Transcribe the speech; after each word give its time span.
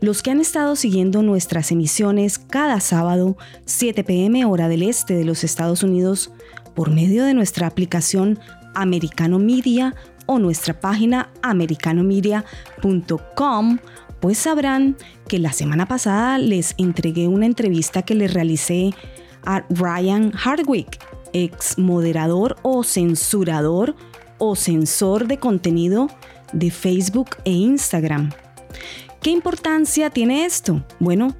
Los 0.00 0.22
que 0.22 0.30
han 0.30 0.40
estado 0.40 0.76
siguiendo 0.76 1.22
nuestras 1.22 1.72
emisiones 1.72 2.38
cada 2.38 2.80
sábado, 2.80 3.36
7 3.66 4.04
pm 4.04 4.44
hora 4.44 4.68
del 4.68 4.82
este 4.82 5.14
de 5.14 5.24
los 5.24 5.44
Estados 5.44 5.82
Unidos, 5.82 6.30
por 6.74 6.90
medio 6.90 7.24
de 7.24 7.34
nuestra 7.34 7.66
aplicación 7.66 8.38
Americano 8.74 9.38
Media 9.38 9.94
o 10.26 10.38
nuestra 10.38 10.80
página 10.80 11.30
americanomedia.com, 11.42 13.78
pues 14.20 14.38
sabrán 14.38 14.96
que 15.26 15.38
la 15.38 15.52
semana 15.52 15.86
pasada 15.86 16.38
les 16.38 16.74
entregué 16.78 17.26
una 17.26 17.46
entrevista 17.46 18.02
que 18.02 18.14
les 18.14 18.32
realicé 18.32 18.94
a 19.44 19.64
Ryan 19.70 20.32
Hardwick, 20.34 20.98
ex 21.32 21.78
moderador 21.78 22.56
o 22.62 22.84
censurador 22.84 23.96
o 24.38 24.56
censor 24.56 25.26
de 25.26 25.38
contenido 25.38 26.08
de 26.52 26.70
Facebook 26.70 27.30
e 27.44 27.52
Instagram. 27.52 28.30
¿Qué 29.22 29.28
importancia 29.28 30.08
tiene 30.08 30.46
esto? 30.46 30.82
Bueno, 30.98 31.36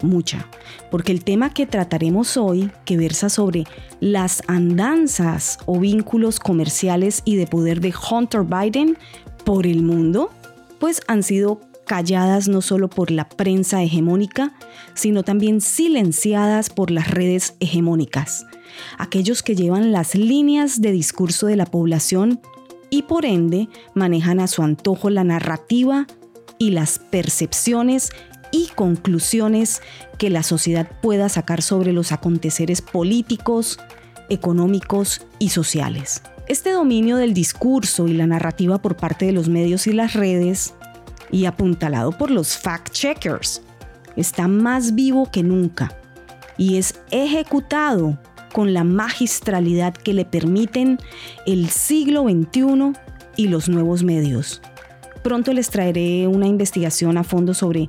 mucha, 0.00 0.48
porque 0.92 1.10
el 1.10 1.24
tema 1.24 1.52
que 1.52 1.66
trataremos 1.66 2.36
hoy, 2.36 2.70
que 2.84 2.96
versa 2.96 3.28
sobre 3.28 3.64
las 3.98 4.44
andanzas 4.46 5.58
o 5.66 5.80
vínculos 5.80 6.38
comerciales 6.38 7.22
y 7.24 7.34
de 7.34 7.48
poder 7.48 7.80
de 7.80 7.92
Hunter 8.10 8.42
Biden 8.42 8.96
por 9.44 9.66
el 9.66 9.82
mundo, 9.82 10.30
pues 10.78 11.02
han 11.08 11.24
sido 11.24 11.60
calladas 11.84 12.46
no 12.46 12.60
solo 12.60 12.88
por 12.88 13.10
la 13.10 13.28
prensa 13.28 13.82
hegemónica, 13.82 14.54
sino 14.94 15.24
también 15.24 15.60
silenciadas 15.60 16.70
por 16.70 16.92
las 16.92 17.10
redes 17.10 17.56
hegemónicas, 17.58 18.46
aquellos 18.98 19.42
que 19.42 19.56
llevan 19.56 19.90
las 19.90 20.14
líneas 20.14 20.80
de 20.80 20.92
discurso 20.92 21.48
de 21.48 21.56
la 21.56 21.66
población 21.66 22.40
y 22.88 23.02
por 23.02 23.24
ende 23.24 23.68
manejan 23.94 24.38
a 24.38 24.46
su 24.46 24.62
antojo 24.62 25.10
la 25.10 25.24
narrativa 25.24 26.06
y 26.58 26.70
las 26.70 26.98
percepciones 26.98 28.10
y 28.50 28.68
conclusiones 28.74 29.82
que 30.18 30.30
la 30.30 30.42
sociedad 30.42 30.88
pueda 31.02 31.28
sacar 31.28 31.62
sobre 31.62 31.92
los 31.92 32.12
aconteceres 32.12 32.82
políticos, 32.82 33.78
económicos 34.28 35.26
y 35.38 35.50
sociales. 35.50 36.22
Este 36.48 36.70
dominio 36.70 37.16
del 37.16 37.34
discurso 37.34 38.06
y 38.06 38.14
la 38.14 38.26
narrativa 38.26 38.78
por 38.78 38.96
parte 38.96 39.26
de 39.26 39.32
los 39.32 39.48
medios 39.48 39.86
y 39.86 39.92
las 39.92 40.14
redes, 40.14 40.74
y 41.30 41.46
apuntalado 41.46 42.12
por 42.12 42.30
los 42.30 42.56
fact-checkers, 42.56 43.62
está 44.14 44.48
más 44.48 44.94
vivo 44.94 45.30
que 45.30 45.42
nunca 45.42 45.96
y 46.56 46.76
es 46.76 46.94
ejecutado 47.10 48.18
con 48.52 48.72
la 48.72 48.84
magistralidad 48.84 49.94
que 49.94 50.14
le 50.14 50.24
permiten 50.24 50.98
el 51.46 51.68
siglo 51.68 52.22
XXI 52.22 52.92
y 53.36 53.48
los 53.48 53.68
nuevos 53.68 54.02
medios. 54.02 54.62
Pronto 55.26 55.52
les 55.52 55.70
traeré 55.70 56.28
una 56.28 56.46
investigación 56.46 57.18
a 57.18 57.24
fondo 57.24 57.52
sobre 57.52 57.88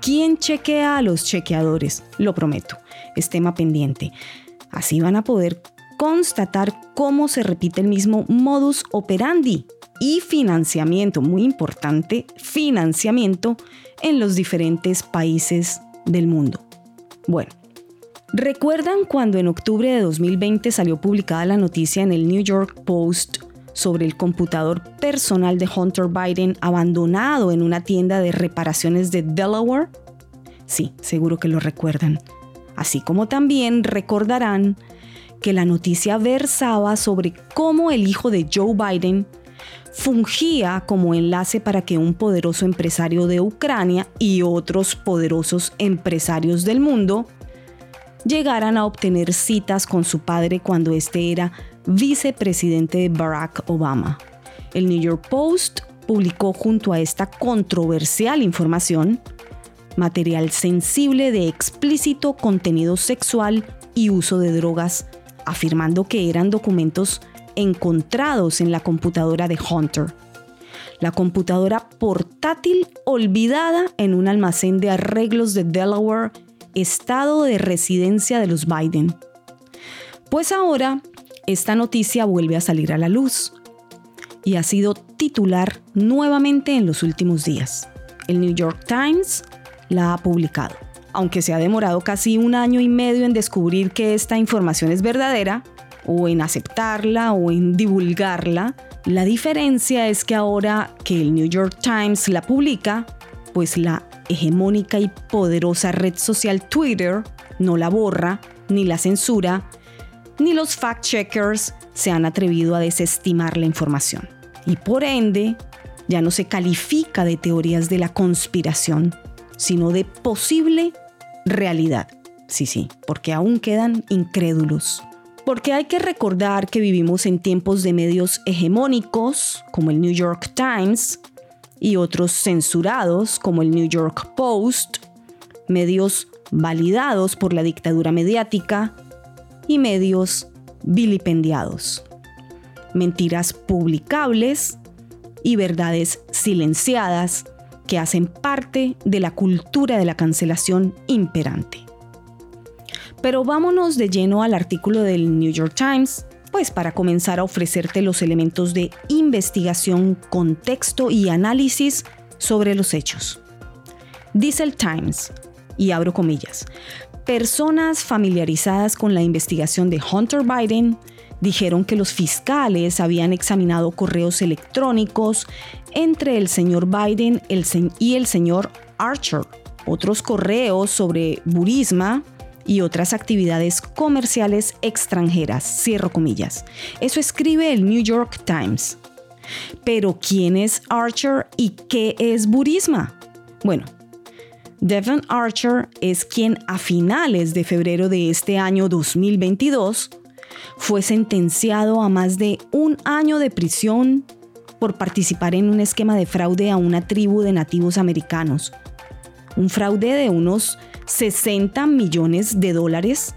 quién 0.00 0.38
chequea 0.38 0.96
a 0.96 1.02
los 1.02 1.22
chequeadores, 1.22 2.02
lo 2.16 2.34
prometo, 2.34 2.78
es 3.14 3.28
tema 3.28 3.52
pendiente. 3.52 4.10
Así 4.70 4.98
van 4.98 5.14
a 5.14 5.22
poder 5.22 5.60
constatar 5.98 6.72
cómo 6.94 7.28
se 7.28 7.42
repite 7.42 7.82
el 7.82 7.88
mismo 7.88 8.24
modus 8.28 8.84
operandi 8.90 9.66
y 10.00 10.20
financiamiento, 10.20 11.20
muy 11.20 11.42
importante, 11.42 12.24
financiamiento 12.38 13.58
en 14.00 14.18
los 14.18 14.34
diferentes 14.34 15.02
países 15.02 15.82
del 16.06 16.26
mundo. 16.26 16.66
Bueno, 17.26 17.50
¿recuerdan 18.32 19.04
cuando 19.06 19.36
en 19.36 19.48
octubre 19.48 19.92
de 19.92 20.00
2020 20.00 20.72
salió 20.72 20.98
publicada 20.98 21.44
la 21.44 21.58
noticia 21.58 22.02
en 22.02 22.12
el 22.12 22.26
New 22.26 22.42
York 22.42 22.82
Post 22.86 23.40
sobre 23.78 24.04
el 24.04 24.16
computador 24.16 24.82
personal 24.96 25.56
de 25.56 25.68
Hunter 25.72 26.08
Biden 26.08 26.56
abandonado 26.60 27.52
en 27.52 27.62
una 27.62 27.84
tienda 27.84 28.18
de 28.18 28.32
reparaciones 28.32 29.12
de 29.12 29.22
Delaware? 29.22 29.86
Sí, 30.66 30.94
seguro 31.00 31.38
que 31.38 31.46
lo 31.46 31.60
recuerdan. 31.60 32.18
Así 32.74 33.00
como 33.00 33.28
también 33.28 33.84
recordarán 33.84 34.76
que 35.40 35.52
la 35.52 35.64
noticia 35.64 36.18
versaba 36.18 36.96
sobre 36.96 37.34
cómo 37.54 37.92
el 37.92 38.08
hijo 38.08 38.32
de 38.32 38.48
Joe 38.52 38.74
Biden 38.74 39.28
fungía 39.92 40.82
como 40.84 41.14
enlace 41.14 41.60
para 41.60 41.82
que 41.82 41.98
un 41.98 42.14
poderoso 42.14 42.64
empresario 42.64 43.28
de 43.28 43.40
Ucrania 43.40 44.08
y 44.18 44.42
otros 44.42 44.96
poderosos 44.96 45.72
empresarios 45.78 46.64
del 46.64 46.80
mundo 46.80 47.26
llegaran 48.24 48.76
a 48.76 48.84
obtener 48.84 49.32
citas 49.32 49.86
con 49.86 50.02
su 50.02 50.18
padre 50.18 50.58
cuando 50.58 50.92
éste 50.92 51.30
era 51.30 51.52
vicepresidente 51.88 52.98
de 52.98 53.08
Barack 53.08 53.64
Obama. 53.66 54.18
El 54.74 54.88
New 54.88 55.00
York 55.00 55.26
Post 55.28 55.80
publicó 56.06 56.52
junto 56.52 56.92
a 56.92 57.00
esta 57.00 57.26
controversial 57.26 58.42
información 58.42 59.20
material 59.96 60.50
sensible 60.50 61.32
de 61.32 61.48
explícito 61.48 62.34
contenido 62.34 62.96
sexual 62.96 63.64
y 63.94 64.10
uso 64.10 64.38
de 64.38 64.52
drogas, 64.52 65.06
afirmando 65.44 66.04
que 66.04 66.30
eran 66.30 66.50
documentos 66.50 67.20
encontrados 67.56 68.60
en 68.60 68.70
la 68.70 68.80
computadora 68.80 69.48
de 69.48 69.58
Hunter. 69.58 70.14
La 71.00 71.10
computadora 71.10 71.88
portátil 71.98 72.86
olvidada 73.04 73.86
en 73.96 74.14
un 74.14 74.28
almacén 74.28 74.78
de 74.78 74.90
arreglos 74.90 75.54
de 75.54 75.64
Delaware, 75.64 76.30
estado 76.74 77.42
de 77.42 77.58
residencia 77.58 78.38
de 78.40 78.46
los 78.46 78.66
Biden. 78.66 79.14
Pues 80.30 80.52
ahora 80.52 81.02
esta 81.48 81.74
noticia 81.74 82.26
vuelve 82.26 82.56
a 82.56 82.60
salir 82.60 82.92
a 82.92 82.98
la 82.98 83.08
luz 83.08 83.54
y 84.44 84.56
ha 84.56 84.62
sido 84.62 84.92
titular 84.92 85.80
nuevamente 85.94 86.76
en 86.76 86.84
los 86.84 87.02
últimos 87.02 87.44
días. 87.44 87.88
El 88.26 88.40
New 88.40 88.54
York 88.54 88.84
Times 88.86 89.44
la 89.88 90.12
ha 90.12 90.18
publicado. 90.18 90.76
Aunque 91.14 91.40
se 91.40 91.54
ha 91.54 91.58
demorado 91.58 92.02
casi 92.02 92.36
un 92.36 92.54
año 92.54 92.80
y 92.80 92.88
medio 92.90 93.24
en 93.24 93.32
descubrir 93.32 93.92
que 93.92 94.12
esta 94.12 94.36
información 94.36 94.92
es 94.92 95.00
verdadera, 95.00 95.64
o 96.04 96.28
en 96.28 96.42
aceptarla, 96.42 97.32
o 97.32 97.50
en 97.50 97.72
divulgarla, 97.78 98.76
la 99.06 99.24
diferencia 99.24 100.06
es 100.08 100.26
que 100.26 100.34
ahora 100.34 100.94
que 101.02 101.18
el 101.18 101.34
New 101.34 101.46
York 101.46 101.78
Times 101.80 102.28
la 102.28 102.42
publica, 102.42 103.06
pues 103.54 103.78
la 103.78 104.02
hegemónica 104.28 104.98
y 104.98 105.10
poderosa 105.30 105.92
red 105.92 106.14
social 106.16 106.68
Twitter 106.68 107.22
no 107.58 107.78
la 107.78 107.88
borra 107.88 108.38
ni 108.68 108.84
la 108.84 108.98
censura, 108.98 109.68
ni 110.38 110.52
los 110.52 110.78
fact-checkers 110.78 111.74
se 111.94 112.10
han 112.10 112.24
atrevido 112.24 112.74
a 112.74 112.80
desestimar 112.80 113.56
la 113.56 113.66
información. 113.66 114.28
Y 114.66 114.76
por 114.76 115.04
ende, 115.04 115.56
ya 116.08 116.22
no 116.22 116.30
se 116.30 116.46
califica 116.46 117.24
de 117.24 117.36
teorías 117.36 117.88
de 117.88 117.98
la 117.98 118.08
conspiración, 118.08 119.14
sino 119.56 119.90
de 119.90 120.04
posible 120.04 120.92
realidad. 121.44 122.08
Sí, 122.46 122.66
sí, 122.66 122.88
porque 123.06 123.32
aún 123.32 123.60
quedan 123.60 124.04
incrédulos. 124.08 125.02
Porque 125.44 125.72
hay 125.72 125.84
que 125.84 125.98
recordar 125.98 126.68
que 126.68 126.80
vivimos 126.80 127.26
en 127.26 127.38
tiempos 127.38 127.82
de 127.82 127.92
medios 127.92 128.40
hegemónicos, 128.46 129.64
como 129.72 129.90
el 129.90 130.00
New 130.00 130.12
York 130.12 130.52
Times, 130.54 131.20
y 131.80 131.96
otros 131.96 132.32
censurados, 132.32 133.38
como 133.38 133.62
el 133.62 133.70
New 133.70 133.88
York 133.88 134.34
Post, 134.34 134.98
medios 135.68 136.28
validados 136.50 137.36
por 137.36 137.52
la 137.52 137.62
dictadura 137.62 138.12
mediática, 138.12 138.94
y 139.68 139.78
medios 139.78 140.48
vilipendiados. 140.82 142.04
Mentiras 142.94 143.52
publicables 143.52 144.78
y 145.44 145.56
verdades 145.56 146.20
silenciadas 146.32 147.44
que 147.86 147.98
hacen 147.98 148.26
parte 148.26 148.96
de 149.04 149.20
la 149.20 149.30
cultura 149.30 149.98
de 149.98 150.04
la 150.04 150.16
cancelación 150.16 150.94
imperante. 151.06 151.78
Pero 153.22 153.44
vámonos 153.44 153.96
de 153.96 154.08
lleno 154.08 154.42
al 154.42 154.54
artículo 154.54 155.02
del 155.02 155.38
New 155.38 155.52
York 155.52 155.74
Times, 155.74 156.26
pues 156.52 156.70
para 156.70 156.92
comenzar 156.92 157.40
a 157.40 157.44
ofrecerte 157.44 158.02
los 158.02 158.22
elementos 158.22 158.74
de 158.74 158.90
investigación, 159.08 160.18
contexto 160.30 161.10
y 161.10 161.28
análisis 161.28 162.04
sobre 162.38 162.74
los 162.74 162.94
hechos. 162.94 163.40
Dice 164.34 164.62
el 164.62 164.76
Times, 164.76 165.32
y 165.76 165.90
abro 165.90 166.12
comillas, 166.12 166.66
Personas 167.28 168.04
familiarizadas 168.04 168.96
con 168.96 169.12
la 169.12 169.20
investigación 169.20 169.90
de 169.90 170.00
Hunter 170.00 170.44
Biden 170.44 170.96
dijeron 171.42 171.84
que 171.84 171.94
los 171.94 172.10
fiscales 172.10 173.00
habían 173.00 173.34
examinado 173.34 173.90
correos 173.90 174.40
electrónicos 174.40 175.46
entre 175.92 176.38
el 176.38 176.48
señor 176.48 176.86
Biden 176.86 177.42
y 177.98 178.14
el 178.14 178.26
señor 178.26 178.70
Archer, 178.96 179.42
otros 179.84 180.22
correos 180.22 180.90
sobre 180.90 181.42
Burisma 181.44 182.22
y 182.64 182.80
otras 182.80 183.12
actividades 183.12 183.82
comerciales 183.82 184.72
extranjeras, 184.80 185.64
cierro 185.64 186.10
comillas. 186.10 186.64
Eso 187.02 187.20
escribe 187.20 187.74
el 187.74 187.84
New 187.84 188.02
York 188.02 188.40
Times. 188.46 188.96
Pero 189.84 190.18
¿quién 190.18 190.56
es 190.56 190.80
Archer 190.88 191.46
y 191.58 191.76
qué 191.90 192.16
es 192.18 192.46
Burisma? 192.46 193.20
Bueno, 193.64 193.84
Devon 194.80 195.22
Archer 195.28 195.88
es 196.00 196.24
quien 196.24 196.58
a 196.68 196.78
finales 196.78 197.52
de 197.52 197.64
febrero 197.64 198.08
de 198.08 198.30
este 198.30 198.58
año 198.58 198.88
2022 198.88 200.10
fue 200.76 201.02
sentenciado 201.02 202.00
a 202.00 202.08
más 202.08 202.38
de 202.38 202.58
un 202.70 202.96
año 203.04 203.40
de 203.40 203.50
prisión 203.50 204.24
por 204.78 204.94
participar 204.94 205.56
en 205.56 205.68
un 205.68 205.80
esquema 205.80 206.14
de 206.14 206.26
fraude 206.26 206.70
a 206.70 206.76
una 206.76 207.06
tribu 207.06 207.42
de 207.42 207.52
nativos 207.52 207.98
americanos. 207.98 208.72
Un 209.56 209.68
fraude 209.68 210.12
de 210.12 210.30
unos 210.30 210.78
60 211.06 211.86
millones 211.88 212.60
de 212.60 212.72
dólares 212.72 213.34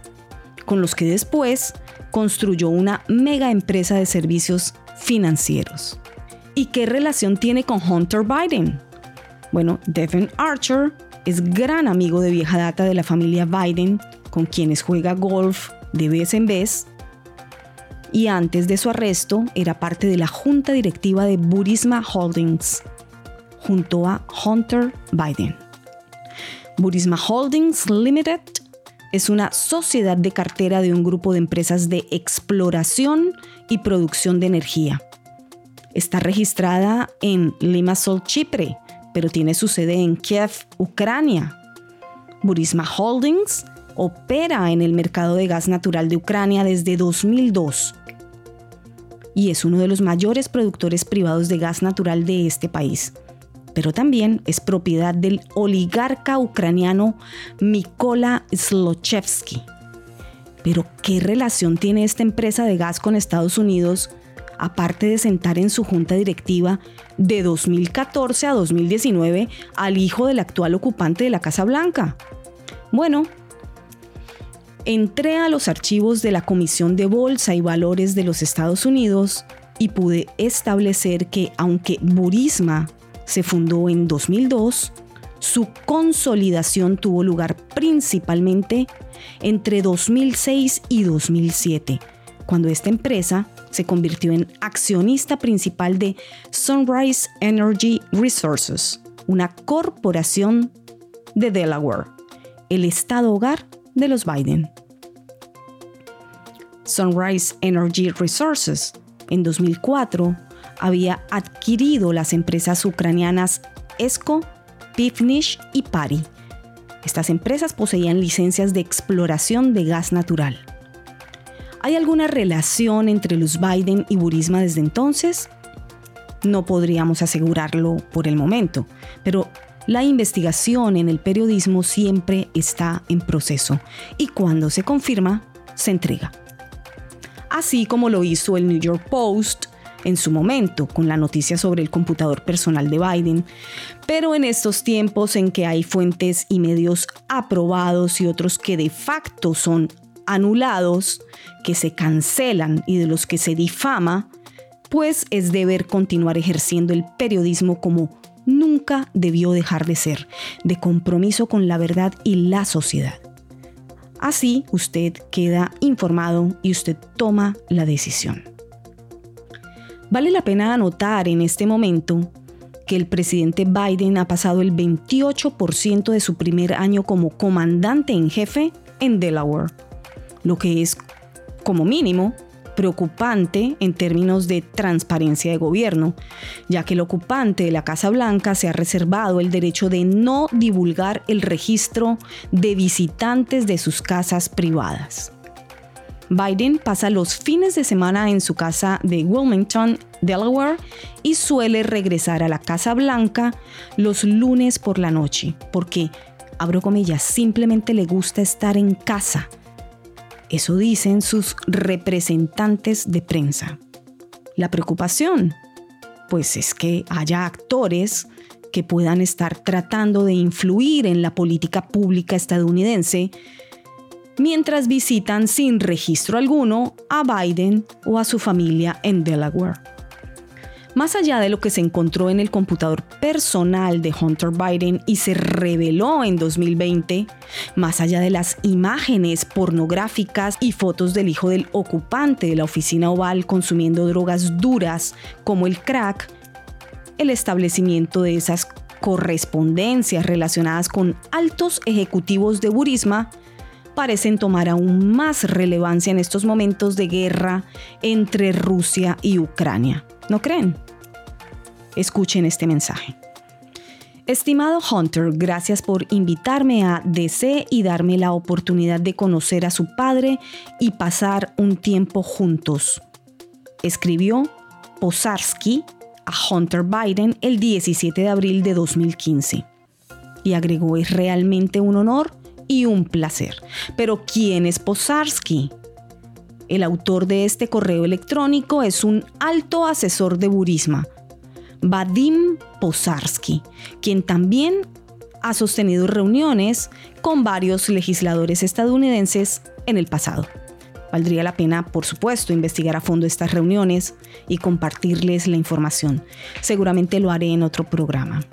con 0.65 0.79
los 0.79 0.93
que 0.93 1.05
después 1.05 1.73
construyó 2.11 2.69
una 2.69 3.03
mega 3.07 3.49
empresa 3.49 3.95
de 3.95 4.05
servicios 4.05 4.75
financieros. 4.99 5.99
¿Y 6.53 6.67
qué 6.67 6.85
relación 6.85 7.37
tiene 7.37 7.63
con 7.63 7.81
Hunter 7.81 8.21
Biden? 8.21 8.79
Bueno, 9.51 9.79
Devin 9.87 10.29
Archer 10.37 10.93
es 11.25 11.43
gran 11.43 11.87
amigo 11.87 12.21
de 12.21 12.31
vieja 12.31 12.57
data 12.57 12.83
de 12.83 12.93
la 12.93 13.03
familia 13.03 13.45
Biden, 13.45 13.99
con 14.29 14.45
quienes 14.45 14.81
juega 14.81 15.13
golf 15.13 15.69
de 15.93 16.09
vez 16.09 16.33
en 16.33 16.45
vez, 16.45 16.87
y 18.11 18.27
antes 18.27 18.67
de 18.67 18.77
su 18.77 18.89
arresto 18.89 19.45
era 19.55 19.79
parte 19.79 20.07
de 20.07 20.17
la 20.17 20.27
junta 20.27 20.73
directiva 20.73 21.25
de 21.25 21.37
Burisma 21.37 22.03
Holdings, 22.13 22.83
junto 23.59 24.07
a 24.07 24.25
Hunter 24.45 24.93
Biden. 25.11 25.55
Burisma 26.77 27.17
Holdings 27.17 27.89
Limited 27.89 28.41
es 29.11 29.29
una 29.29 29.51
sociedad 29.51 30.17
de 30.17 30.31
cartera 30.31 30.81
de 30.81 30.93
un 30.93 31.03
grupo 31.03 31.31
de 31.33 31.37
empresas 31.37 31.89
de 31.89 32.05
exploración 32.11 33.33
y 33.69 33.79
producción 33.79 34.39
de 34.39 34.47
energía. 34.47 35.01
Está 35.93 36.19
registrada 36.19 37.09
en 37.21 37.53
Limassol, 37.59 38.23
Chipre, 38.23 38.77
pero 39.13 39.29
tiene 39.29 39.53
su 39.53 39.67
sede 39.67 39.95
en 39.95 40.15
Kiev, 40.15 40.51
Ucrania. 40.77 41.57
Burisma 42.43 42.85
Holdings 42.97 43.65
opera 43.95 44.71
en 44.71 44.81
el 44.81 44.93
mercado 44.93 45.35
de 45.35 45.47
gas 45.47 45.67
natural 45.67 46.09
de 46.09 46.17
Ucrania 46.17 46.63
desde 46.63 46.97
2002 46.97 47.95
y 49.33 49.49
es 49.49 49.65
uno 49.65 49.79
de 49.79 49.87
los 49.87 50.01
mayores 50.01 50.49
productores 50.49 51.05
privados 51.05 51.47
de 51.47 51.57
gas 51.57 51.81
natural 51.81 52.25
de 52.25 52.47
este 52.47 52.69
país. 52.69 53.13
Pero 53.73 53.93
también 53.93 54.41
es 54.45 54.59
propiedad 54.59 55.15
del 55.15 55.41
oligarca 55.55 56.37
ucraniano 56.37 57.15
Mikola 57.61 58.45
Slochevsky. 58.51 59.63
Pero 60.63 60.85
¿qué 61.01 61.19
relación 61.21 61.77
tiene 61.77 62.03
esta 62.03 62.23
empresa 62.23 62.65
de 62.65 62.77
gas 62.77 62.99
con 62.99 63.15
Estados 63.15 63.57
Unidos 63.57 64.09
aparte 64.61 65.07
de 65.07 65.17
sentar 65.17 65.57
en 65.57 65.69
su 65.69 65.83
junta 65.83 66.15
directiva 66.15 66.79
de 67.17 67.41
2014 67.41 68.47
a 68.47 68.53
2019 68.53 69.49
al 69.75 69.97
hijo 69.97 70.27
del 70.27 70.39
actual 70.39 70.75
ocupante 70.75 71.25
de 71.25 71.31
la 71.31 71.41
Casa 71.41 71.65
Blanca? 71.65 72.15
Bueno, 72.91 73.23
entré 74.85 75.37
a 75.37 75.49
los 75.49 75.67
archivos 75.67 76.21
de 76.21 76.31
la 76.31 76.45
Comisión 76.45 76.95
de 76.95 77.07
Bolsa 77.07 77.55
y 77.55 77.61
Valores 77.61 78.13
de 78.13 78.23
los 78.23 78.43
Estados 78.43 78.85
Unidos 78.85 79.45
y 79.79 79.89
pude 79.89 80.27
establecer 80.37 81.27
que 81.27 81.51
aunque 81.57 81.97
Burisma 81.99 82.87
se 83.25 83.41
fundó 83.41 83.89
en 83.89 84.07
2002, 84.07 84.93
su 85.39 85.69
consolidación 85.85 86.97
tuvo 86.97 87.23
lugar 87.23 87.57
principalmente 87.73 88.85
entre 89.39 89.81
2006 89.81 90.83
y 90.87 91.01
2007, 91.03 91.99
cuando 92.45 92.69
esta 92.69 92.89
empresa 92.89 93.47
se 93.71 93.85
convirtió 93.85 94.31
en 94.31 94.47
accionista 94.61 95.37
principal 95.37 95.97
de 95.97 96.15
Sunrise 96.51 97.29
Energy 97.39 98.01
Resources, 98.11 99.01
una 99.27 99.55
corporación 99.55 100.71
de 101.35 101.51
Delaware, 101.51 102.07
el 102.69 102.85
estado 102.85 103.33
hogar 103.33 103.65
de 103.95 104.07
los 104.07 104.25
Biden. 104.25 104.69
Sunrise 106.83 107.55
Energy 107.61 108.09
Resources 108.09 108.93
en 109.29 109.43
2004 109.43 110.35
había 110.79 111.23
adquirido 111.31 112.11
las 112.11 112.33
empresas 112.33 112.83
ucranianas 112.85 113.61
ESCO, 113.97 114.41
Pivnish 114.95 115.59
y 115.73 115.83
Pari. 115.83 116.21
Estas 117.05 117.29
empresas 117.29 117.73
poseían 117.73 118.19
licencias 118.19 118.73
de 118.73 118.81
exploración 118.81 119.73
de 119.73 119.85
gas 119.85 120.11
natural. 120.11 120.70
¿Hay 121.83 121.95
alguna 121.95 122.27
relación 122.27 123.09
entre 123.09 123.37
los 123.37 123.59
Biden 123.59 124.05
y 124.07 124.15
Burisma 124.15 124.61
desde 124.61 124.81
entonces? 124.81 125.49
No 126.43 126.63
podríamos 126.63 127.23
asegurarlo 127.23 127.97
por 128.11 128.27
el 128.27 128.35
momento, 128.35 128.85
pero 129.23 129.47
la 129.87 130.03
investigación 130.03 130.95
en 130.95 131.09
el 131.09 131.17
periodismo 131.17 131.81
siempre 131.81 132.49
está 132.53 133.01
en 133.09 133.19
proceso 133.19 133.79
y 134.19 134.27
cuando 134.27 134.69
se 134.69 134.83
confirma, 134.83 135.43
se 135.73 135.89
entrega. 135.89 136.31
Así 137.49 137.87
como 137.87 138.09
lo 138.09 138.23
hizo 138.23 138.57
el 138.57 138.67
New 138.67 138.79
York 138.79 139.09
Post 139.09 139.65
en 140.03 140.17
su 140.17 140.29
momento 140.29 140.87
con 140.87 141.07
la 141.07 141.17
noticia 141.17 141.57
sobre 141.57 141.81
el 141.81 141.89
computador 141.89 142.43
personal 142.43 142.91
de 142.91 142.99
Biden, 142.99 143.43
pero 144.05 144.35
en 144.35 144.43
estos 144.43 144.83
tiempos 144.83 145.35
en 145.35 145.49
que 145.49 145.65
hay 145.65 145.81
fuentes 145.81 146.45
y 146.47 146.59
medios 146.59 147.07
aprobados 147.27 148.21
y 148.21 148.27
otros 148.27 148.59
que 148.59 148.77
de 148.77 148.91
facto 148.91 149.55
son 149.55 149.89
anulados, 150.25 151.21
que 151.63 151.75
se 151.75 151.93
cancelan 151.93 152.83
y 152.87 152.97
de 152.97 153.07
los 153.07 153.25
que 153.25 153.37
se 153.37 153.55
difama, 153.55 154.29
pues 154.89 155.25
es 155.29 155.51
deber 155.51 155.87
continuar 155.87 156.37
ejerciendo 156.37 156.93
el 156.93 157.05
periodismo 157.17 157.79
como 157.79 158.19
nunca 158.45 159.09
debió 159.13 159.51
dejar 159.51 159.85
de 159.85 159.95
ser, 159.95 160.27
de 160.63 160.75
compromiso 160.75 161.47
con 161.47 161.67
la 161.67 161.77
verdad 161.77 162.13
y 162.23 162.35
la 162.35 162.65
sociedad. 162.65 163.15
Así 164.19 164.65
usted 164.71 165.13
queda 165.31 165.71
informado 165.79 166.55
y 166.61 166.71
usted 166.71 166.97
toma 167.15 167.55
la 167.69 167.85
decisión. 167.85 168.43
Vale 170.09 170.29
la 170.29 170.43
pena 170.43 170.73
anotar 170.73 171.27
en 171.27 171.41
este 171.41 171.65
momento 171.65 172.31
que 172.85 172.97
el 172.97 173.07
presidente 173.07 173.65
Biden 173.65 174.17
ha 174.17 174.27
pasado 174.27 174.61
el 174.61 174.73
28% 174.73 176.11
de 176.11 176.19
su 176.19 176.35
primer 176.35 176.73
año 176.73 177.03
como 177.03 177.29
comandante 177.29 178.11
en 178.11 178.29
jefe 178.29 178.73
en 178.99 179.21
Delaware 179.21 179.71
lo 180.43 180.57
que 180.57 180.81
es, 180.81 180.97
como 181.63 181.85
mínimo, 181.85 182.33
preocupante 182.75 183.75
en 183.79 183.93
términos 183.93 184.47
de 184.47 184.61
transparencia 184.61 185.51
de 185.51 185.57
gobierno, 185.57 186.15
ya 186.67 186.83
que 186.83 186.93
el 186.93 187.01
ocupante 187.01 187.63
de 187.63 187.71
la 187.71 187.83
Casa 187.83 188.09
Blanca 188.09 188.55
se 188.55 188.67
ha 188.67 188.73
reservado 188.73 189.39
el 189.39 189.51
derecho 189.51 189.89
de 189.89 190.03
no 190.03 190.47
divulgar 190.51 191.23
el 191.27 191.41
registro 191.41 192.17
de 192.51 192.75
visitantes 192.75 193.67
de 193.67 193.77
sus 193.77 194.01
casas 194.01 194.49
privadas. 194.49 195.31
Biden 196.29 196.79
pasa 196.83 197.09
los 197.09 197.35
fines 197.35 197.75
de 197.75 197.83
semana 197.83 198.29
en 198.29 198.39
su 198.39 198.55
casa 198.55 199.01
de 199.03 199.25
Wilmington, 199.25 199.99
Delaware, 200.21 200.77
y 201.23 201.35
suele 201.35 201.83
regresar 201.83 202.41
a 202.41 202.47
la 202.47 202.57
Casa 202.57 202.93
Blanca 202.93 203.53
los 203.97 204.23
lunes 204.23 204.79
por 204.79 204.97
la 204.97 205.11
noche, 205.11 205.55
porque, 205.73 206.09
abro 206.57 206.79
comillas, 206.79 207.21
simplemente 207.21 207.93
le 207.93 208.05
gusta 208.05 208.41
estar 208.41 208.77
en 208.77 208.95
casa 208.95 209.49
eso 210.51 210.75
dicen 210.75 211.21
sus 211.21 211.55
representantes 211.65 213.09
de 213.09 213.21
prensa. 213.21 213.79
La 214.57 214.69
preocupación, 214.69 215.53
pues 216.29 216.57
es 216.57 216.73
que 216.73 217.05
haya 217.09 217.45
actores 217.45 218.27
que 218.73 218.83
puedan 218.83 219.21
estar 219.21 219.57
tratando 219.57 220.25
de 220.25 220.33
influir 220.33 221.05
en 221.05 221.21
la 221.21 221.33
política 221.33 221.87
pública 221.87 222.35
estadounidense 222.35 223.31
mientras 224.37 224.87
visitan 224.87 225.47
sin 225.47 225.79
registro 225.79 226.37
alguno 226.37 226.95
a 227.09 227.23
Biden 227.23 227.85
o 228.05 228.19
a 228.19 228.23
su 228.23 228.39
familia 228.39 228.99
en 229.03 229.23
Delaware. 229.23 229.90
Más 230.93 231.15
allá 231.15 231.39
de 231.39 231.47
lo 231.47 231.61
que 231.61 231.69
se 231.69 231.79
encontró 231.79 232.29
en 232.29 232.41
el 232.41 232.51
computador 232.51 233.01
personal 233.01 234.01
de 234.01 234.13
Hunter 234.19 234.49
Biden 234.49 235.01
y 235.05 235.15
se 235.15 235.33
reveló 235.33 236.25
en 236.25 236.35
2020, 236.35 237.27
más 237.75 238.01
allá 238.01 238.19
de 238.19 238.29
las 238.29 238.57
imágenes 238.63 239.45
pornográficas 239.45 240.57
y 240.59 240.73
fotos 240.73 241.13
del 241.13 241.29
hijo 241.29 241.49
del 241.49 241.67
ocupante 241.71 242.47
de 242.47 242.57
la 242.57 242.65
oficina 242.65 243.09
oval 243.09 243.45
consumiendo 243.45 244.05
drogas 244.05 244.57
duras 244.57 245.15
como 245.45 245.65
el 245.65 245.79
crack, 245.79 246.27
el 247.17 247.29
establecimiento 247.29 248.21
de 248.21 248.35
esas 248.35 248.67
correspondencias 248.99 250.25
relacionadas 250.25 250.89
con 250.89 251.15
altos 251.31 251.79
ejecutivos 251.85 252.59
de 252.59 252.69
Burisma 252.69 253.29
parecen 253.95 254.37
tomar 254.37 254.67
aún 254.67 255.11
más 255.11 255.45
relevancia 255.45 256.11
en 256.11 256.19
estos 256.19 256.43
momentos 256.43 256.97
de 256.97 257.07
guerra 257.07 257.63
entre 258.01 258.51
Rusia 258.51 259.17
y 259.21 259.39
Ucrania. 259.39 260.05
¿No 260.31 260.41
creen? 260.41 260.77
Escuchen 261.97 262.45
este 262.45 262.65
mensaje. 262.65 263.17
Estimado 264.27 264.79
Hunter, 264.79 265.31
gracias 265.33 265.81
por 265.81 266.07
invitarme 266.09 266.85
a 266.85 267.01
DC 267.03 267.65
y 267.69 267.83
darme 267.83 268.17
la 268.17 268.31
oportunidad 268.31 269.01
de 269.01 269.13
conocer 269.13 269.65
a 269.65 269.71
su 269.71 269.93
padre 269.97 270.39
y 270.79 270.91
pasar 270.91 271.53
un 271.57 271.75
tiempo 271.75 272.23
juntos. 272.23 273.01
Escribió 273.83 274.43
Posarsky 275.01 275.83
a 276.25 276.31
Hunter 276.49 276.83
Biden 276.83 277.37
el 277.41 277.59
17 277.59 278.21
de 278.21 278.29
abril 278.29 278.63
de 278.63 278.73
2015. 278.73 279.65
Y 280.45 280.53
agregó, 280.53 280.95
es 280.95 281.11
realmente 281.11 281.81
un 281.81 281.97
honor 281.97 282.31
y 282.69 282.85
un 282.85 283.03
placer. 283.03 283.57
Pero 283.97 284.23
¿quién 284.25 284.65
es 284.65 284.79
Posarsky? 284.79 285.71
El 286.71 286.83
autor 286.83 287.27
de 287.27 287.43
este 287.43 287.67
correo 287.67 288.05
electrónico 288.05 288.81
es 288.81 289.03
un 289.03 289.25
alto 289.41 289.85
asesor 289.85 290.37
de 290.37 290.47
Burisma, 290.47 291.05
Vadim 291.81 292.55
Posarsky, 292.79 293.61
quien 294.01 294.23
también 294.23 294.87
ha 295.41 295.53
sostenido 295.53 296.07
reuniones 296.07 296.89
con 297.21 297.43
varios 297.43 297.89
legisladores 297.89 298.63
estadounidenses 298.63 299.63
en 299.85 299.97
el 299.97 300.05
pasado. 300.05 300.47
Valdría 301.11 301.43
la 301.43 301.57
pena, 301.57 301.87
por 301.87 302.05
supuesto, 302.05 302.53
investigar 302.53 302.95
a 302.95 303.01
fondo 303.01 303.27
estas 303.27 303.51
reuniones 303.51 304.15
y 304.47 304.57
compartirles 304.57 305.47
la 305.47 305.57
información. 305.57 306.23
Seguramente 306.61 307.19
lo 307.19 307.31
haré 307.31 307.47
en 307.47 307.63
otro 307.63 307.83
programa. 307.83 308.45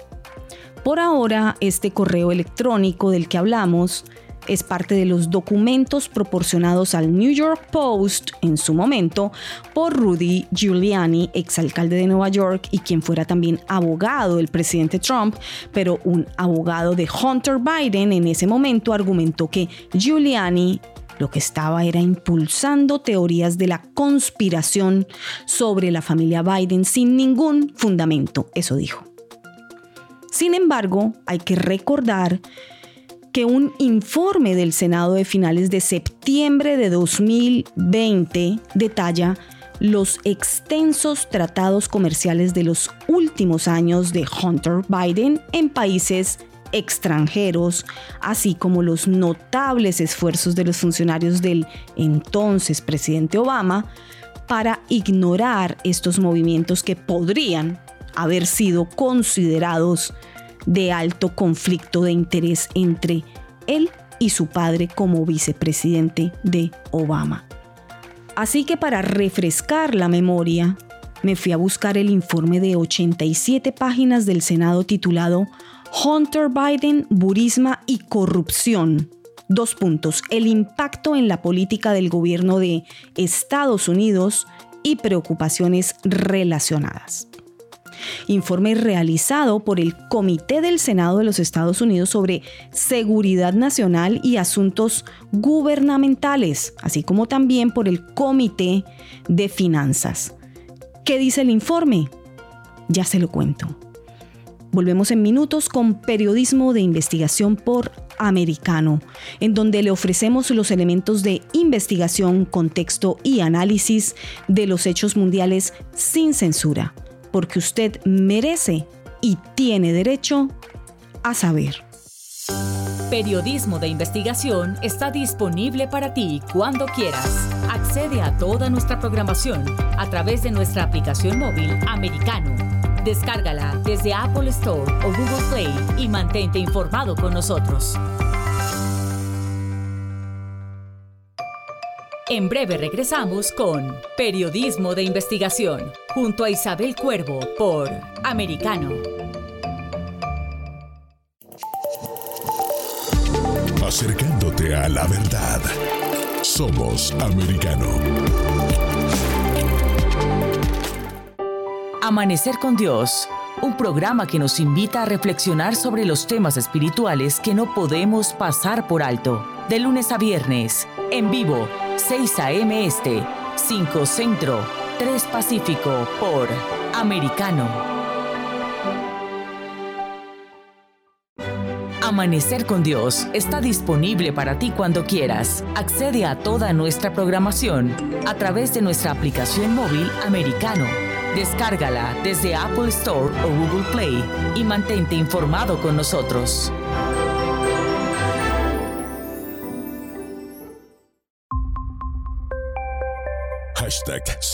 Por 0.83 0.99
ahora, 0.99 1.57
este 1.61 1.93
correo 1.93 2.33
electrónico 2.33 3.13
del 3.13 3.29
que 3.29 3.39
hablamos 3.39 4.05
es 4.49 4.63
parte 4.63 4.95
de 4.95 5.05
los 5.05 5.31
documentos 5.31 6.09
proporcionados 6.09 6.95
al 6.95 7.17
New 7.17 7.31
York 7.33 7.69
Post 7.71 8.31
en 8.43 8.57
su 8.57 8.75
momento 8.75 9.31
por 9.75 9.95
Rudy 9.95 10.47
Giuliani, 10.51 11.31
exalcalde 11.35 11.97
de 11.97 12.07
Nueva 12.07 12.29
York 12.29 12.69
y 12.71 12.79
quien 12.79 13.03
fuera 13.03 13.25
también 13.25 13.61
abogado 13.69 14.37
del 14.37 14.49
presidente 14.49 14.99
Trump, 14.99 15.37
pero 15.73 16.01
un 16.05 16.27
abogado 16.37 16.95
de 16.95 17.09
Hunter 17.23 17.59
Biden 17.59 18.13
en 18.13 18.27
ese 18.27 18.47
momento 18.47 18.93
argumentó 18.93 19.49
que 19.49 19.69
Giuliani 19.93 20.81
lo 21.19 21.31
que 21.31 21.39
estaba 21.39 21.85
era 21.85 22.01
impulsando 22.01 23.01
teorías 23.01 23.59
de 23.59 23.67
la 23.67 23.83
conspiración 23.95 25.07
sobre 25.47 25.91
la 25.91 26.01
familia 26.01 26.43
Biden 26.43 26.85
sin 26.85 27.17
ningún 27.17 27.73
fundamento, 27.77 28.49
eso 28.55 28.77
dijo. 28.77 29.05
Sin 30.31 30.55
embargo, 30.55 31.15
hay 31.27 31.39
que 31.39 31.57
recordar 31.57 32.41
que 33.39 33.45
un 33.45 33.73
informe 33.79 34.57
del 34.57 34.73
Senado 34.73 35.15
de 35.15 35.25
finales 35.25 35.71
de 35.71 35.81
septiembre 35.81 36.77
de 36.77 36.91
2020 36.91 38.59
detalla 38.75 39.37
los 39.79 40.19
extensos 40.25 41.31
tratados 41.31 41.89
comerciales 41.89 42.53
de 42.53 42.65
los 42.65 42.91
últimos 43.07 43.69
años 43.69 44.13
de 44.13 44.27
Hunter 44.43 44.81
Biden 44.89 45.41
en 45.53 45.71
países 45.71 46.41
extranjeros, 46.73 47.87
así 48.21 48.57
como 48.57 48.83
los 48.83 49.07
notables 49.07 50.01
esfuerzos 50.01 50.57
de 50.57 50.65
los 50.65 50.79
funcionarios 50.79 51.41
del 51.41 51.65
entonces 51.95 52.81
presidente 52.81 53.39
Obama 53.39 53.87
para 54.49 54.81
ignorar 54.89 55.77
estos 55.85 56.19
movimientos 56.19 56.83
que 56.83 56.97
podrían 56.97 57.79
haber 58.17 58.47
sido 58.47 58.89
considerados 58.89 60.13
de 60.67 60.93
alto 60.93 61.35
conflicto 61.35 62.03
de 62.03 62.13
interés 62.13 62.69
entre 62.75 63.25
él 63.67 63.91
y 64.19 64.31
su 64.31 64.47
padre 64.47 64.89
como 64.89 65.25
vicepresidente 65.25 66.33
de 66.43 66.71
Obama. 66.91 67.47
Así 68.37 68.65
que 68.65 68.77
para 68.77 69.03
refrescar 69.03 69.95
la 69.95 70.09
memoria, 70.09 70.77
me 71.23 71.37
fui 71.37 71.53
a 71.53 71.57
buscar 71.57 71.99
el 71.99 72.11
informe 72.11 72.61
de 72.61 72.77
87 72.77 73.73
páginas 73.73 74.27
del 74.27 74.43
Senado 74.43 74.85
titulado 74.85 75.49
Hunter 76.05 76.49
Biden, 76.49 77.07
Burisma 77.11 77.81
y 77.87 77.99
Corrupción. 77.99 79.11
Dos 79.49 79.75
puntos. 79.75 80.23
El 80.31 80.47
impacto 80.47 81.17
en 81.17 81.27
la 81.27 81.43
política 81.43 81.93
del 81.93 82.11
gobierno 82.11 82.59
de 82.59 82.85
Estados 83.17 83.89
Unidos 83.89 84.47
y 84.83 84.97
preocupaciones 84.97 85.97
relacionadas. 86.05 87.28
Informe 88.27 88.75
realizado 88.75 89.61
por 89.61 89.81
el 89.81 89.95
Comité 90.09 90.61
del 90.61 90.79
Senado 90.79 91.19
de 91.19 91.25
los 91.25 91.39
Estados 91.39 91.81
Unidos 91.81 92.11
sobre 92.11 92.43
Seguridad 92.71 93.53
Nacional 93.53 94.21
y 94.23 94.37
Asuntos 94.37 95.05
Gubernamentales, 95.33 96.75
así 96.81 97.03
como 97.03 97.27
también 97.27 97.71
por 97.71 97.89
el 97.89 98.05
Comité 98.15 98.85
de 99.29 99.49
Finanzas. 99.49 100.35
¿Qué 101.05 101.19
dice 101.19 101.43
el 101.43 101.51
informe? 101.51 102.09
Ya 102.89 103.05
se 103.05 103.19
lo 103.19 103.29
cuento. 103.29 103.77
Volvemos 104.71 105.11
en 105.11 105.23
minutos 105.23 105.69
con 105.69 106.01
periodismo 106.03 106.75
de 106.75 106.81
investigación 106.81 107.57
por 107.57 107.91
americano, 108.19 109.01
en 109.41 109.55
donde 109.55 109.83
le 109.83 109.91
ofrecemos 109.91 110.51
los 110.51 110.71
elementos 110.71 111.23
de 111.23 111.41
investigación, 111.53 112.45
contexto 112.45 113.17
y 113.23 113.41
análisis 113.41 114.15
de 114.47 114.67
los 114.67 114.87
hechos 114.87 115.17
mundiales 115.17 115.73
sin 115.95 116.35
censura 116.35 116.95
porque 117.39 117.61
usted 117.61 118.01
merece 118.05 118.85
y 119.21 119.39
tiene 119.55 119.93
derecho 119.93 120.49
a 121.23 121.35
saber. 121.35 121.85
Periodismo 123.11 123.79
de 123.79 123.87
investigación 123.87 124.77
está 124.83 125.13
disponible 125.13 125.87
para 125.87 126.15
ti 126.15 126.43
cuando 126.53 126.87
quieras. 126.87 127.49
Accede 127.71 128.23
a 128.23 128.37
toda 128.39 128.69
nuestra 128.71 128.99
programación 128.99 129.65
a 129.97 130.11
través 130.11 130.43
de 130.43 130.51
nuestra 130.51 130.83
aplicación 130.83 131.39
móvil 131.39 131.71
americano. 131.87 132.57
Descárgala 133.05 133.81
desde 133.85 134.13
Apple 134.13 134.51
Store 134.51 134.93
o 135.05 135.13
Google 135.13 135.49
Play 135.53 135.73
y 135.97 136.09
mantente 136.09 136.59
informado 136.59 137.15
con 137.15 137.35
nosotros. 137.35 137.95
En 142.31 142.51
breve 142.51 142.77
regresamos 142.77 143.53
con 143.53 143.97
Periodismo 144.19 144.95
de 144.95 145.03
Investigación, 145.03 145.91
junto 146.13 146.45
a 146.45 146.51
Isabel 146.51 146.95
Cuervo 146.95 147.41
por 147.57 147.89
Americano. 148.23 148.91
Acercándote 153.83 154.75
a 154.77 154.91
la 154.91 155.07
verdad. 155.07 155.63
Somos 156.43 157.13
Americano. 157.13 157.89
Amanecer 162.03 162.59
con 162.59 162.77
Dios, 162.77 163.27
un 163.63 163.75
programa 163.75 164.27
que 164.27 164.39
nos 164.39 164.61
invita 164.61 165.03
a 165.03 165.07
reflexionar 165.07 165.75
sobre 165.75 166.05
los 166.05 166.27
temas 166.27 166.59
espirituales 166.59 167.41
que 167.41 167.55
no 167.55 167.73
podemos 167.73 168.35
pasar 168.35 168.87
por 168.87 169.03
alto. 169.03 169.43
De 169.71 169.79
lunes 169.79 170.13
a 170.13 170.19
viernes, 170.19 170.87
en 171.11 171.31
vivo 171.31 171.67
6 172.09 172.39
a.m. 172.39 172.87
Este, 172.87 173.23
5 173.57 174.07
Centro, 174.07 174.65
3 174.99 175.25
Pacífico 175.25 176.09
por 176.19 176.49
Americano. 176.95 177.69
Amanecer 182.01 182.65
con 182.65 182.83
Dios 182.83 183.27
está 183.35 183.61
disponible 183.61 184.33
para 184.33 184.59
ti 184.59 184.71
cuando 184.75 185.05
quieras. 185.05 185.63
Accede 185.77 186.25
a 186.25 186.39
toda 186.39 186.73
nuestra 186.73 187.13
programación 187.13 187.95
a 188.27 188.33
través 188.37 188.73
de 188.73 188.81
nuestra 188.81 189.11
aplicación 189.11 189.75
móvil 189.75 190.11
americano. 190.27 190.87
Descárgala 191.35 192.17
desde 192.25 192.55
Apple 192.55 192.89
Store 192.89 193.31
o 193.45 193.49
Google 193.49 193.85
Play 193.93 194.25
y 194.55 194.65
mantente 194.65 195.15
informado 195.15 195.79
con 195.83 195.99
nosotros. 195.99 196.73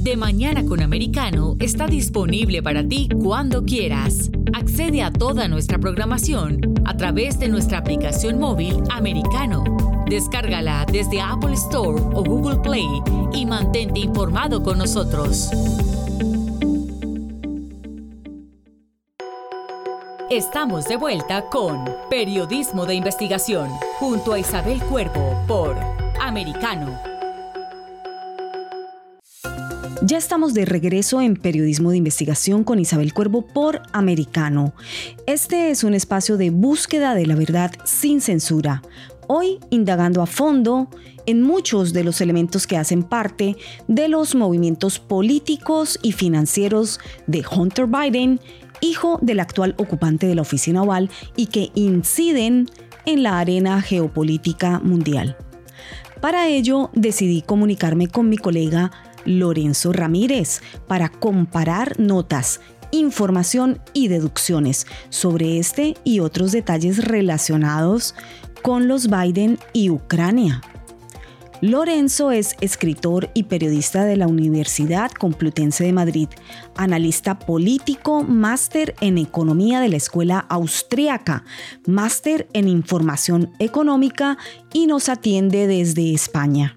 De 0.00 0.16
Mañana 0.16 0.64
con 0.64 0.80
Americano 0.80 1.56
está 1.60 1.86
disponible 1.86 2.62
para 2.62 2.82
ti 2.82 3.06
cuando 3.22 3.66
quieras. 3.66 4.30
Accede 4.54 5.02
a 5.02 5.12
toda 5.12 5.46
nuestra 5.46 5.78
programación 5.78 6.74
a 6.86 6.96
través 6.96 7.38
de 7.38 7.48
nuestra 7.48 7.78
aplicación 7.78 8.38
móvil 8.38 8.82
Americano. 8.90 9.62
Descárgala 10.08 10.86
desde 10.90 11.20
Apple 11.20 11.52
Store 11.52 12.02
o 12.14 12.24
Google 12.24 12.60
Play 12.60 12.88
y 13.34 13.44
mantente 13.44 14.00
informado 14.00 14.62
con 14.62 14.78
nosotros. 14.78 15.50
Estamos 20.30 20.88
de 20.88 20.96
vuelta 20.96 21.44
con 21.50 21.84
Periodismo 22.08 22.86
de 22.86 22.94
Investigación 22.94 23.68
junto 23.98 24.32
a 24.32 24.38
Isabel 24.38 24.80
Cuervo 24.84 25.44
por 25.46 25.76
Americano. 26.18 27.09
Ya 30.02 30.16
estamos 30.16 30.54
de 30.54 30.64
regreso 30.64 31.20
en 31.20 31.36
Periodismo 31.36 31.90
de 31.90 31.98
Investigación 31.98 32.64
con 32.64 32.78
Isabel 32.78 33.12
Cuervo 33.12 33.42
por 33.42 33.82
Americano. 33.92 34.72
Este 35.26 35.70
es 35.70 35.84
un 35.84 35.92
espacio 35.92 36.38
de 36.38 36.48
búsqueda 36.48 37.14
de 37.14 37.26
la 37.26 37.34
verdad 37.34 37.72
sin 37.84 38.22
censura. 38.22 38.82
Hoy 39.28 39.58
indagando 39.68 40.22
a 40.22 40.26
fondo 40.26 40.88
en 41.26 41.42
muchos 41.42 41.92
de 41.92 42.02
los 42.02 42.22
elementos 42.22 42.66
que 42.66 42.78
hacen 42.78 43.02
parte 43.02 43.56
de 43.88 44.08
los 44.08 44.34
movimientos 44.34 44.98
políticos 44.98 45.98
y 46.02 46.12
financieros 46.12 46.98
de 47.26 47.44
Hunter 47.54 47.86
Biden 47.86 48.40
hijo 48.80 49.18
del 49.20 49.40
actual 49.40 49.74
ocupante 49.76 50.26
de 50.26 50.34
la 50.34 50.42
oficina 50.42 50.82
oval 50.82 51.10
y 51.36 51.46
que 51.46 51.70
inciden 51.74 52.70
en 53.04 53.22
la 53.22 53.38
arena 53.38 53.82
geopolítica 53.82 54.78
mundial. 54.78 55.36
Para 56.20 56.48
ello 56.48 56.90
decidí 56.94 57.42
comunicarme 57.42 58.08
con 58.08 58.28
mi 58.28 58.36
colega 58.36 58.90
Lorenzo 59.24 59.92
Ramírez 59.92 60.62
para 60.86 61.08
comparar 61.08 61.98
notas, 61.98 62.60
información 62.90 63.80
y 63.92 64.08
deducciones 64.08 64.86
sobre 65.08 65.58
este 65.58 65.94
y 66.04 66.20
otros 66.20 66.52
detalles 66.52 67.04
relacionados 67.04 68.14
con 68.62 68.88
los 68.88 69.08
Biden 69.08 69.58
y 69.72 69.90
Ucrania. 69.90 70.60
Lorenzo 71.62 72.30
es 72.30 72.56
escritor 72.62 73.28
y 73.34 73.42
periodista 73.42 74.06
de 74.06 74.16
la 74.16 74.26
Universidad 74.26 75.10
Complutense 75.10 75.84
de 75.84 75.92
Madrid, 75.92 76.28
analista 76.74 77.38
político, 77.38 78.22
máster 78.22 78.94
en 79.02 79.18
economía 79.18 79.80
de 79.80 79.90
la 79.90 79.98
Escuela 79.98 80.38
Austriaca, 80.48 81.44
máster 81.86 82.48
en 82.54 82.66
información 82.66 83.52
económica 83.58 84.38
y 84.72 84.86
nos 84.86 85.10
atiende 85.10 85.66
desde 85.66 86.14
España. 86.14 86.76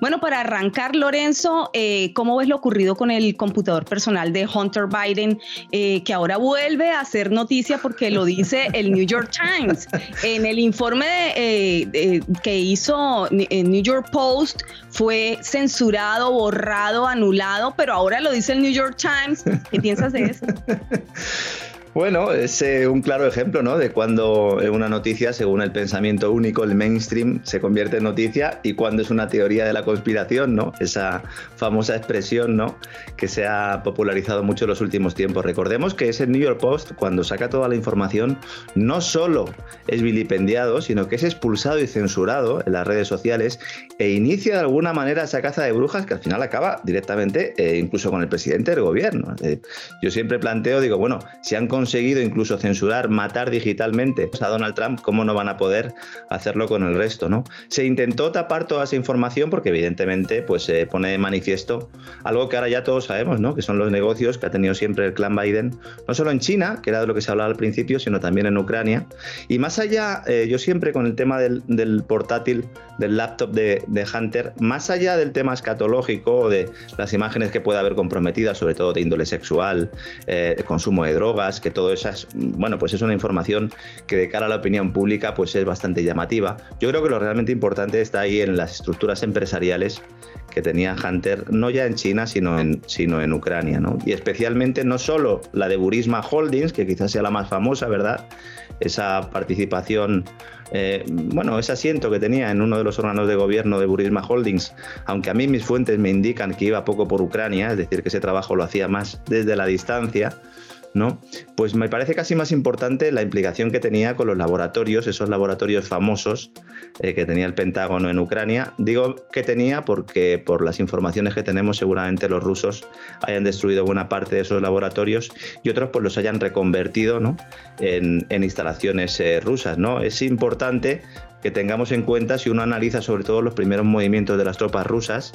Bueno, 0.00 0.20
para 0.20 0.40
arrancar, 0.40 0.94
Lorenzo, 0.96 1.70
eh, 1.72 2.12
¿cómo 2.14 2.36
ves 2.36 2.48
lo 2.48 2.56
ocurrido 2.56 2.96
con 2.96 3.10
el 3.10 3.36
computador 3.36 3.84
personal 3.84 4.32
de 4.32 4.46
Hunter 4.46 4.84
Biden, 4.86 5.40
eh, 5.72 6.02
que 6.04 6.12
ahora 6.12 6.36
vuelve 6.36 6.90
a 6.90 7.00
hacer 7.00 7.30
noticia 7.30 7.78
porque 7.78 8.10
lo 8.10 8.24
dice 8.24 8.68
el 8.72 8.92
New 8.92 9.04
York 9.04 9.30
Times? 9.30 9.88
En 10.22 10.46
el 10.46 10.58
informe 10.58 11.32
eh, 11.36 12.20
que 12.42 12.58
hizo 12.58 13.28
el 13.30 13.70
New 13.70 13.82
York 13.82 14.10
Post 14.10 14.62
fue 14.90 15.38
censurado, 15.42 16.32
borrado, 16.32 17.06
anulado, 17.06 17.74
pero 17.76 17.94
ahora 17.94 18.20
lo 18.20 18.32
dice 18.32 18.52
el 18.52 18.62
New 18.62 18.72
York 18.72 18.96
Times. 18.96 19.44
¿Qué 19.70 19.80
piensas 19.80 20.12
de 20.12 20.24
eso? 20.24 20.46
Bueno, 21.92 22.30
es 22.30 22.62
eh, 22.62 22.86
un 22.86 23.02
claro 23.02 23.26
ejemplo 23.26 23.64
¿no? 23.64 23.76
de 23.76 23.90
cuando 23.90 24.60
una 24.72 24.88
noticia, 24.88 25.32
según 25.32 25.60
el 25.60 25.72
pensamiento 25.72 26.30
único, 26.30 26.62
el 26.62 26.76
mainstream, 26.76 27.40
se 27.42 27.60
convierte 27.60 27.96
en 27.96 28.04
noticia 28.04 28.60
y 28.62 28.74
cuando 28.74 29.02
es 29.02 29.10
una 29.10 29.26
teoría 29.26 29.64
de 29.64 29.72
la 29.72 29.82
conspiración, 29.82 30.54
¿no? 30.54 30.72
esa 30.78 31.24
famosa 31.56 31.96
expresión 31.96 32.56
¿no? 32.56 32.76
que 33.16 33.26
se 33.26 33.44
ha 33.44 33.82
popularizado 33.82 34.44
mucho 34.44 34.66
en 34.66 34.70
los 34.70 34.80
últimos 34.80 35.16
tiempos. 35.16 35.44
Recordemos 35.44 35.94
que 35.94 36.08
ese 36.08 36.28
New 36.28 36.40
York 36.40 36.60
Post, 36.60 36.92
cuando 36.94 37.24
saca 37.24 37.50
toda 37.50 37.66
la 37.66 37.74
información, 37.74 38.38
no 38.76 39.00
solo 39.00 39.46
es 39.88 40.00
vilipendiado, 40.00 40.82
sino 40.82 41.08
que 41.08 41.16
es 41.16 41.24
expulsado 41.24 41.80
y 41.80 41.88
censurado 41.88 42.62
en 42.64 42.72
las 42.72 42.86
redes 42.86 43.08
sociales 43.08 43.58
e 43.98 44.10
inicia 44.10 44.54
de 44.54 44.60
alguna 44.60 44.92
manera 44.92 45.24
esa 45.24 45.42
caza 45.42 45.64
de 45.64 45.72
brujas 45.72 46.06
que 46.06 46.14
al 46.14 46.20
final 46.20 46.40
acaba 46.40 46.80
directamente 46.84 47.52
eh, 47.56 47.78
incluso 47.78 48.12
con 48.12 48.22
el 48.22 48.28
presidente 48.28 48.70
del 48.70 48.82
gobierno. 48.82 49.34
Eh, 49.42 49.60
yo 50.02 50.12
siempre 50.12 50.38
planteo, 50.38 50.80
digo, 50.80 50.96
bueno, 50.96 51.18
si 51.42 51.56
han 51.56 51.66
conseguido 51.80 52.20
incluso 52.20 52.58
censurar, 52.58 53.08
matar 53.08 53.48
digitalmente 53.48 54.30
a 54.38 54.48
Donald 54.48 54.74
Trump, 54.74 55.00
¿cómo 55.00 55.24
no 55.24 55.32
van 55.32 55.48
a 55.48 55.56
poder 55.56 55.94
hacerlo 56.28 56.68
con 56.68 56.82
el 56.82 56.94
resto? 56.94 57.30
¿no? 57.30 57.42
Se 57.68 57.86
intentó 57.86 58.32
tapar 58.32 58.66
toda 58.66 58.84
esa 58.84 58.96
información 58.96 59.48
porque 59.48 59.70
evidentemente 59.70 60.42
pues, 60.42 60.64
se 60.64 60.84
pone 60.84 61.08
de 61.08 61.16
manifiesto 61.16 61.88
algo 62.22 62.50
que 62.50 62.56
ahora 62.56 62.68
ya 62.68 62.84
todos 62.84 63.06
sabemos, 63.06 63.40
¿no? 63.40 63.54
que 63.54 63.62
son 63.62 63.78
los 63.78 63.90
negocios 63.90 64.36
que 64.36 64.44
ha 64.44 64.50
tenido 64.50 64.74
siempre 64.74 65.06
el 65.06 65.14
clan 65.14 65.34
Biden, 65.34 65.74
no 66.06 66.12
solo 66.12 66.30
en 66.30 66.40
China, 66.40 66.80
que 66.82 66.90
era 66.90 67.00
de 67.00 67.06
lo 67.06 67.14
que 67.14 67.22
se 67.22 67.30
hablaba 67.30 67.48
al 67.48 67.56
principio, 67.56 67.98
sino 67.98 68.20
también 68.20 68.46
en 68.46 68.58
Ucrania. 68.58 69.06
Y 69.48 69.58
más 69.58 69.78
allá, 69.78 70.22
eh, 70.26 70.48
yo 70.50 70.58
siempre 70.58 70.92
con 70.92 71.06
el 71.06 71.14
tema 71.14 71.40
del, 71.40 72.04
portátil, 72.06 72.68
del 72.98 73.16
laptop 73.16 73.52
de, 73.52 74.06
Hunter, 74.14 74.52
más 74.60 74.90
allá 74.90 75.16
del 75.16 75.32
tema 75.32 75.54
escatológico 75.54 76.40
o 76.40 76.50
de 76.50 76.68
las 76.98 77.14
imágenes 77.14 77.50
que 77.50 77.62
pueda 77.62 77.80
haber 77.80 77.94
comprometidas, 77.94 78.58
sobre 78.58 78.74
todo 78.74 78.92
de 78.92 79.00
índole 79.00 79.24
sexual, 79.24 79.90
eh, 80.26 80.62
consumo 80.66 81.04
de 81.04 81.14
drogas, 81.14 81.60
que 81.60 81.69
todo 81.70 81.92
eso 81.92 82.08
es, 82.08 82.28
bueno, 82.34 82.78
pues 82.78 82.92
es 82.94 83.02
una 83.02 83.12
información 83.12 83.72
que 84.06 84.16
de 84.16 84.28
cara 84.28 84.46
a 84.46 84.48
la 84.48 84.56
opinión 84.56 84.92
pública 84.92 85.34
pues 85.34 85.54
es 85.54 85.64
bastante 85.64 86.02
llamativa. 86.02 86.56
Yo 86.80 86.88
creo 86.90 87.02
que 87.02 87.10
lo 87.10 87.18
realmente 87.18 87.52
importante 87.52 88.00
está 88.00 88.20
ahí 88.20 88.40
en 88.40 88.56
las 88.56 88.76
estructuras 88.76 89.22
empresariales 89.22 90.02
que 90.50 90.62
tenía 90.62 90.96
Hunter, 91.02 91.50
no 91.52 91.70
ya 91.70 91.86
en 91.86 91.94
China, 91.94 92.26
sino 92.26 92.58
en, 92.58 92.82
sino 92.86 93.22
en 93.22 93.32
Ucrania, 93.32 93.80
¿no? 93.80 93.98
Y 94.04 94.12
especialmente 94.12 94.84
no 94.84 94.98
solo 94.98 95.40
la 95.52 95.68
de 95.68 95.76
Burisma 95.76 96.20
Holdings, 96.20 96.72
que 96.72 96.86
quizás 96.86 97.12
sea 97.12 97.22
la 97.22 97.30
más 97.30 97.48
famosa, 97.48 97.86
¿verdad? 97.88 98.26
Esa 98.80 99.30
participación, 99.30 100.24
eh, 100.72 101.04
bueno, 101.08 101.58
ese 101.58 101.72
asiento 101.72 102.10
que 102.10 102.18
tenía 102.18 102.50
en 102.50 102.60
uno 102.60 102.78
de 102.78 102.84
los 102.84 102.98
órganos 102.98 103.28
de 103.28 103.36
gobierno 103.36 103.78
de 103.78 103.86
Burisma 103.86 104.22
Holdings, 104.26 104.74
aunque 105.06 105.30
a 105.30 105.34
mí 105.34 105.46
mis 105.46 105.64
fuentes 105.64 105.98
me 105.98 106.10
indican 106.10 106.54
que 106.54 106.66
iba 106.66 106.84
poco 106.84 107.06
por 107.06 107.22
Ucrania, 107.22 107.70
es 107.70 107.78
decir, 107.78 108.02
que 108.02 108.08
ese 108.08 108.20
trabajo 108.20 108.56
lo 108.56 108.64
hacía 108.64 108.88
más 108.88 109.20
desde 109.26 109.56
la 109.56 109.66
distancia, 109.66 110.34
¿no? 110.94 111.20
Pues 111.56 111.74
me 111.74 111.88
parece 111.88 112.14
casi 112.14 112.34
más 112.34 112.52
importante 112.52 113.12
la 113.12 113.22
implicación 113.22 113.70
que 113.70 113.80
tenía 113.80 114.16
con 114.16 114.26
los 114.26 114.36
laboratorios, 114.36 115.06
esos 115.06 115.28
laboratorios 115.28 115.88
famosos 115.88 116.52
eh, 117.00 117.14
que 117.14 117.24
tenía 117.26 117.46
el 117.46 117.54
Pentágono 117.54 118.10
en 118.10 118.18
Ucrania. 118.18 118.74
Digo 118.78 119.16
que 119.32 119.42
tenía 119.42 119.84
porque 119.84 120.38
por 120.38 120.64
las 120.64 120.80
informaciones 120.80 121.34
que 121.34 121.42
tenemos 121.42 121.76
seguramente 121.76 122.28
los 122.28 122.42
rusos 122.42 122.84
hayan 123.22 123.44
destruido 123.44 123.84
buena 123.84 124.08
parte 124.08 124.36
de 124.36 124.42
esos 124.42 124.60
laboratorios 124.60 125.30
y 125.62 125.70
otros 125.70 125.90
pues 125.92 126.02
los 126.02 126.18
hayan 126.18 126.40
reconvertido 126.40 127.20
en, 127.78 128.26
instalaciones 128.30 129.18
eh, 129.20 129.40
rusas. 129.40 129.78
¿no? 129.78 130.00
Es 130.00 130.22
importante 130.22 131.02
que 131.42 131.50
tengamos 131.50 131.92
en 131.92 132.02
cuenta 132.02 132.38
si 132.38 132.50
uno 132.50 132.62
analiza 132.62 133.00
sobre 133.02 133.24
todo 133.24 133.42
los 133.42 133.54
primeros 133.54 133.86
movimientos 133.86 134.36
de 134.36 134.44
las 134.44 134.58
tropas 134.58 134.86
rusas, 134.86 135.32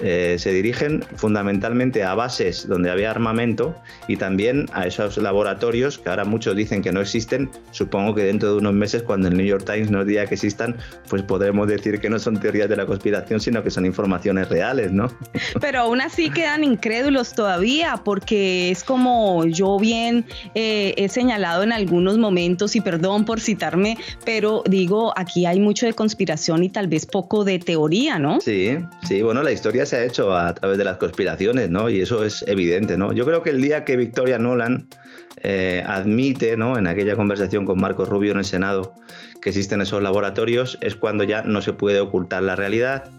eh, 0.00 0.36
se 0.38 0.52
dirigen 0.52 1.04
fundamentalmente 1.16 2.02
a 2.02 2.14
bases 2.14 2.66
donde 2.66 2.90
había 2.90 3.10
armamento 3.10 3.74
y 4.08 4.16
también 4.16 4.66
a 4.72 4.86
esos 4.86 5.16
laboratorios 5.16 5.98
que 5.98 6.08
ahora 6.08 6.24
muchos 6.24 6.56
dicen 6.56 6.82
que 6.82 6.92
no 6.92 7.00
existen. 7.00 7.50
Supongo 7.70 8.14
que 8.14 8.24
dentro 8.24 8.52
de 8.52 8.58
unos 8.58 8.74
meses, 8.74 9.02
cuando 9.02 9.28
el 9.28 9.36
New 9.36 9.46
York 9.46 9.64
Times 9.64 9.90
nos 9.90 10.06
diga 10.06 10.26
que 10.26 10.34
existan, 10.34 10.76
pues 11.08 11.22
podremos 11.22 11.68
decir 11.68 12.00
que 12.00 12.08
no 12.10 12.18
son 12.18 12.40
teorías 12.40 12.68
de 12.68 12.76
la 12.76 12.86
conspiración, 12.86 13.40
sino 13.40 13.62
que 13.62 13.70
son 13.70 13.86
informaciones 13.86 14.48
reales, 14.48 14.92
¿no? 14.92 15.12
Pero 15.60 15.80
aún 15.80 16.00
así 16.00 16.30
quedan 16.30 16.64
incrédulos 16.64 17.32
todavía, 17.34 18.00
porque 18.04 18.70
es 18.70 18.84
como 18.84 19.44
yo 19.46 19.78
bien 19.78 20.24
eh, 20.54 20.94
he 20.96 21.08
señalado 21.08 21.62
en 21.62 21.72
algunos 21.72 22.18
momentos, 22.18 22.76
y 22.76 22.80
perdón 22.80 23.24
por 23.24 23.40
citarme, 23.40 23.96
pero 24.24 24.62
digo, 24.66 25.12
aquí 25.16 25.46
hay 25.46 25.60
mucho 25.60 25.86
de 25.86 25.92
conspiración 25.92 26.64
y 26.64 26.68
tal 26.68 26.88
vez 26.88 27.06
poco 27.06 27.44
de 27.44 27.58
teoría, 27.58 28.18
¿no? 28.18 28.40
Sí, 28.40 28.78
sí, 29.06 29.22
bueno, 29.22 29.42
la 29.42 29.52
historia 29.52 29.81
se 29.86 29.96
ha 29.96 30.04
hecho 30.04 30.36
a 30.36 30.54
través 30.54 30.78
de 30.78 30.84
las 30.84 30.96
conspiraciones, 30.96 31.70
¿no? 31.70 31.88
Y 31.88 32.00
eso 32.00 32.24
es 32.24 32.44
evidente, 32.46 32.96
¿no? 32.96 33.12
Yo 33.12 33.24
creo 33.24 33.42
que 33.42 33.50
el 33.50 33.60
día 33.60 33.84
que 33.84 33.96
Victoria 33.96 34.38
Nolan 34.38 34.86
eh, 35.36 35.82
admite, 35.86 36.56
¿no? 36.56 36.78
En 36.78 36.86
aquella 36.86 37.16
conversación 37.16 37.64
con 37.64 37.80
Marco 37.80 38.04
Rubio 38.04 38.32
en 38.32 38.38
el 38.38 38.44
Senado, 38.44 38.94
que 39.40 39.48
existen 39.48 39.80
esos 39.80 40.02
laboratorios, 40.02 40.78
es 40.80 40.94
cuando 40.94 41.24
ya 41.24 41.42
no 41.42 41.62
se 41.62 41.72
puede 41.72 42.00
ocultar 42.00 42.42
la 42.42 42.54
realidad. 42.54 43.10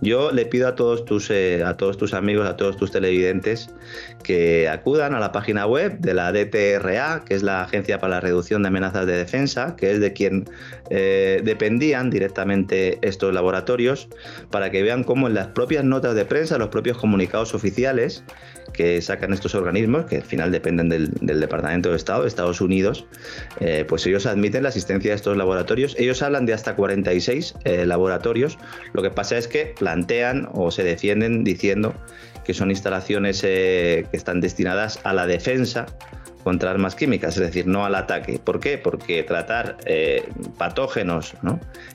Yo 0.00 0.30
le 0.30 0.46
pido 0.46 0.68
a 0.68 0.74
todos 0.74 1.04
tus, 1.04 1.30
eh, 1.30 1.62
a 1.64 1.76
todos 1.76 1.98
tus 1.98 2.14
amigos, 2.14 2.48
a 2.48 2.56
todos 2.56 2.76
tus 2.76 2.90
televidentes, 2.90 3.70
que 4.22 4.68
acudan 4.68 5.14
a 5.14 5.20
la 5.20 5.32
página 5.32 5.66
web 5.66 5.98
de 5.98 6.14
la 6.14 6.32
DTRA, 6.32 7.24
que 7.26 7.34
es 7.34 7.42
la 7.42 7.62
Agencia 7.62 7.98
para 7.98 8.14
la 8.14 8.20
Reducción 8.20 8.62
de 8.62 8.68
Amenazas 8.68 9.06
de 9.06 9.16
Defensa, 9.16 9.76
que 9.76 9.90
es 9.92 10.00
de 10.00 10.12
quien 10.12 10.48
eh, 10.88 11.42
dependían 11.44 12.10
directamente 12.10 12.98
estos 13.02 13.34
laboratorios, 13.34 14.08
para 14.50 14.70
que 14.70 14.82
vean 14.82 15.04
cómo 15.04 15.26
en 15.26 15.34
las 15.34 15.48
propias 15.48 15.84
notas 15.84 16.14
de 16.14 16.24
prensa, 16.24 16.56
los 16.56 16.68
propios 16.68 16.96
comunicados 16.96 17.54
oficiales 17.54 18.24
que 18.76 19.00
sacan 19.02 19.32
estos 19.32 19.54
organismos, 19.54 20.06
que 20.06 20.16
al 20.16 20.22
final 20.22 20.52
dependen 20.52 20.88
del, 20.88 21.10
Departamento 21.20 21.90
de 21.90 21.96
Estado 21.96 22.22
de 22.22 22.28
Estados 22.28 22.60
Unidos, 22.60 23.06
eh, 23.60 23.84
pues 23.88 24.06
ellos 24.06 24.26
admiten 24.26 24.62
la 24.62 24.68
existencia 24.68 25.10
de 25.10 25.16
estos 25.16 25.36
laboratorios. 25.36 25.96
Ellos 25.98 26.22
hablan 26.22 26.46
de 26.46 26.54
hasta 26.54 26.76
46 26.76 27.54
eh, 27.64 27.86
laboratorios. 27.86 28.58
Lo 28.92 29.02
que 29.02 29.10
pasa 29.10 29.36
es 29.36 29.48
que 29.48 29.74
plantean 29.78 30.48
o 30.52 30.70
se 30.70 30.84
defienden 30.84 31.44
diciendo 31.44 31.94
que 32.44 32.54
son 32.54 32.70
instalaciones 32.70 33.40
que 33.42 34.06
están 34.12 34.40
destinadas 34.40 35.00
a 35.02 35.12
la 35.12 35.26
defensa 35.26 35.86
contra 36.46 36.70
armas 36.70 36.94
químicas, 36.94 37.34
es 37.34 37.40
decir, 37.40 37.66
no 37.66 37.84
al 37.84 37.96
ataque. 37.96 38.38
¿Por 38.38 38.60
qué? 38.60 38.78
Porque 38.78 39.24
tratar 39.24 39.78
eh, 39.84 40.22
patógenos 40.56 41.34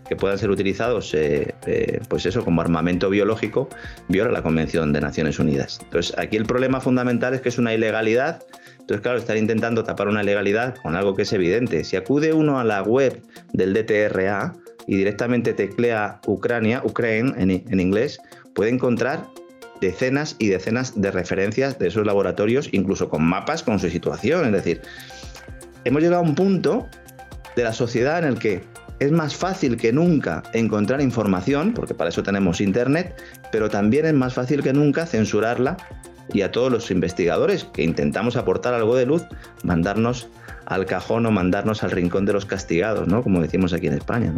que 0.09 0.17
puedan 0.17 0.37
ser 0.37 0.49
utilizados, 0.49 1.13
eh, 1.13 1.55
eh, 1.65 2.01
pues 2.09 2.25
eso, 2.25 2.43
como 2.43 2.59
armamento 2.59 3.09
biológico, 3.09 3.69
viola 4.09 4.29
la 4.29 4.43
Convención 4.43 4.91
de 4.91 4.99
Naciones 4.99 5.39
Unidas. 5.39 5.79
Entonces, 5.81 6.13
aquí 6.17 6.35
el 6.35 6.45
problema 6.45 6.81
fundamental 6.81 7.33
es 7.33 7.39
que 7.39 7.47
es 7.47 7.59
una 7.59 7.73
ilegalidad. 7.73 8.43
Entonces, 8.73 8.99
claro, 8.99 9.19
estar 9.19 9.37
intentando 9.37 9.85
tapar 9.85 10.09
una 10.09 10.21
ilegalidad 10.21 10.75
con 10.83 10.97
algo 10.97 11.15
que 11.15 11.21
es 11.21 11.31
evidente. 11.31 11.85
Si 11.85 11.95
acude 11.95 12.33
uno 12.33 12.59
a 12.59 12.65
la 12.65 12.83
web 12.83 13.21
del 13.53 13.73
DTRA 13.73 14.53
y 14.85 14.97
directamente 14.97 15.53
teclea 15.53 16.19
Ucrania, 16.27 16.81
Ukraine 16.83 17.31
en, 17.37 17.51
en 17.51 17.79
inglés, 17.79 18.19
puede 18.53 18.71
encontrar 18.71 19.23
decenas 19.81 20.35
y 20.39 20.47
decenas 20.47 21.01
de 21.01 21.11
referencias 21.11 21.77
de 21.77 21.87
esos 21.87 22.05
laboratorios, 22.05 22.69
incluso 22.71 23.09
con 23.09 23.23
mapas 23.23 23.63
con 23.63 23.79
su 23.79 23.89
situación. 23.89 24.45
Es 24.45 24.51
decir, 24.51 24.81
hemos 25.83 26.01
llegado 26.01 26.21
a 26.21 26.25
un 26.25 26.35
punto 26.35 26.87
de 27.55 27.63
la 27.63 27.73
sociedad 27.73 28.19
en 28.19 28.25
el 28.25 28.39
que 28.39 28.63
es 28.99 29.11
más 29.11 29.35
fácil 29.35 29.77
que 29.77 29.91
nunca 29.91 30.43
encontrar 30.53 31.01
información, 31.01 31.73
porque 31.73 31.95
para 31.95 32.11
eso 32.11 32.21
tenemos 32.21 32.61
Internet, 32.61 33.19
pero 33.51 33.69
también 33.69 34.05
es 34.05 34.13
más 34.13 34.35
fácil 34.35 34.61
que 34.61 34.71
nunca 34.71 35.07
censurarla 35.07 35.77
y 36.31 36.43
a 36.43 36.51
todos 36.51 36.71
los 36.71 36.91
investigadores 36.91 37.65
que 37.65 37.83
intentamos 37.83 38.35
aportar 38.35 38.75
algo 38.75 38.95
de 38.95 39.07
luz, 39.07 39.25
mandarnos 39.63 40.29
al 40.67 40.85
cajón 40.85 41.25
o 41.25 41.31
mandarnos 41.31 41.83
al 41.83 41.91
rincón 41.91 42.25
de 42.25 42.33
los 42.33 42.45
castigados, 42.45 43.07
¿no? 43.07 43.23
Como 43.23 43.41
decimos 43.41 43.73
aquí 43.73 43.87
en 43.87 43.93
España. 43.93 44.33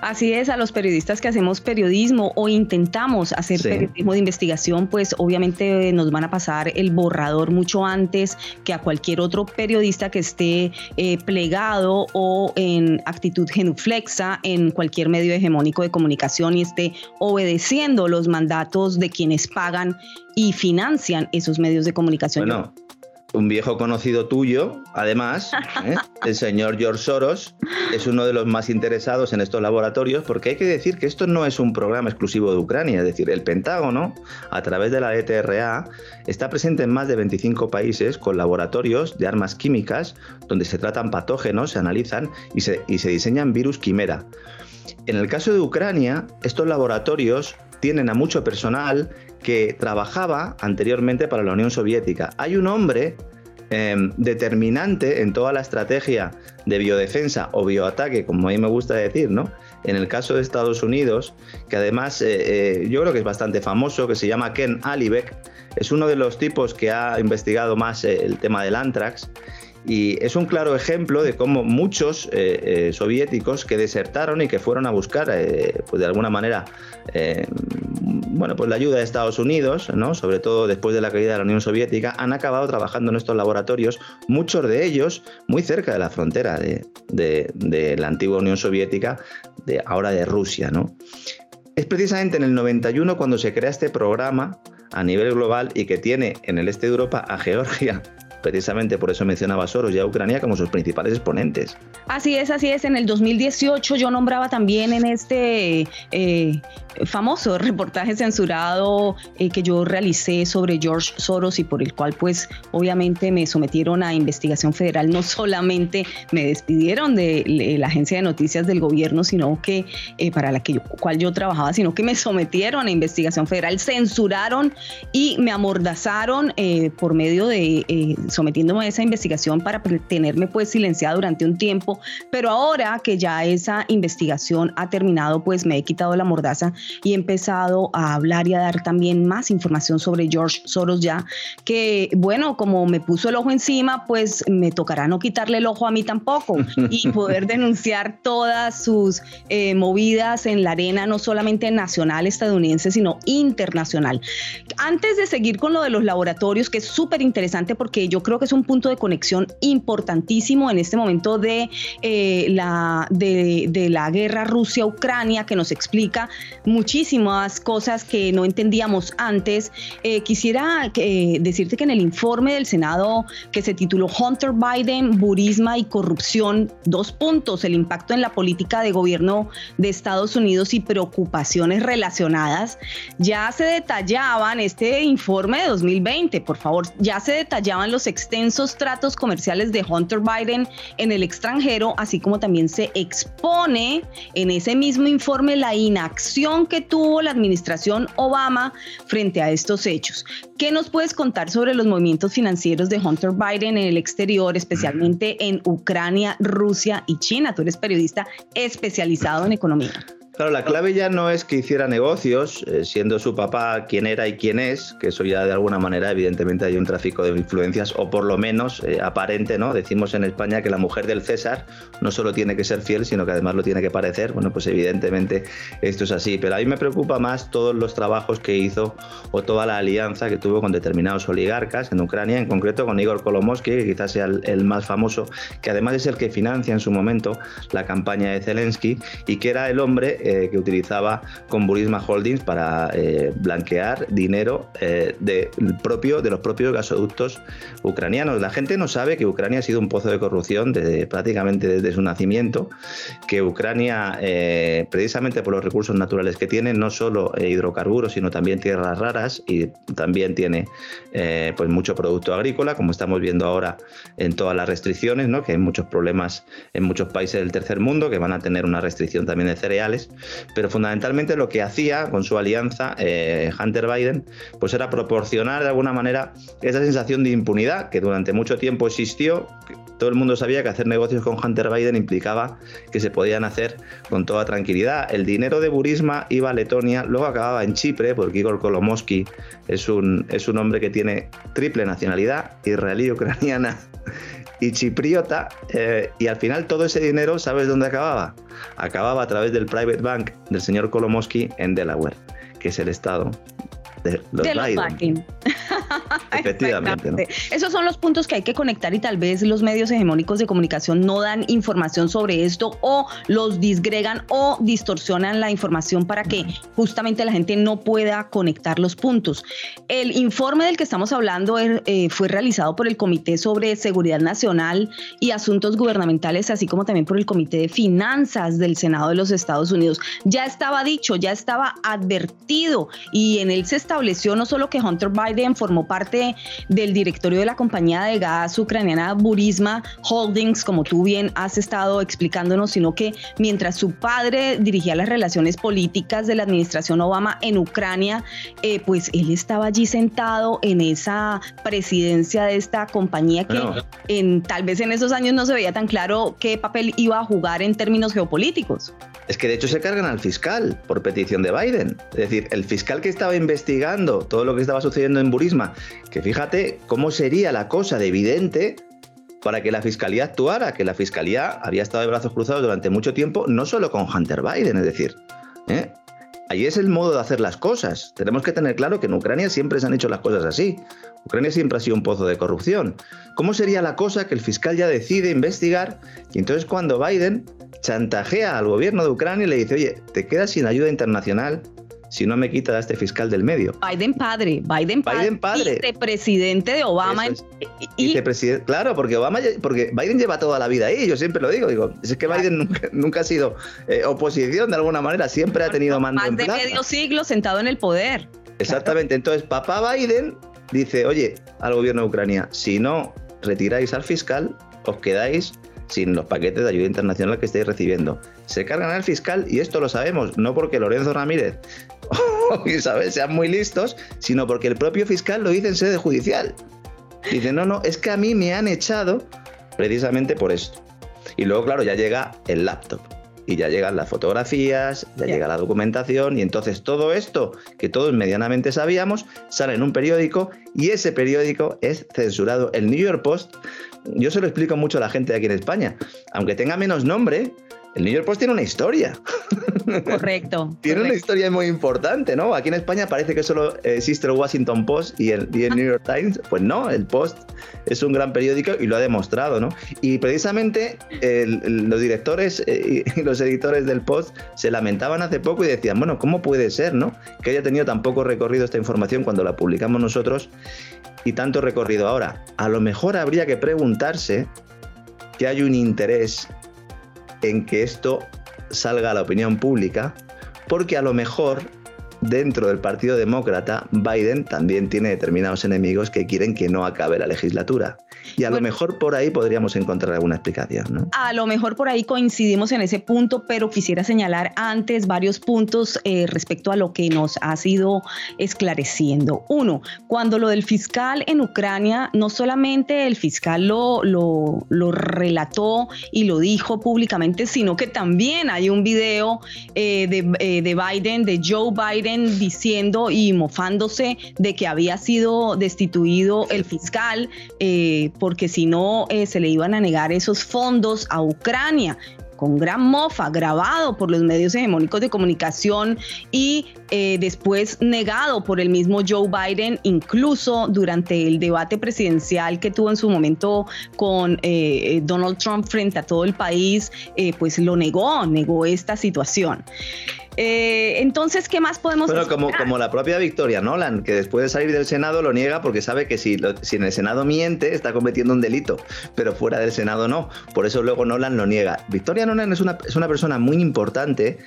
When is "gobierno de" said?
178.92-179.88, 388.66-389.10, 411.74-412.08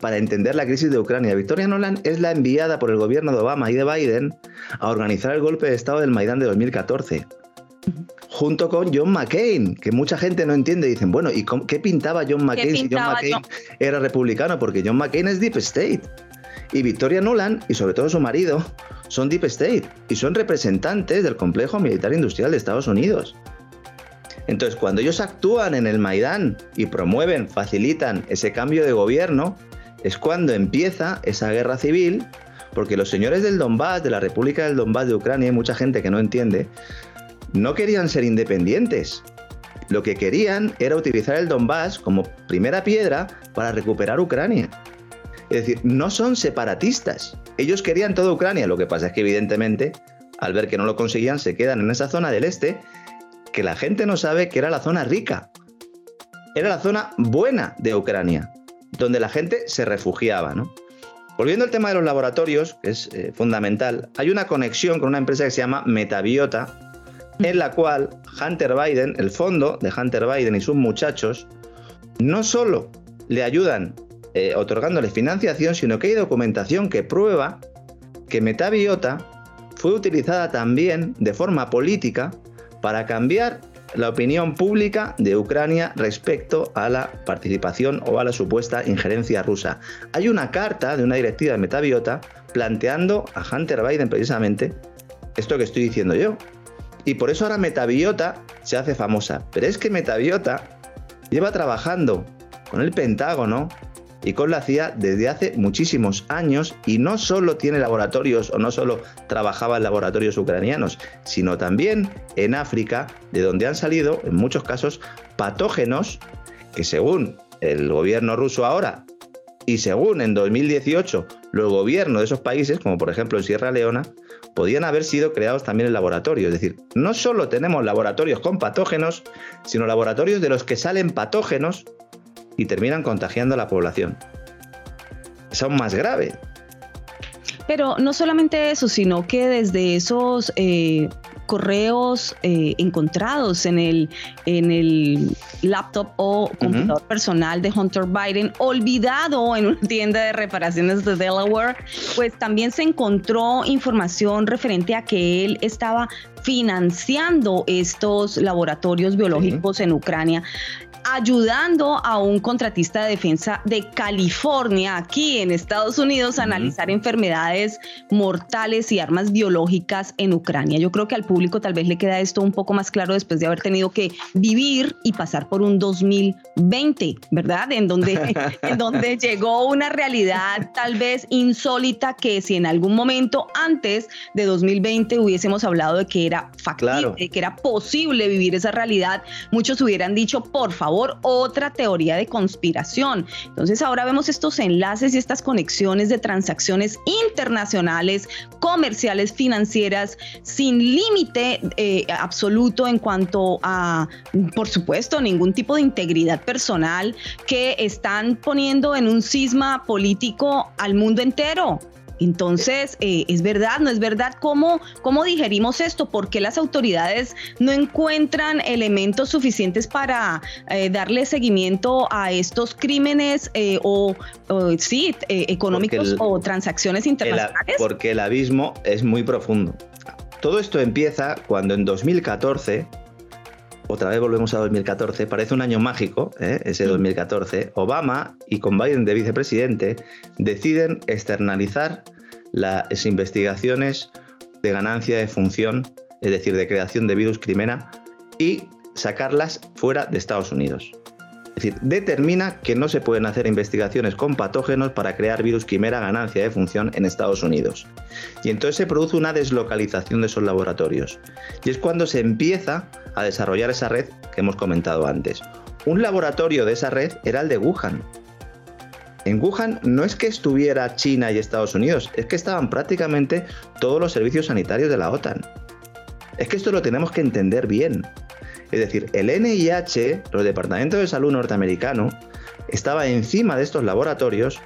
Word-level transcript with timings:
para 0.00 0.16
entender 0.16 0.54
la 0.54 0.64
crisis 0.64 0.90
de 0.90 0.98
Ucrania. 0.98 1.34
Victoria 1.34 1.68
Nolan 1.68 2.00
es 2.04 2.20
la 2.20 2.30
enviada 2.30 2.78
por 2.78 2.90
el 2.90 2.96
gobierno 2.96 3.32
de 3.32 3.38
Obama 3.38 3.70
y 3.70 3.74
de 3.74 3.84
Biden 3.84 4.34
a 4.78 4.88
organizar 4.88 5.34
el 5.34 5.40
golpe 5.40 5.68
de 5.68 5.74
Estado 5.74 6.00
del 6.00 6.10
Maidán 6.10 6.38
de 6.38 6.46
2014 6.46 7.26
junto 8.28 8.68
con 8.68 8.94
John 8.94 9.10
McCain, 9.10 9.74
que 9.74 9.92
mucha 9.92 10.16
gente 10.16 10.46
no 10.46 10.54
entiende. 10.54 10.88
Dicen, 10.88 11.10
bueno, 11.12 11.30
¿y 11.30 11.44
qué 11.66 11.78
pintaba 11.78 12.24
John 12.28 12.44
McCain 12.44 12.76
si 12.76 12.88
John 12.90 13.02
McCain 13.02 13.36
era 13.78 13.98
republicano? 13.98 14.58
Porque 14.58 14.82
John 14.84 14.96
McCain 14.96 15.28
es 15.28 15.40
Deep 15.40 15.56
State. 15.56 16.02
Y 16.72 16.82
Victoria 16.82 17.20
Nuland, 17.20 17.64
y 17.68 17.74
sobre 17.74 17.94
todo 17.94 18.08
su 18.08 18.20
marido, 18.20 18.64
son 19.08 19.28
Deep 19.28 19.44
State 19.44 19.84
y 20.08 20.16
son 20.16 20.34
representantes 20.34 21.24
del 21.24 21.36
complejo 21.36 21.80
militar 21.80 22.12
industrial 22.12 22.50
de 22.50 22.58
Estados 22.58 22.86
Unidos. 22.86 23.34
Entonces, 24.48 24.76
cuando 24.76 25.00
ellos 25.00 25.20
actúan 25.20 25.74
en 25.74 25.86
el 25.86 25.98
Maidán 25.98 26.56
y 26.76 26.86
promueven, 26.86 27.48
facilitan 27.48 28.24
ese 28.28 28.52
cambio 28.52 28.84
de 28.84 28.92
gobierno, 28.92 29.56
es 30.04 30.16
cuando 30.16 30.54
empieza 30.54 31.20
esa 31.24 31.50
guerra 31.50 31.76
civil, 31.76 32.24
porque 32.72 32.96
los 32.96 33.10
señores 33.10 33.42
del 33.42 33.58
Donbass, 33.58 34.02
de 34.02 34.10
la 34.10 34.20
República 34.20 34.66
del 34.66 34.76
Donbass 34.76 35.06
de 35.06 35.14
Ucrania, 35.14 35.48
hay 35.48 35.54
mucha 35.54 35.74
gente 35.74 36.02
que 36.02 36.10
no 36.10 36.18
entiende, 36.18 36.66
no 37.52 37.74
querían 37.74 38.08
ser 38.08 38.24
independientes. 38.24 39.22
Lo 39.88 40.02
que 40.02 40.14
querían 40.14 40.74
era 40.78 40.96
utilizar 40.96 41.36
el 41.36 41.48
Donbass 41.48 41.98
como 41.98 42.24
primera 42.46 42.84
piedra 42.84 43.26
para 43.54 43.72
recuperar 43.72 44.20
Ucrania. 44.20 44.68
Es 45.50 45.66
decir, 45.66 45.80
no 45.82 46.10
son 46.10 46.36
separatistas. 46.36 47.38
Ellos 47.56 47.82
querían 47.82 48.14
toda 48.14 48.32
Ucrania. 48.32 48.66
Lo 48.66 48.76
que 48.76 48.86
pasa 48.86 49.08
es 49.08 49.12
que 49.12 49.22
evidentemente, 49.22 49.92
al 50.38 50.52
ver 50.52 50.68
que 50.68 50.76
no 50.76 50.84
lo 50.84 50.94
conseguían, 50.94 51.38
se 51.38 51.56
quedan 51.56 51.80
en 51.80 51.90
esa 51.90 52.08
zona 52.08 52.30
del 52.30 52.44
este, 52.44 52.78
que 53.52 53.62
la 53.62 53.76
gente 53.76 54.04
no 54.04 54.16
sabe 54.16 54.50
que 54.50 54.58
era 54.58 54.68
la 54.68 54.80
zona 54.80 55.04
rica. 55.04 55.50
Era 56.54 56.68
la 56.68 56.80
zona 56.80 57.10
buena 57.16 57.74
de 57.78 57.94
Ucrania, 57.94 58.52
donde 58.98 59.20
la 59.20 59.28
gente 59.28 59.62
se 59.66 59.86
refugiaba. 59.86 60.54
Volviendo 61.38 61.64
al 61.64 61.70
tema 61.70 61.88
de 61.88 61.94
los 61.94 62.04
laboratorios, 62.04 62.76
que 62.82 62.90
es 62.90 63.08
eh, 63.12 63.32
fundamental, 63.34 64.10
hay 64.18 64.30
una 64.30 64.46
conexión 64.46 64.98
con 64.98 65.08
una 65.08 65.18
empresa 65.18 65.44
que 65.44 65.50
se 65.50 65.60
llama 65.60 65.82
Metabiota, 65.86 66.87
en 67.40 67.58
la 67.58 67.70
cual 67.70 68.10
Hunter 68.40 68.74
Biden, 68.74 69.14
el 69.18 69.30
fondo 69.30 69.78
de 69.80 69.92
Hunter 69.96 70.26
Biden 70.26 70.54
y 70.54 70.60
sus 70.60 70.74
muchachos, 70.74 71.46
no 72.18 72.42
solo 72.42 72.90
le 73.28 73.42
ayudan 73.42 73.94
eh, 74.34 74.54
otorgándole 74.54 75.08
financiación, 75.10 75.74
sino 75.74 75.98
que 75.98 76.08
hay 76.08 76.14
documentación 76.14 76.88
que 76.88 77.02
prueba 77.02 77.60
que 78.28 78.40
Metabiota 78.40 79.18
fue 79.76 79.94
utilizada 79.94 80.50
también 80.50 81.14
de 81.18 81.32
forma 81.32 81.70
política 81.70 82.32
para 82.82 83.06
cambiar 83.06 83.60
la 83.94 84.10
opinión 84.10 84.54
pública 84.54 85.14
de 85.18 85.36
Ucrania 85.36 85.92
respecto 85.96 86.70
a 86.74 86.88
la 86.88 87.10
participación 87.24 88.02
o 88.06 88.18
a 88.20 88.24
la 88.24 88.32
supuesta 88.32 88.86
injerencia 88.86 89.42
rusa. 89.42 89.80
Hay 90.12 90.28
una 90.28 90.50
carta 90.50 90.96
de 90.96 91.04
una 91.04 91.16
directiva 91.16 91.52
de 91.52 91.58
Metabiota 91.58 92.20
planteando 92.52 93.24
a 93.34 93.44
Hunter 93.50 93.82
Biden 93.82 94.08
precisamente 94.08 94.74
esto 95.36 95.56
que 95.56 95.64
estoy 95.64 95.84
diciendo 95.84 96.14
yo, 96.14 96.36
y 97.04 97.14
por 97.14 97.30
eso 97.30 97.44
ahora 97.44 97.58
Metabiota 97.58 98.42
se 98.62 98.76
hace 98.76 98.94
famosa. 98.94 99.44
Pero 99.52 99.66
es 99.66 99.78
que 99.78 99.90
Metabiota 99.90 100.62
lleva 101.30 101.52
trabajando 101.52 102.24
con 102.70 102.80
el 102.80 102.92
Pentágono 102.92 103.68
y 104.24 104.32
con 104.32 104.50
la 104.50 104.60
CIA 104.60 104.94
desde 104.96 105.28
hace 105.28 105.52
muchísimos 105.56 106.24
años 106.28 106.74
y 106.86 106.98
no 106.98 107.18
solo 107.18 107.56
tiene 107.56 107.78
laboratorios 107.78 108.50
o 108.50 108.58
no 108.58 108.70
solo 108.70 109.00
trabajaba 109.28 109.76
en 109.76 109.84
laboratorios 109.84 110.36
ucranianos, 110.36 110.98
sino 111.24 111.56
también 111.56 112.10
en 112.36 112.54
África, 112.54 113.06
de 113.32 113.42
donde 113.42 113.66
han 113.66 113.74
salido 113.74 114.20
en 114.24 114.34
muchos 114.34 114.64
casos 114.64 115.00
patógenos 115.36 116.18
que 116.74 116.84
según 116.84 117.36
el 117.60 117.90
gobierno 117.90 118.36
ruso 118.36 118.66
ahora 118.66 119.04
y 119.68 119.76
según 119.76 120.22
en 120.22 120.32
2018 120.32 121.26
los 121.52 121.70
gobiernos 121.70 122.22
de 122.22 122.24
esos 122.24 122.40
países, 122.40 122.78
como 122.78 122.96
por 122.96 123.10
ejemplo 123.10 123.36
en 123.36 123.44
Sierra 123.44 123.70
Leona, 123.70 124.00
podían 124.54 124.82
haber 124.82 125.04
sido 125.04 125.34
creados 125.34 125.62
también 125.62 125.88
en 125.88 125.92
laboratorio. 125.92 126.48
Es 126.48 126.54
decir, 126.54 126.76
no 126.94 127.12
solo 127.12 127.50
tenemos 127.50 127.84
laboratorios 127.84 128.40
con 128.40 128.58
patógenos, 128.58 129.24
sino 129.66 129.84
laboratorios 129.84 130.40
de 130.40 130.48
los 130.48 130.64
que 130.64 130.74
salen 130.74 131.10
patógenos 131.10 131.84
y 132.56 132.64
terminan 132.64 133.02
contagiando 133.02 133.56
a 133.56 133.58
la 133.58 133.68
población. 133.68 134.16
Es 135.52 135.62
aún 135.62 135.76
más 135.76 135.94
grave. 135.94 136.32
Pero 137.66 137.98
no 137.98 138.14
solamente 138.14 138.70
eso, 138.70 138.88
sino 138.88 139.26
que 139.26 139.48
desde 139.48 139.96
esos 139.96 140.50
eh, 140.56 141.10
correos 141.48 142.36
eh, 142.42 142.74
encontrados 142.76 143.64
en 143.64 143.78
el, 143.78 144.10
en 144.44 144.70
el 144.70 145.34
laptop 145.62 146.08
o 146.16 146.50
computador 146.60 147.02
personal 147.04 147.62
de 147.62 147.72
Hunter 147.74 148.04
Biden, 148.04 148.52
olvidado 148.58 149.56
en 149.56 149.66
una 149.66 149.80
tienda 149.80 150.20
de 150.20 150.32
reparaciones 150.34 151.06
de 151.06 151.16
Delaware, 151.16 151.74
pues 152.14 152.38
también 152.38 152.70
se 152.70 152.82
encontró 152.82 153.64
información 153.64 154.46
referente 154.46 154.94
a 154.94 155.02
que 155.02 155.46
él 155.46 155.58
estaba 155.62 156.06
financiando 156.42 157.64
estos 157.66 158.36
laboratorios 158.36 159.16
biológicos 159.16 159.80
en 159.80 159.92
Ucrania 159.92 160.42
ayudando 161.04 162.04
a 162.04 162.18
un 162.18 162.38
contratista 162.38 163.04
de 163.04 163.10
defensa 163.10 163.60
de 163.64 163.88
California, 163.90 164.96
aquí 164.96 165.38
en 165.38 165.50
Estados 165.50 165.98
Unidos, 165.98 166.38
a 166.38 166.44
analizar 166.44 166.90
enfermedades 166.90 167.78
mortales 168.10 168.90
y 168.92 169.00
armas 169.00 169.32
biológicas 169.32 170.14
en 170.18 170.32
Ucrania. 170.32 170.78
Yo 170.78 170.90
creo 170.90 171.08
que 171.08 171.14
al 171.14 171.24
público 171.24 171.60
tal 171.60 171.74
vez 171.74 171.88
le 171.88 171.98
queda 171.98 172.20
esto 172.20 172.42
un 172.42 172.52
poco 172.52 172.72
más 172.74 172.90
claro 172.90 173.14
después 173.14 173.40
de 173.40 173.46
haber 173.46 173.60
tenido 173.60 173.90
que 173.90 174.10
vivir 174.34 174.96
y 175.02 175.12
pasar 175.12 175.48
por 175.48 175.62
un 175.62 175.78
2020, 175.78 177.16
¿verdad? 177.30 177.72
En 177.72 177.88
donde, 177.88 178.34
en 178.62 178.78
donde 178.78 179.16
llegó 179.16 179.66
una 179.66 179.88
realidad 179.88 180.70
tal 180.74 180.96
vez 180.96 181.26
insólita 181.30 182.14
que 182.14 182.40
si 182.40 182.56
en 182.56 182.66
algún 182.66 182.94
momento 182.94 183.46
antes 183.54 184.08
de 184.34 184.44
2020 184.44 185.18
hubiésemos 185.18 185.64
hablado 185.64 185.98
de 185.98 186.06
que 186.06 186.26
era 186.26 186.50
factible, 186.62 187.28
que 187.28 187.38
era 187.38 187.56
posible 187.56 188.28
vivir 188.28 188.54
esa 188.54 188.70
realidad, 188.70 189.22
muchos 189.50 189.80
hubieran 189.80 190.14
dicho, 190.14 190.42
por 190.42 190.72
otra 191.22 191.72
teoría 191.72 192.16
de 192.16 192.26
conspiración. 192.26 193.26
Entonces 193.46 193.82
ahora 193.82 194.04
vemos 194.04 194.28
estos 194.28 194.58
enlaces 194.58 195.14
y 195.14 195.18
estas 195.18 195.42
conexiones 195.42 196.08
de 196.08 196.18
transacciones 196.18 196.98
internacionales, 197.24 198.28
comerciales, 198.60 199.32
financieras, 199.32 200.18
sin 200.42 200.78
límite 200.78 201.60
eh, 201.76 202.06
absoluto 202.10 202.86
en 202.86 202.98
cuanto 202.98 203.58
a, 203.62 204.08
por 204.54 204.68
supuesto, 204.68 205.20
ningún 205.20 205.52
tipo 205.52 205.74
de 205.76 205.82
integridad 205.82 206.42
personal 206.42 207.14
que 207.46 207.76
están 207.78 208.36
poniendo 208.36 208.94
en 208.94 209.08
un 209.08 209.22
cisma 209.22 209.84
político 209.84 210.70
al 210.78 210.94
mundo 210.94 211.22
entero. 211.22 211.80
Entonces, 212.20 212.96
eh, 213.00 213.24
¿es 213.28 213.42
verdad? 213.42 213.78
¿No 213.80 213.90
es 213.90 213.98
verdad? 213.98 214.34
¿Cómo, 214.40 214.80
¿Cómo 215.02 215.24
digerimos 215.24 215.80
esto? 215.80 216.08
¿Por 216.10 216.30
qué 216.30 216.40
las 216.40 216.58
autoridades 216.58 217.36
no 217.58 217.72
encuentran 217.72 218.60
elementos 218.60 219.30
suficientes 219.30 219.86
para 219.86 220.42
eh, 220.70 220.90
darle 220.90 221.26
seguimiento 221.26 222.08
a 222.10 222.32
estos 222.32 222.74
crímenes 222.74 223.50
eh, 223.54 223.78
o, 223.82 224.14
sí, 224.78 225.14
económicos 225.28 226.16
o 226.18 226.38
transacciones 226.40 227.06
internacionales? 227.06 227.76
porque 227.78 228.10
el 228.12 228.20
abismo 228.20 228.74
es 228.84 229.02
muy 229.02 229.22
profundo. 229.22 229.74
Todo 230.40 230.60
esto 230.60 230.78
empieza 230.78 231.34
cuando 231.46 231.74
en 231.74 231.84
2014 231.84 232.86
otra 233.88 234.10
vez 234.10 234.20
volvemos 234.20 234.54
a 234.54 234.58
2014, 234.58 235.26
parece 235.26 235.54
un 235.54 235.62
año 235.62 235.80
mágico, 235.80 236.30
ese 236.38 236.86
2014, 236.86 237.72
Obama 237.74 238.36
y 238.46 238.60
con 238.60 238.78
Biden 238.78 239.04
de 239.04 239.14
vicepresidente 239.14 239.96
deciden 240.36 241.00
externalizar 241.06 242.04
las 242.52 243.06
investigaciones 243.06 244.10
de 244.62 244.70
ganancia 244.72 245.18
de 245.18 245.26
función, 245.26 245.86
es 246.20 246.30
decir, 246.30 246.54
de 246.54 246.68
creación 246.68 247.06
de 247.06 247.14
virus 247.14 247.38
crimena, 247.38 247.90
y 248.38 248.64
sacarlas 248.94 249.60
fuera 249.74 250.06
de 250.06 250.18
Estados 250.18 250.52
Unidos. 250.52 250.92
Es 251.58 251.64
decir, 251.64 251.80
determina 251.82 252.60
que 252.60 252.76
no 252.76 252.88
se 252.88 253.00
pueden 253.00 253.26
hacer 253.26 253.48
investigaciones 253.48 254.14
con 254.14 254.36
patógenos 254.36 254.92
para 254.92 255.16
crear 255.16 255.42
virus 255.42 255.64
quimera 255.64 255.98
ganancia 255.98 256.44
de 256.44 256.52
función 256.52 256.92
en 256.94 257.04
Estados 257.04 257.42
Unidos. 257.42 257.84
Y 258.44 258.50
entonces 258.50 258.76
se 258.76 258.86
produce 258.86 259.16
una 259.16 259.32
deslocalización 259.32 260.20
de 260.20 260.28
esos 260.28 260.44
laboratorios. 260.44 261.18
Y 261.64 261.70
es 261.70 261.78
cuando 261.78 262.06
se 262.06 262.20
empieza 262.20 262.88
a 263.16 263.24
desarrollar 263.24 263.70
esa 263.70 263.88
red 263.88 264.04
que 264.32 264.40
hemos 264.40 264.54
comentado 264.54 265.08
antes. 265.08 265.42
Un 265.84 266.00
laboratorio 266.00 266.64
de 266.64 266.74
esa 266.74 266.90
red 266.90 267.14
era 267.24 267.40
el 267.40 267.48
de 267.48 267.58
Wuhan. 267.58 268.04
En 269.24 269.42
Wuhan 269.42 269.80
no 269.82 270.04
es 270.04 270.14
que 270.14 270.28
estuviera 270.28 270.94
China 270.94 271.32
y 271.32 271.38
Estados 271.38 271.74
Unidos, 271.74 272.08
es 272.14 272.26
que 272.26 272.36
estaban 272.36 272.70
prácticamente 272.70 273.46
todos 273.80 273.98
los 274.00 274.12
servicios 274.12 274.46
sanitarios 274.46 274.90
de 274.90 274.96
la 274.96 275.10
OTAN. 275.10 275.44
Es 276.36 276.46
que 276.46 276.56
esto 276.56 276.70
lo 276.70 276.82
tenemos 276.82 277.10
que 277.10 277.20
entender 277.20 277.66
bien. 277.66 278.06
Es 278.70 278.80
decir, 278.80 279.10
el 279.12 279.26
NIH, 279.26 280.22
los 280.32 280.44
departamentos 280.44 281.00
de 281.00 281.06
salud 281.06 281.32
norteamericano, 281.32 282.10
estaba 282.68 283.06
encima 283.06 283.56
de 283.56 283.62
estos 283.62 283.84
laboratorios. 283.84 284.60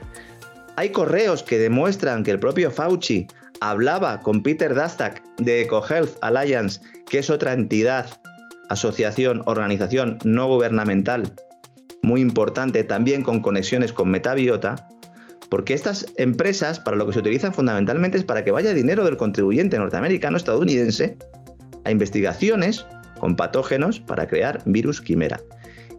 Hay 0.77 0.91
correos 0.91 1.43
que 1.43 1.59
demuestran 1.59 2.25
que 2.25 2.33
el 2.33 2.39
propio 2.39 2.71
Fauci 2.71 3.27
hablaba 3.61 4.21
con 4.21 4.43
Peter 4.43 4.75
Daszak 4.75 5.23
de 5.37 5.63
EcoHealth 5.63 6.17
Alliance, 6.21 6.81
que 7.09 7.19
es 7.19 7.31
otra 7.31 7.53
entidad, 7.53 8.07
asociación, 8.69 9.43
organización 9.47 10.19
no 10.25 10.49
gubernamental 10.49 11.35
muy 12.03 12.21
importante, 12.21 12.83
también 12.85 13.23
con 13.23 13.41
conexiones 13.41 13.93
con 13.93 14.11
Metabiota, 14.11 14.89
porque 15.49 15.75
estas 15.75 16.07
empresas 16.17 16.81
para 16.81 16.97
lo 16.97 17.07
que 17.07 17.13
se 17.13 17.21
utilizan 17.21 17.55
fundamentalmente 17.55 18.19
es 18.19 18.25
para 18.25 18.45
que 18.45 18.51
vaya 18.51 18.75
dinero 18.75 19.05
del 19.05 19.17
contribuyente 19.17 19.79
norteamericano 19.79 20.37
estadounidense 20.37 21.17
a 21.85 21.91
investigaciones 21.91 22.87
con 23.23 23.37
patógenos 23.37 24.01
para 24.01 24.27
crear 24.27 24.63
virus 24.67 25.01
quimera. 25.01 25.41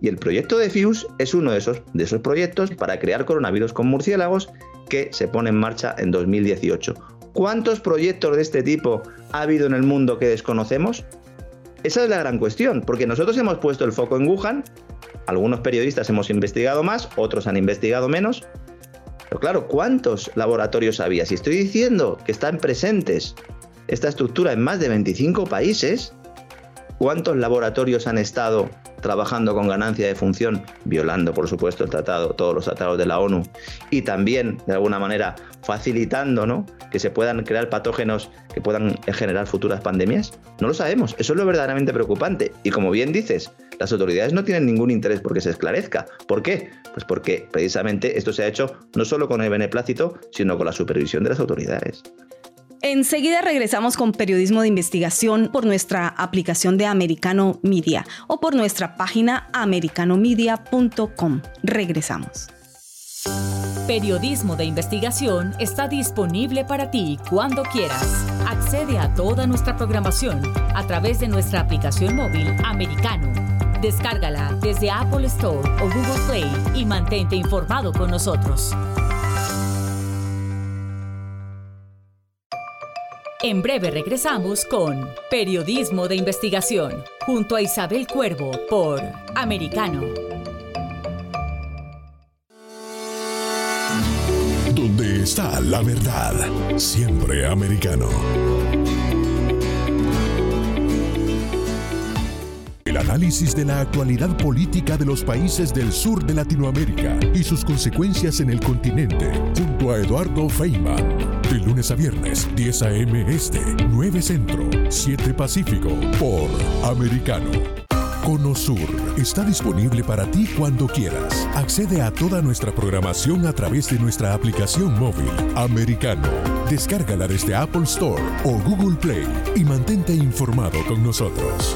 Y 0.02 0.10
el 0.10 0.18
proyecto 0.18 0.58
de 0.58 0.70
FIUS 0.70 1.08
es 1.20 1.34
uno 1.34 1.54
de 1.54 1.60
esos, 1.60 1.82
de 1.94 2.04
esos 2.04 2.20
proyectos 2.20 2.72
para 2.72 3.00
crear 3.00 3.24
coronavirus 3.24 3.72
con 3.72 3.88
murciélagos 3.88 4.50
que 4.90 5.08
se 5.14 5.30
pone 5.30 5.52
en 5.52 5.56
marcha 5.56 5.96
en 5.98 6.12
2018. 6.12 6.94
¿Cuántos 7.32 7.80
proyectos 7.80 8.36
de 8.36 8.42
este 8.42 8.62
tipo 8.62 9.04
ha 9.32 9.44
habido 9.44 9.68
en 9.68 9.74
el 9.74 9.84
mundo 9.84 10.20
que 10.20 10.28
desconocemos? 10.28 11.06
Esa 11.84 12.04
es 12.04 12.10
la 12.10 12.18
gran 12.18 12.40
cuestión, 12.40 12.82
porque 12.82 13.08
nosotros 13.08 13.38
hemos 13.38 13.60
puesto 13.60 13.86
el 13.86 13.94
foco 13.94 14.18
en 14.18 14.28
Wuhan, 14.28 14.66
algunos 15.28 15.62
periodistas 15.62 16.10
hemos 16.10 16.30
investigado 16.30 16.84
más, 16.84 17.08
otros 17.16 17.48
han 17.48 17.56
investigado 17.56 18.10
menos, 18.10 18.44
pero 19.30 19.40
claro, 19.40 19.68
¿cuántos 19.70 20.30
laboratorios 20.36 21.00
había? 21.00 21.26
Si 21.26 21.36
estoy 21.36 21.56
diciendo 21.56 22.18
que 22.26 22.34
están 22.34 22.58
presentes 22.58 23.34
esta 23.88 24.10
estructura 24.10 24.52
en 24.52 24.60
más 24.60 24.82
de 24.82 24.90
25 24.90 25.46
países, 25.46 26.14
¿cuántos 27.04 27.36
laboratorios 27.36 28.08
han 28.08 28.18
estado 28.18 28.70
trabajando 29.02 29.54
con 29.54 29.68
ganancia 29.68 30.08
de 30.08 30.16
función, 30.16 30.64
violando 30.86 31.34
por 31.34 31.50
supuesto 31.50 31.84
el 31.84 31.90
tratado, 31.90 32.30
todos 32.30 32.56
los 32.56 32.64
tratados 32.64 32.98
de 32.98 33.06
la 33.06 33.20
ONU 33.20 33.44
y 33.90 34.04
también 34.04 34.62
de 34.68 34.76
alguna 34.76 35.00
manera 35.00 35.36
facilitando 35.64 36.46
¿no? 36.46 36.66
que 36.94 37.00
se 37.00 37.10
puedan 37.10 37.44
crear 37.44 37.68
patógenos 37.68 38.32
que 38.54 38.62
puedan 38.62 38.98
generar 39.12 39.48
futuras 39.48 39.82
pandemias? 39.82 40.32
No 40.62 40.70
lo 40.70 40.74
sabemos, 40.74 41.14
eso 41.18 41.34
es 41.34 41.38
lo 41.38 41.46
verdaderamente 41.46 41.92
preocupante 41.92 42.54
y 42.64 42.70
como 42.70 42.90
bien 42.90 43.12
dices, 43.12 43.52
las 43.82 43.92
autoridades 43.92 44.32
no 44.32 44.46
tienen 44.46 44.66
ningún 44.66 44.90
interés 44.90 45.20
porque 45.20 45.42
se 45.42 45.50
esclarezca. 45.50 46.06
¿Por 46.26 46.42
qué? 46.42 46.70
Pues 46.94 47.04
porque 47.04 47.50
precisamente 47.52 48.18
esto 48.18 48.32
se 48.32 48.44
ha 48.44 48.48
hecho 48.48 48.78
no 48.96 49.04
solo 49.04 49.28
con 49.28 49.42
el 49.42 49.50
beneplácito, 49.50 50.18
sino 50.32 50.56
con 50.56 50.68
la 50.68 50.72
supervisión 50.72 51.26
de 51.26 51.32
las 51.32 51.42
autoridades. 51.42 52.02
Enseguida 52.86 53.40
regresamos 53.40 53.96
con 53.96 54.12
periodismo 54.12 54.62
de 54.62 54.68
investigación 54.68 55.50
por 55.54 55.66
nuestra 55.66 56.10
aplicación 56.10 56.78
de 56.78 56.86
Americano 56.86 57.58
Media 57.64 58.06
o 58.28 58.42
por 58.42 58.56
nuestra 58.56 58.98
página 58.98 59.48
americanomedia.com. 59.54 61.42
Regresamos. 61.64 62.50
Periodismo 63.88 64.58
de 64.58 64.66
investigación 64.66 65.54
está 65.60 65.88
disponible 65.88 66.66
para 66.66 66.92
ti 66.92 67.18
cuando 67.30 67.64
quieras. 67.64 68.26
Accede 68.46 69.00
a 69.00 69.14
toda 69.14 69.48
nuestra 69.48 69.78
programación 69.78 70.42
a 70.76 70.86
través 70.86 71.22
de 71.22 71.30
nuestra 71.30 71.62
aplicación 71.62 72.18
móvil 72.18 72.54
Americano. 72.66 73.32
Descárgala 73.82 74.58
desde 74.62 74.92
Apple 74.92 75.28
Store 75.28 75.70
o 75.82 75.86
Google 75.86 76.22
Play 76.28 76.52
y 76.76 76.84
mantente 76.84 77.38
informado 77.38 77.94
con 77.94 78.12
nosotros. 78.12 78.74
En 83.46 83.62
breve 83.62 83.92
regresamos 83.92 84.64
con 84.64 85.10
Periodismo 85.30 86.08
de 86.08 86.16
Investigación, 86.16 87.04
junto 87.26 87.58
a 87.58 87.62
Isabel 87.62 88.08
Cuervo 88.08 88.52
por 88.70 89.02
Americano. 89.36 90.02
Donde 94.74 95.24
está 95.24 95.60
la 95.60 95.82
verdad, 95.82 96.34
siempre 96.78 97.46
americano. 97.46 98.08
El 102.94 103.00
análisis 103.00 103.56
de 103.56 103.66
la 103.66 103.82
actualidad 103.82 104.38
política 104.38 104.98
de 104.98 105.06
los 105.06 105.24
países 105.24 105.74
del 105.74 105.92
sur 105.92 106.24
de 106.24 106.36
Latinoamérica 106.36 107.18
y 107.34 107.42
sus 107.42 107.66
consecuencias 107.66 108.40
en 108.40 108.52
el 108.52 108.60
continente, 108.60 109.32
junto 109.58 109.92
a 109.92 109.98
Eduardo 109.98 110.48
Feynman. 110.48 111.42
De 111.42 111.58
lunes 111.58 111.90
a 111.90 111.96
viernes, 111.96 112.48
10 112.56 112.82
a.m. 112.84 113.26
Este, 113.34 113.60
9 113.90 114.22
Centro, 114.22 114.70
7 114.90 115.34
Pacífico, 115.34 115.90
por 116.20 116.48
Americano. 116.88 117.50
Conosur 118.24 119.18
está 119.18 119.44
disponible 119.44 120.04
para 120.04 120.30
ti 120.30 120.46
cuando 120.56 120.86
quieras. 120.86 121.50
Accede 121.56 122.00
a 122.04 122.12
toda 122.12 122.44
nuestra 122.44 122.76
programación 122.76 123.48
a 123.48 123.54
través 123.54 123.90
de 123.90 123.98
nuestra 123.98 124.36
aplicación 124.36 125.00
móvil 125.00 125.32
Americano. 125.56 126.30
Descárgala 126.70 127.28
desde 127.28 127.56
Apple 127.56 127.86
Store 127.86 128.22
o 128.44 128.52
Google 128.60 128.98
Play 128.98 129.26
y 129.56 129.64
mantente 129.64 130.14
informado 130.14 130.78
con 130.86 131.02
nosotros. 131.02 131.76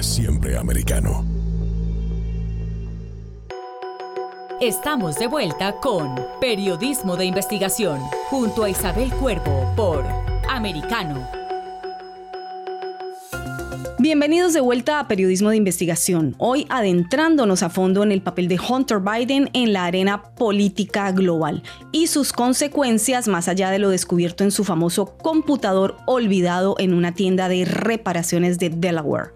Siempre 0.00 0.56
americano. 0.56 1.22
Estamos 4.58 5.16
de 5.16 5.26
vuelta 5.26 5.74
con 5.82 6.16
Periodismo 6.40 7.14
de 7.14 7.26
Investigación, 7.26 8.00
junto 8.30 8.64
a 8.64 8.70
Isabel 8.70 9.12
Cuervo 9.12 9.70
por 9.76 10.02
Americano. 10.48 11.45
Bienvenidos 14.06 14.52
de 14.52 14.60
vuelta 14.60 15.00
a 15.00 15.08
Periodismo 15.08 15.50
de 15.50 15.56
Investigación, 15.56 16.36
hoy 16.38 16.64
adentrándonos 16.70 17.64
a 17.64 17.70
fondo 17.70 18.04
en 18.04 18.12
el 18.12 18.22
papel 18.22 18.46
de 18.46 18.56
Hunter 18.56 19.00
Biden 19.00 19.50
en 19.52 19.72
la 19.72 19.84
arena 19.84 20.22
política 20.22 21.10
global 21.10 21.64
y 21.90 22.06
sus 22.06 22.32
consecuencias 22.32 23.26
más 23.26 23.48
allá 23.48 23.68
de 23.72 23.80
lo 23.80 23.90
descubierto 23.90 24.44
en 24.44 24.52
su 24.52 24.62
famoso 24.62 25.18
computador 25.18 25.96
olvidado 26.06 26.76
en 26.78 26.94
una 26.94 27.16
tienda 27.16 27.48
de 27.48 27.64
reparaciones 27.64 28.60
de 28.60 28.70
Delaware. 28.70 29.32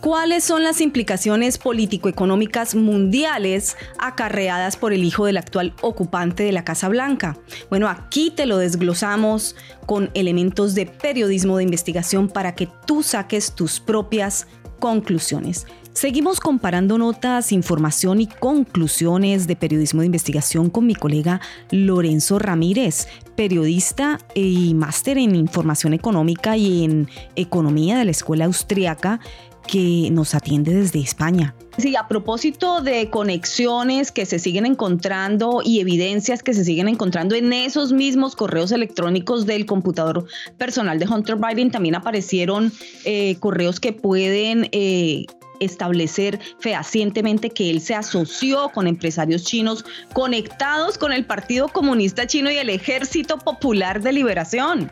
¿Cuáles 0.00 0.44
son 0.44 0.62
las 0.62 0.80
implicaciones 0.80 1.58
político-económicas 1.58 2.76
mundiales 2.76 3.76
acarreadas 3.98 4.76
por 4.76 4.92
el 4.92 5.02
hijo 5.02 5.26
del 5.26 5.36
actual 5.36 5.74
ocupante 5.80 6.44
de 6.44 6.52
la 6.52 6.62
Casa 6.62 6.88
Blanca? 6.88 7.36
Bueno, 7.68 7.88
aquí 7.88 8.30
te 8.30 8.46
lo 8.46 8.58
desglosamos 8.58 9.56
con 9.86 10.10
elementos 10.14 10.76
de 10.76 10.86
periodismo 10.86 11.56
de 11.56 11.64
investigación 11.64 12.28
para 12.28 12.54
que 12.54 12.68
tú 12.86 13.02
saques 13.02 13.52
tus 13.56 13.80
propias 13.80 14.46
conclusiones. 14.78 15.66
Seguimos 15.98 16.38
comparando 16.38 16.96
notas, 16.96 17.50
información 17.50 18.20
y 18.20 18.28
conclusiones 18.28 19.48
de 19.48 19.56
periodismo 19.56 20.02
de 20.02 20.06
investigación 20.06 20.70
con 20.70 20.86
mi 20.86 20.94
colega 20.94 21.40
Lorenzo 21.72 22.38
Ramírez, 22.38 23.08
periodista 23.34 24.18
y 24.32 24.74
máster 24.74 25.18
en 25.18 25.34
información 25.34 25.94
económica 25.94 26.56
y 26.56 26.84
en 26.84 27.08
economía 27.34 27.98
de 27.98 28.04
la 28.04 28.12
Escuela 28.12 28.44
Austriaca 28.44 29.18
que 29.68 30.08
nos 30.10 30.34
atiende 30.34 30.74
desde 30.74 30.98
España. 30.98 31.54
Sí, 31.76 31.94
a 31.94 32.08
propósito 32.08 32.80
de 32.80 33.08
conexiones 33.08 34.10
que 34.10 34.26
se 34.26 34.40
siguen 34.40 34.66
encontrando 34.66 35.62
y 35.64 35.78
evidencias 35.78 36.42
que 36.42 36.52
se 36.52 36.64
siguen 36.64 36.88
encontrando 36.88 37.36
en 37.36 37.52
esos 37.52 37.92
mismos 37.92 38.34
correos 38.34 38.72
electrónicos 38.72 39.46
del 39.46 39.64
computador 39.64 40.26
personal 40.56 40.98
de 40.98 41.06
Hunter 41.06 41.36
Biden, 41.36 41.70
también 41.70 41.94
aparecieron 41.94 42.72
eh, 43.04 43.36
correos 43.36 43.78
que 43.78 43.92
pueden 43.92 44.68
eh, 44.72 45.26
establecer 45.60 46.40
fehacientemente 46.58 47.50
que 47.50 47.70
él 47.70 47.80
se 47.80 47.94
asoció 47.94 48.70
con 48.70 48.86
empresarios 48.88 49.44
chinos 49.44 49.84
conectados 50.12 50.98
con 50.98 51.12
el 51.12 51.24
Partido 51.24 51.68
Comunista 51.68 52.26
Chino 52.26 52.50
y 52.50 52.56
el 52.56 52.70
Ejército 52.70 53.38
Popular 53.38 54.02
de 54.02 54.12
Liberación. 54.12 54.90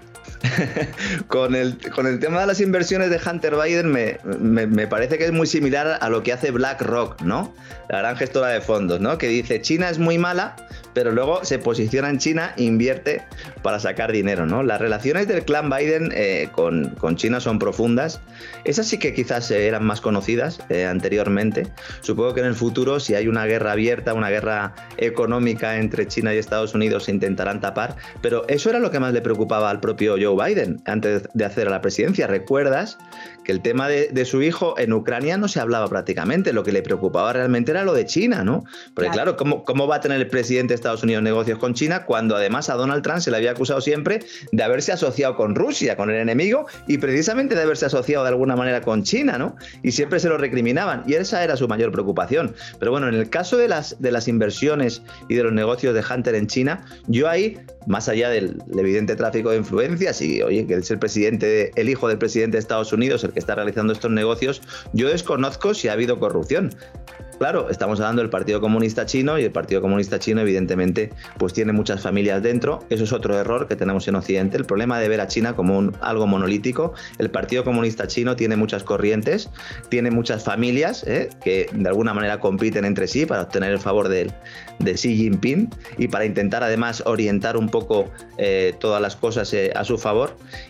con, 1.28 1.54
el, 1.54 1.78
con 1.94 2.06
el 2.06 2.18
tema 2.18 2.40
de 2.40 2.46
las 2.46 2.60
inversiones 2.60 3.10
de 3.10 3.20
Hunter 3.24 3.54
Biden 3.56 3.90
me, 3.90 4.18
me, 4.24 4.86
parece 4.86 5.18
que 5.18 5.24
es 5.24 5.32
muy 5.32 5.46
similar 5.46 5.98
a 6.00 6.08
lo 6.08 6.22
que 6.22 6.32
hace 6.32 6.50
BlackRock, 6.50 7.22
¿no? 7.22 7.54
La 7.88 7.98
gran 7.98 8.16
gestora 8.16 8.48
de 8.48 8.60
fondos, 8.60 9.00
¿no? 9.00 9.18
Que 9.18 9.28
dice 9.28 9.60
China 9.60 9.88
es 9.90 9.98
muy 9.98 10.18
mala, 10.18 10.56
pero 10.92 11.12
luego 11.12 11.44
se 11.44 11.58
posiciona 11.58 12.10
en 12.10 12.18
China 12.18 12.54
e 12.56 12.64
invierte 12.64 13.22
para 13.62 13.78
sacar 13.78 14.12
dinero, 14.12 14.46
¿no? 14.46 14.62
Las 14.62 14.80
relaciones 14.80 15.28
del 15.28 15.44
clan 15.44 15.70
Biden 15.70 16.10
eh, 16.14 16.48
con, 16.52 16.94
con, 16.98 17.16
China 17.16 17.40
son 17.40 17.58
profundas. 17.58 18.20
Esas 18.64 18.86
sí 18.86 18.98
que 18.98 19.12
quizás 19.12 19.50
eran 19.50 19.84
más 19.84 20.00
conocidas 20.00 20.58
eh, 20.68 20.86
anteriormente. 20.86 21.66
Supongo 22.00 22.34
que 22.34 22.40
en 22.40 22.46
el 22.46 22.54
futuro, 22.54 22.98
si 22.98 23.14
hay 23.14 23.28
una 23.28 23.46
guerra 23.46 23.72
abierta, 23.72 24.14
una 24.14 24.30
guerra 24.30 24.74
económica 24.96 25.76
entre 25.76 26.08
China 26.08 26.34
y 26.34 26.38
Estados 26.38 26.74
Unidos, 26.74 27.04
se 27.04 27.12
intentarán 27.12 27.60
tapar. 27.60 27.96
Pero 28.22 28.44
eso 28.48 28.70
era 28.70 28.78
lo 28.78 28.90
que 28.90 28.98
más 28.98 29.12
le 29.12 29.20
preocupaba 29.20 29.70
al 29.70 29.80
propio 29.80 30.16
Joe 30.20 30.35
Biden 30.36 30.82
antes 30.84 31.28
de 31.32 31.44
hacer 31.44 31.68
a 31.68 31.70
la 31.70 31.80
presidencia. 31.80 32.26
¿Recuerdas 32.26 32.98
que 33.44 33.52
el 33.52 33.60
tema 33.60 33.88
de, 33.88 34.24
su 34.24 34.42
hijo 34.42 34.78
en 34.78 34.92
Ucrania 34.92 35.36
no 35.36 35.48
se 35.48 35.60
hablaba 35.60 35.88
prácticamente? 35.88 36.52
Lo 36.52 36.64
que 36.64 36.72
le 36.72 36.82
preocupaba 36.82 37.32
realmente 37.32 37.70
era 37.70 37.84
lo 37.84 37.94
de 37.94 38.06
China, 38.06 38.44
¿no? 38.44 38.64
Porque 38.94 39.10
claro, 39.10 39.36
¿cómo, 39.36 39.64
¿cómo 39.64 39.86
va 39.86 39.96
a 39.96 40.00
tener 40.00 40.20
el 40.20 40.28
presidente 40.28 40.72
de 40.72 40.74
Estados 40.76 41.02
Unidos 41.02 41.22
negocios 41.22 41.58
con 41.58 41.74
China 41.74 42.04
cuando 42.04 42.36
además 42.36 42.70
a 42.70 42.74
Donald 42.74 43.02
Trump 43.02 43.20
se 43.20 43.30
le 43.30 43.36
había 43.36 43.52
acusado 43.52 43.80
siempre 43.80 44.20
de 44.52 44.62
haberse 44.62 44.92
asociado 44.92 45.36
con 45.36 45.54
Rusia, 45.54 45.96
con 45.96 46.10
el 46.10 46.16
enemigo, 46.16 46.66
y 46.86 46.98
precisamente 46.98 47.54
de 47.54 47.62
haberse 47.62 47.86
asociado 47.86 48.24
de 48.24 48.30
alguna 48.30 48.56
manera 48.56 48.80
con 48.80 49.02
China, 49.02 49.38
¿no? 49.38 49.56
Y 49.82 49.92
siempre 49.92 50.20
se 50.20 50.28
lo 50.28 50.38
recriminaban, 50.38 51.04
y 51.06 51.14
esa 51.14 51.42
era 51.42 51.56
su 51.56 51.68
mayor 51.68 51.92
preocupación. 51.92 52.54
Pero 52.78 52.90
bueno, 52.90 53.08
en 53.08 53.14
el 53.14 53.30
caso 53.30 53.56
de 53.56 53.68
las, 53.68 54.00
de 54.00 54.12
las 54.12 54.28
inversiones 54.28 55.02
y 55.28 55.34
de 55.34 55.44
los 55.44 55.52
negocios 55.52 55.94
de 55.94 56.02
Hunter 56.08 56.34
en 56.34 56.46
China, 56.46 56.84
yo 57.06 57.28
ahí, 57.28 57.58
más 57.86 58.08
allá 58.08 58.28
del, 58.30 58.58
evidente 58.76 59.16
tráfico 59.16 59.50
de 59.50 59.58
influencias 59.58 60.15
y, 60.20 60.42
oye, 60.42 60.66
que 60.66 60.74
es 60.74 60.90
el 60.90 60.98
presidente, 60.98 61.70
el 61.76 61.88
hijo 61.88 62.08
del 62.08 62.18
presidente 62.18 62.56
de 62.56 62.60
Estados 62.60 62.92
Unidos 62.92 63.24
el 63.24 63.32
que 63.32 63.38
está 63.38 63.54
realizando 63.54 63.92
estos 63.92 64.10
negocios, 64.10 64.62
yo 64.92 65.08
desconozco 65.08 65.74
si 65.74 65.88
ha 65.88 65.92
habido 65.92 66.18
corrupción. 66.18 66.70
Claro, 67.38 67.68
estamos 67.68 68.00
hablando 68.00 68.22
del 68.22 68.30
Partido 68.30 68.62
Comunista 68.62 69.04
Chino 69.04 69.38
y 69.38 69.44
el 69.44 69.52
Partido 69.52 69.82
Comunista 69.82 70.18
Chino 70.18 70.40
evidentemente 70.40 71.10
pues 71.36 71.52
tiene 71.52 71.72
muchas 71.72 72.00
familias 72.00 72.42
dentro. 72.42 72.80
Eso 72.88 73.04
es 73.04 73.12
otro 73.12 73.38
error 73.38 73.68
que 73.68 73.76
tenemos 73.76 74.08
en 74.08 74.14
Occidente, 74.14 74.56
el 74.56 74.64
problema 74.64 74.98
de 74.98 75.08
ver 75.08 75.20
a 75.20 75.26
China 75.26 75.54
como 75.54 75.92
algo 76.00 76.26
monolítico. 76.26 76.94
El 77.18 77.30
Partido 77.30 77.62
Comunista 77.62 78.06
Chino 78.06 78.36
tiene 78.36 78.56
muchas 78.56 78.84
corrientes, 78.84 79.50
tiene 79.90 80.10
muchas 80.10 80.44
familias 80.44 81.04
¿eh? 81.06 81.28
que 81.44 81.68
de 81.74 81.88
alguna 81.88 82.14
manera 82.14 82.40
compiten 82.40 82.86
entre 82.86 83.06
sí 83.06 83.26
para 83.26 83.42
obtener 83.42 83.72
el 83.72 83.80
favor 83.80 84.08
de, 84.08 84.32
de 84.78 84.94
Xi 84.94 85.14
Jinping 85.16 85.68
y 85.98 86.08
para 86.08 86.24
intentar 86.24 86.62
además 86.62 87.02
orientar 87.04 87.58
un 87.58 87.68
poco 87.68 88.10
eh, 88.38 88.74
todas 88.80 89.02
las 89.02 89.14
cosas 89.14 89.52
eh, 89.52 89.72
a 89.76 89.84
su 89.84 89.98
favor. 89.98 90.05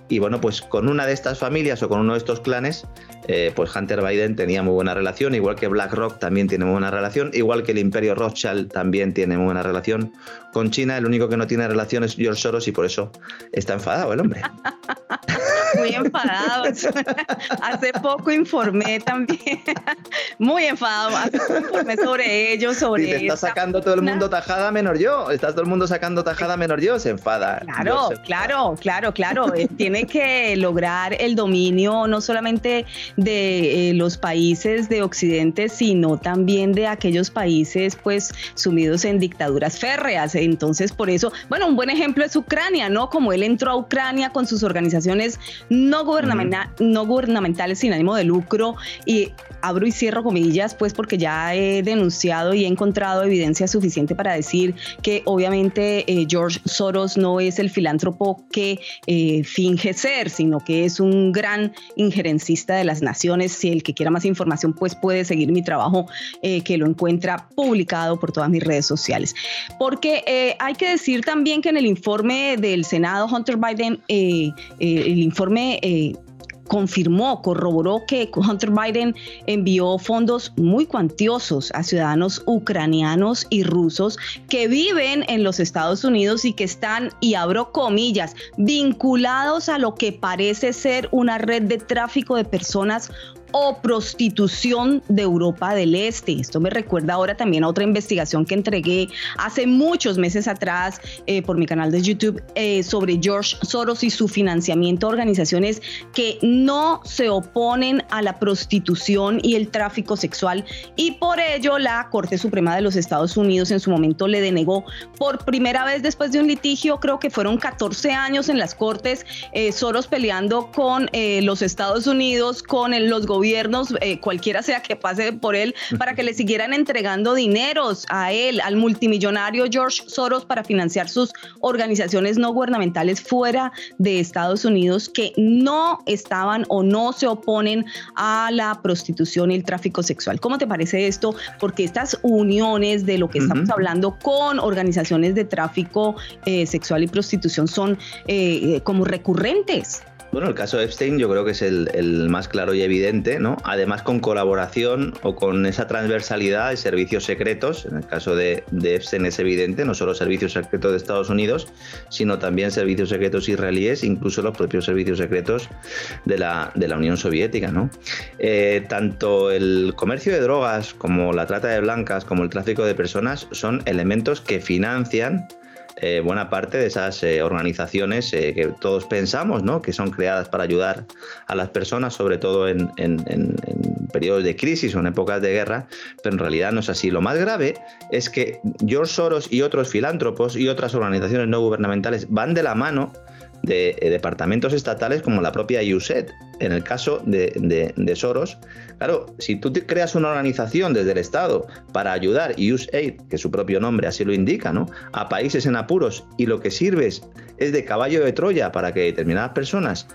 Y 0.08 0.18
bueno, 0.18 0.40
pues 0.40 0.62
con 0.62 0.88
una 0.88 1.06
de 1.06 1.12
estas 1.12 1.38
familias 1.38 1.82
o 1.82 1.88
con 1.88 2.00
uno 2.00 2.12
de 2.12 2.18
estos 2.18 2.40
clanes, 2.40 2.86
pues 3.54 3.74
Hunter 3.74 4.02
Biden 4.02 4.36
tenía 4.36 4.62
muy 4.62 4.74
buena 4.74 4.94
relación, 4.94 5.34
igual 5.34 5.56
que 5.56 5.68
BlackRock 5.68 6.18
también 6.18 6.48
tiene 6.48 6.64
muy 6.64 6.72
buena 6.72 6.90
relación, 6.90 7.30
igual 7.34 7.62
que 7.62 7.72
el 7.72 7.78
Imperio 7.78 8.14
Rothschild 8.14 8.70
también 8.70 9.14
tiene 9.14 9.36
muy 9.36 9.46
buena 9.46 9.62
relación 9.62 10.12
con 10.52 10.70
China. 10.70 10.96
El 10.96 11.06
único 11.06 11.28
que 11.28 11.36
no 11.36 11.46
tiene 11.46 11.68
relación 11.68 12.04
es 12.04 12.16
George 12.16 12.40
Soros 12.40 12.66
y 12.68 12.72
por 12.72 12.86
eso 12.86 13.12
está 13.52 13.74
enfadado 13.74 14.12
el 14.12 14.20
hombre. 14.20 14.42
Muy 15.78 15.94
enfadado. 15.94 16.64
Hace 17.62 17.92
poco 18.00 18.30
informé 18.30 19.00
también. 19.00 19.62
Muy 20.38 20.64
enfadado. 20.64 21.16
Hace 21.16 21.38
poco 21.38 21.58
informé 21.58 21.96
sobre 21.96 22.52
ellos, 22.52 22.76
sobre. 22.76 23.04
Te 23.04 23.16
está 23.26 23.36
sacando 23.36 23.80
todo 23.80 23.94
el 23.94 24.02
mundo 24.02 24.30
tajada 24.30 24.70
menos 24.70 24.98
yo. 24.98 25.30
Estás 25.30 25.52
todo 25.52 25.62
el 25.62 25.68
mundo 25.68 25.86
sacando 25.86 26.24
tajada 26.24 26.56
menos 26.56 26.80
yo. 26.80 26.98
Se 26.98 27.10
enfada. 27.10 27.60
Claro, 27.66 28.10
claro, 28.24 28.74
claro, 28.80 29.12
claro. 29.12 29.54
Eh, 29.54 29.68
tiene 29.76 30.06
que 30.06 30.56
lograr 30.56 31.16
el 31.20 31.34
dominio 31.34 32.06
no 32.06 32.20
solamente 32.20 32.86
de 33.16 33.90
eh, 33.90 33.94
los 33.94 34.16
países 34.16 34.88
de 34.88 35.02
Occidente, 35.02 35.68
sino 35.68 36.18
también 36.18 36.72
de 36.72 36.86
aquellos 36.86 37.30
países 37.30 37.96
pues 37.96 38.32
sumidos 38.54 39.04
en 39.04 39.18
dictaduras 39.18 39.78
férreas. 39.78 40.34
Entonces, 40.34 40.92
por 40.92 41.10
eso, 41.10 41.32
bueno, 41.48 41.66
un 41.66 41.76
buen 41.76 41.90
ejemplo 41.90 42.24
es 42.24 42.36
Ucrania, 42.36 42.88
¿no? 42.88 43.10
Como 43.10 43.32
él 43.32 43.42
entró 43.42 43.70
a 43.70 43.76
Ucrania 43.76 44.30
con 44.30 44.46
sus 44.46 44.62
organizaciones 44.62 45.38
no, 45.70 46.04
no 46.80 47.06
gubernamentales 47.06 47.78
sin 47.78 47.92
ánimo 47.92 48.14
de 48.14 48.24
lucro 48.24 48.76
y 49.04 49.32
abro 49.62 49.86
y 49.86 49.92
cierro 49.92 50.22
comillas, 50.22 50.74
pues 50.74 50.92
porque 50.92 51.18
ya 51.18 51.54
he 51.54 51.82
denunciado 51.82 52.54
y 52.54 52.64
he 52.64 52.68
encontrado 52.68 53.22
evidencia 53.22 53.66
suficiente 53.66 54.14
para 54.14 54.34
decir 54.34 54.74
que 55.02 55.22
obviamente 55.24 56.04
eh, 56.10 56.26
George 56.28 56.60
Soros 56.64 57.16
no 57.16 57.40
es 57.40 57.58
el 57.58 57.70
filántropo 57.70 58.44
que 58.50 58.78
eh, 59.06 59.42
finge 59.44 59.92
ser, 59.92 60.30
sino 60.30 60.60
que 60.60 60.84
es 60.84 61.00
un 61.00 61.32
gran 61.32 61.72
injerencista 61.96 62.74
de 62.76 62.84
las 62.84 63.02
naciones. 63.06 63.52
Si 63.52 63.70
el 63.70 63.82
que 63.82 63.94
quiera 63.94 64.10
más 64.10 64.24
información, 64.24 64.74
pues 64.74 64.94
puede 64.94 65.24
seguir 65.24 65.50
mi 65.52 65.62
trabajo 65.62 66.06
eh, 66.42 66.60
que 66.62 66.76
lo 66.76 66.86
encuentra 66.86 67.48
publicado 67.54 68.20
por 68.20 68.32
todas 68.32 68.50
mis 68.50 68.62
redes 68.62 68.84
sociales. 68.84 69.34
Porque 69.78 70.56
hay 70.58 70.74
que 70.74 70.90
decir 70.90 71.24
también 71.24 71.62
que 71.62 71.70
en 71.70 71.78
el 71.78 71.86
informe 71.86 72.56
del 72.58 72.84
Senado, 72.84 73.26
Hunter 73.26 73.56
Biden, 73.56 74.02
el 74.08 75.18
informe 75.18 75.80
confirmó, 76.66 77.42
corroboró 77.42 78.04
que 78.06 78.30
Hunter 78.34 78.70
Biden 78.70 79.14
envió 79.46 79.98
fondos 79.98 80.52
muy 80.56 80.86
cuantiosos 80.86 81.70
a 81.74 81.82
ciudadanos 81.82 82.42
ucranianos 82.46 83.46
y 83.50 83.62
rusos 83.62 84.18
que 84.48 84.68
viven 84.68 85.24
en 85.28 85.44
los 85.44 85.60
Estados 85.60 86.04
Unidos 86.04 86.44
y 86.44 86.52
que 86.52 86.64
están, 86.64 87.10
y 87.20 87.34
abro 87.34 87.72
comillas, 87.72 88.34
vinculados 88.56 89.68
a 89.68 89.78
lo 89.78 89.94
que 89.94 90.12
parece 90.12 90.72
ser 90.72 91.08
una 91.12 91.38
red 91.38 91.62
de 91.62 91.78
tráfico 91.78 92.36
de 92.36 92.44
personas 92.44 93.10
o 93.58 93.78
prostitución 93.80 95.02
de 95.08 95.22
Europa 95.22 95.74
del 95.74 95.94
Este. 95.94 96.32
Esto 96.32 96.60
me 96.60 96.68
recuerda 96.68 97.14
ahora 97.14 97.38
también 97.38 97.64
a 97.64 97.68
otra 97.68 97.84
investigación 97.84 98.44
que 98.44 98.52
entregué 98.52 99.08
hace 99.38 99.66
muchos 99.66 100.18
meses 100.18 100.46
atrás 100.46 101.00
eh, 101.26 101.40
por 101.40 101.56
mi 101.56 101.64
canal 101.64 101.90
de 101.90 102.02
YouTube 102.02 102.42
eh, 102.54 102.82
sobre 102.82 103.18
George 103.18 103.56
Soros 103.62 104.04
y 104.04 104.10
su 104.10 104.28
financiamiento 104.28 105.06
a 105.06 105.10
organizaciones 105.10 105.80
que 106.12 106.38
no 106.42 107.00
se 107.04 107.30
oponen 107.30 108.04
a 108.10 108.20
la 108.20 108.38
prostitución 108.38 109.40
y 109.42 109.54
el 109.54 109.68
tráfico 109.68 110.18
sexual 110.18 110.62
y 110.94 111.12
por 111.12 111.40
ello 111.40 111.78
la 111.78 112.10
Corte 112.10 112.36
Suprema 112.36 112.76
de 112.76 112.82
los 112.82 112.94
Estados 112.94 113.38
Unidos 113.38 113.70
en 113.70 113.80
su 113.80 113.90
momento 113.90 114.28
le 114.28 114.42
denegó 114.42 114.84
por 115.16 115.46
primera 115.46 115.82
vez 115.86 116.02
después 116.02 116.30
de 116.30 116.40
un 116.40 116.46
litigio, 116.46 117.00
creo 117.00 117.18
que 117.18 117.30
fueron 117.30 117.56
14 117.56 118.10
años 118.12 118.50
en 118.50 118.58
las 118.58 118.74
Cortes, 118.74 119.24
eh, 119.52 119.72
Soros 119.72 120.06
peleando 120.06 120.70
con 120.72 121.08
los 121.42 121.62
Estados 121.62 122.06
Unidos, 122.06 122.62
con 122.62 122.92
los 123.08 123.26
gobiernos 123.26 123.45
gobiernos, 123.46 123.94
eh, 124.00 124.18
cualquiera 124.18 124.60
sea 124.60 124.82
que 124.82 124.96
pase 124.96 125.32
por 125.32 125.54
él, 125.54 125.72
para 125.98 126.16
que 126.16 126.24
le 126.24 126.34
siguieran 126.34 126.74
entregando 126.74 127.32
dineros 127.32 128.04
a 128.08 128.32
él, 128.32 128.60
al 128.60 128.74
multimillonario 128.74 129.66
George 129.70 130.02
Soros, 130.08 130.44
para 130.44 130.64
financiar 130.64 131.08
sus 131.08 131.32
organizaciones 131.60 132.38
no 132.38 132.52
gubernamentales 132.52 133.20
fuera 133.20 133.72
de 133.98 134.18
Estados 134.18 134.64
Unidos 134.64 135.08
que 135.08 135.32
no 135.36 136.00
estaban 136.06 136.64
o 136.68 136.82
no 136.82 137.12
se 137.12 137.28
oponen 137.28 137.84
a 138.16 138.50
la 138.52 138.80
prostitución 138.82 139.52
y 139.52 139.54
el 139.54 139.62
tráfico 139.62 140.02
sexual. 140.02 140.40
¿Cómo 140.40 140.58
te 140.58 140.66
parece 140.66 141.06
esto? 141.06 141.36
Porque 141.60 141.84
estas 141.84 142.18
uniones 142.22 143.06
de 143.06 143.16
lo 143.16 143.30
que 143.30 143.38
estamos 143.38 143.70
hablando 143.70 144.18
con 144.18 144.58
organizaciones 144.58 145.36
de 145.36 145.44
tráfico 145.44 146.16
eh, 146.46 146.66
sexual 146.66 147.04
y 147.04 147.06
prostitución 147.06 147.68
son 147.68 147.96
eh, 148.26 148.80
como 148.82 149.04
recurrentes. 149.04 150.02
Bueno, 150.36 150.50
el 150.50 150.54
caso 150.54 150.78
Epstein 150.78 151.16
yo 151.16 151.30
creo 151.30 151.46
que 151.46 151.52
es 151.52 151.62
el, 151.62 152.28
más 152.28 152.46
claro 152.46 152.74
y 152.74 152.82
evidente, 152.82 153.40
¿no? 153.40 153.56
Además 153.64 154.02
con 154.02 154.20
colaboración 154.20 155.14
o 155.22 155.34
con 155.34 155.64
esa 155.64 155.86
transversalidad 155.86 156.68
de 156.68 156.76
servicios 156.76 157.24
secretos, 157.24 157.86
en 157.86 157.96
el 157.96 158.06
caso 158.06 158.36
de, 158.36 158.62
Epstein 158.84 159.24
es 159.24 159.38
evidente, 159.38 159.86
no 159.86 159.94
solo 159.94 160.14
servicios 160.14 160.52
secretos 160.52 160.90
de 160.90 160.98
Estados 160.98 161.30
Unidos, 161.30 161.68
sino 162.10 162.38
también 162.38 162.70
servicios 162.70 163.08
secretos 163.08 163.48
israelíes, 163.48 164.04
incluso 164.04 164.42
los 164.42 164.54
propios 164.54 164.84
servicios 164.84 165.16
secretos 165.16 165.70
de 166.26 166.36
la, 166.36 166.70
de 166.74 166.86
la 166.86 166.98
Unión 166.98 167.16
Soviética, 167.16 167.68
¿no? 167.68 167.88
Eh, 168.38 168.84
tanto 168.90 169.50
el 169.50 169.94
comercio 169.96 170.34
de 170.34 170.40
drogas 170.40 170.92
como 170.92 171.32
la 171.32 171.46
trata 171.46 171.68
de 171.68 171.80
blancas, 171.80 172.26
como 172.26 172.42
el 172.42 172.50
tráfico 172.50 172.84
de 172.84 172.94
personas 172.94 173.48
son 173.52 173.80
elementos 173.86 174.42
que 174.42 174.60
financian 174.60 175.48
eh, 175.98 176.20
buena 176.20 176.50
parte 176.50 176.76
de 176.76 176.86
esas 176.86 177.22
eh, 177.22 177.42
organizaciones 177.42 178.30
eh, 178.34 178.52
que 178.54 178.66
todos 178.66 179.06
pensamos 179.06 179.62
¿no? 179.62 179.80
que 179.80 179.94
son 179.94 180.10
creadas 180.10 180.46
para 180.50 180.64
ayudar 180.64 181.06
a 181.46 181.54
las 181.54 181.70
personas, 181.70 182.12
sobre 182.12 182.36
todo 182.36 182.68
en, 182.68 182.90
periodos 184.12 184.44
de 184.44 184.56
crisis 184.56 184.94
o 184.94 185.00
en 185.00 185.06
épocas 185.06 185.40
de 185.40 185.52
guerra, 185.52 185.86
pero 186.22 186.34
en 186.34 186.38
realidad 186.38 186.72
no 186.72 186.80
es 186.80 186.90
así. 186.90 187.10
Lo 187.10 187.22
más 187.22 187.38
grave 187.38 187.74
es 188.10 188.28
que 188.28 188.60
George 188.86 189.12
Soros 189.12 189.50
y 189.50 189.62
otros 189.62 189.88
filántropos 189.88 190.54
y 190.56 190.68
otras 190.68 190.94
organizaciones 190.94 191.48
no 191.48 191.60
gubernamentales 191.60 192.26
van 192.28 192.52
de 192.52 192.62
la 192.62 192.74
mano 192.74 193.12
de 193.66 193.96
eh, 194.00 194.10
departamentos 194.10 194.72
estatales 194.72 195.22
como 195.22 195.42
la 195.42 195.52
propia 195.52 195.80
USED. 195.94 196.28
En 196.60 196.72
el 196.72 196.82
caso 196.82 197.20
de, 197.26 197.52
de, 197.96 198.16
Soros, 198.16 198.56
claro, 198.96 199.26
si 199.38 199.56
tú 199.56 199.70
creas 199.86 200.14
una 200.14 200.28
organización 200.28 200.94
desde 200.94 201.12
el 201.12 201.18
Estado 201.18 201.66
para 201.92 202.12
ayudar 202.12 202.54
USAID, 202.58 203.20
que 203.28 203.36
su 203.36 203.50
propio 203.50 203.78
nombre 203.78 204.06
así 204.06 204.24
lo 204.24 204.32
indica, 204.32 204.72
¿no? 204.72 204.86
a 205.12 205.28
países 205.28 205.66
en 205.66 205.76
apuros 205.76 206.24
y 206.38 206.46
lo 206.46 206.60
que 206.60 206.70
sirves 206.70 207.22
es 207.58 207.72
de 207.72 207.84
caballo 207.84 208.24
de 208.24 208.32
Troya 208.32 208.72
para 208.72 208.92
que 208.92 209.00
determinadas 209.00 209.50
personas 209.50 210.08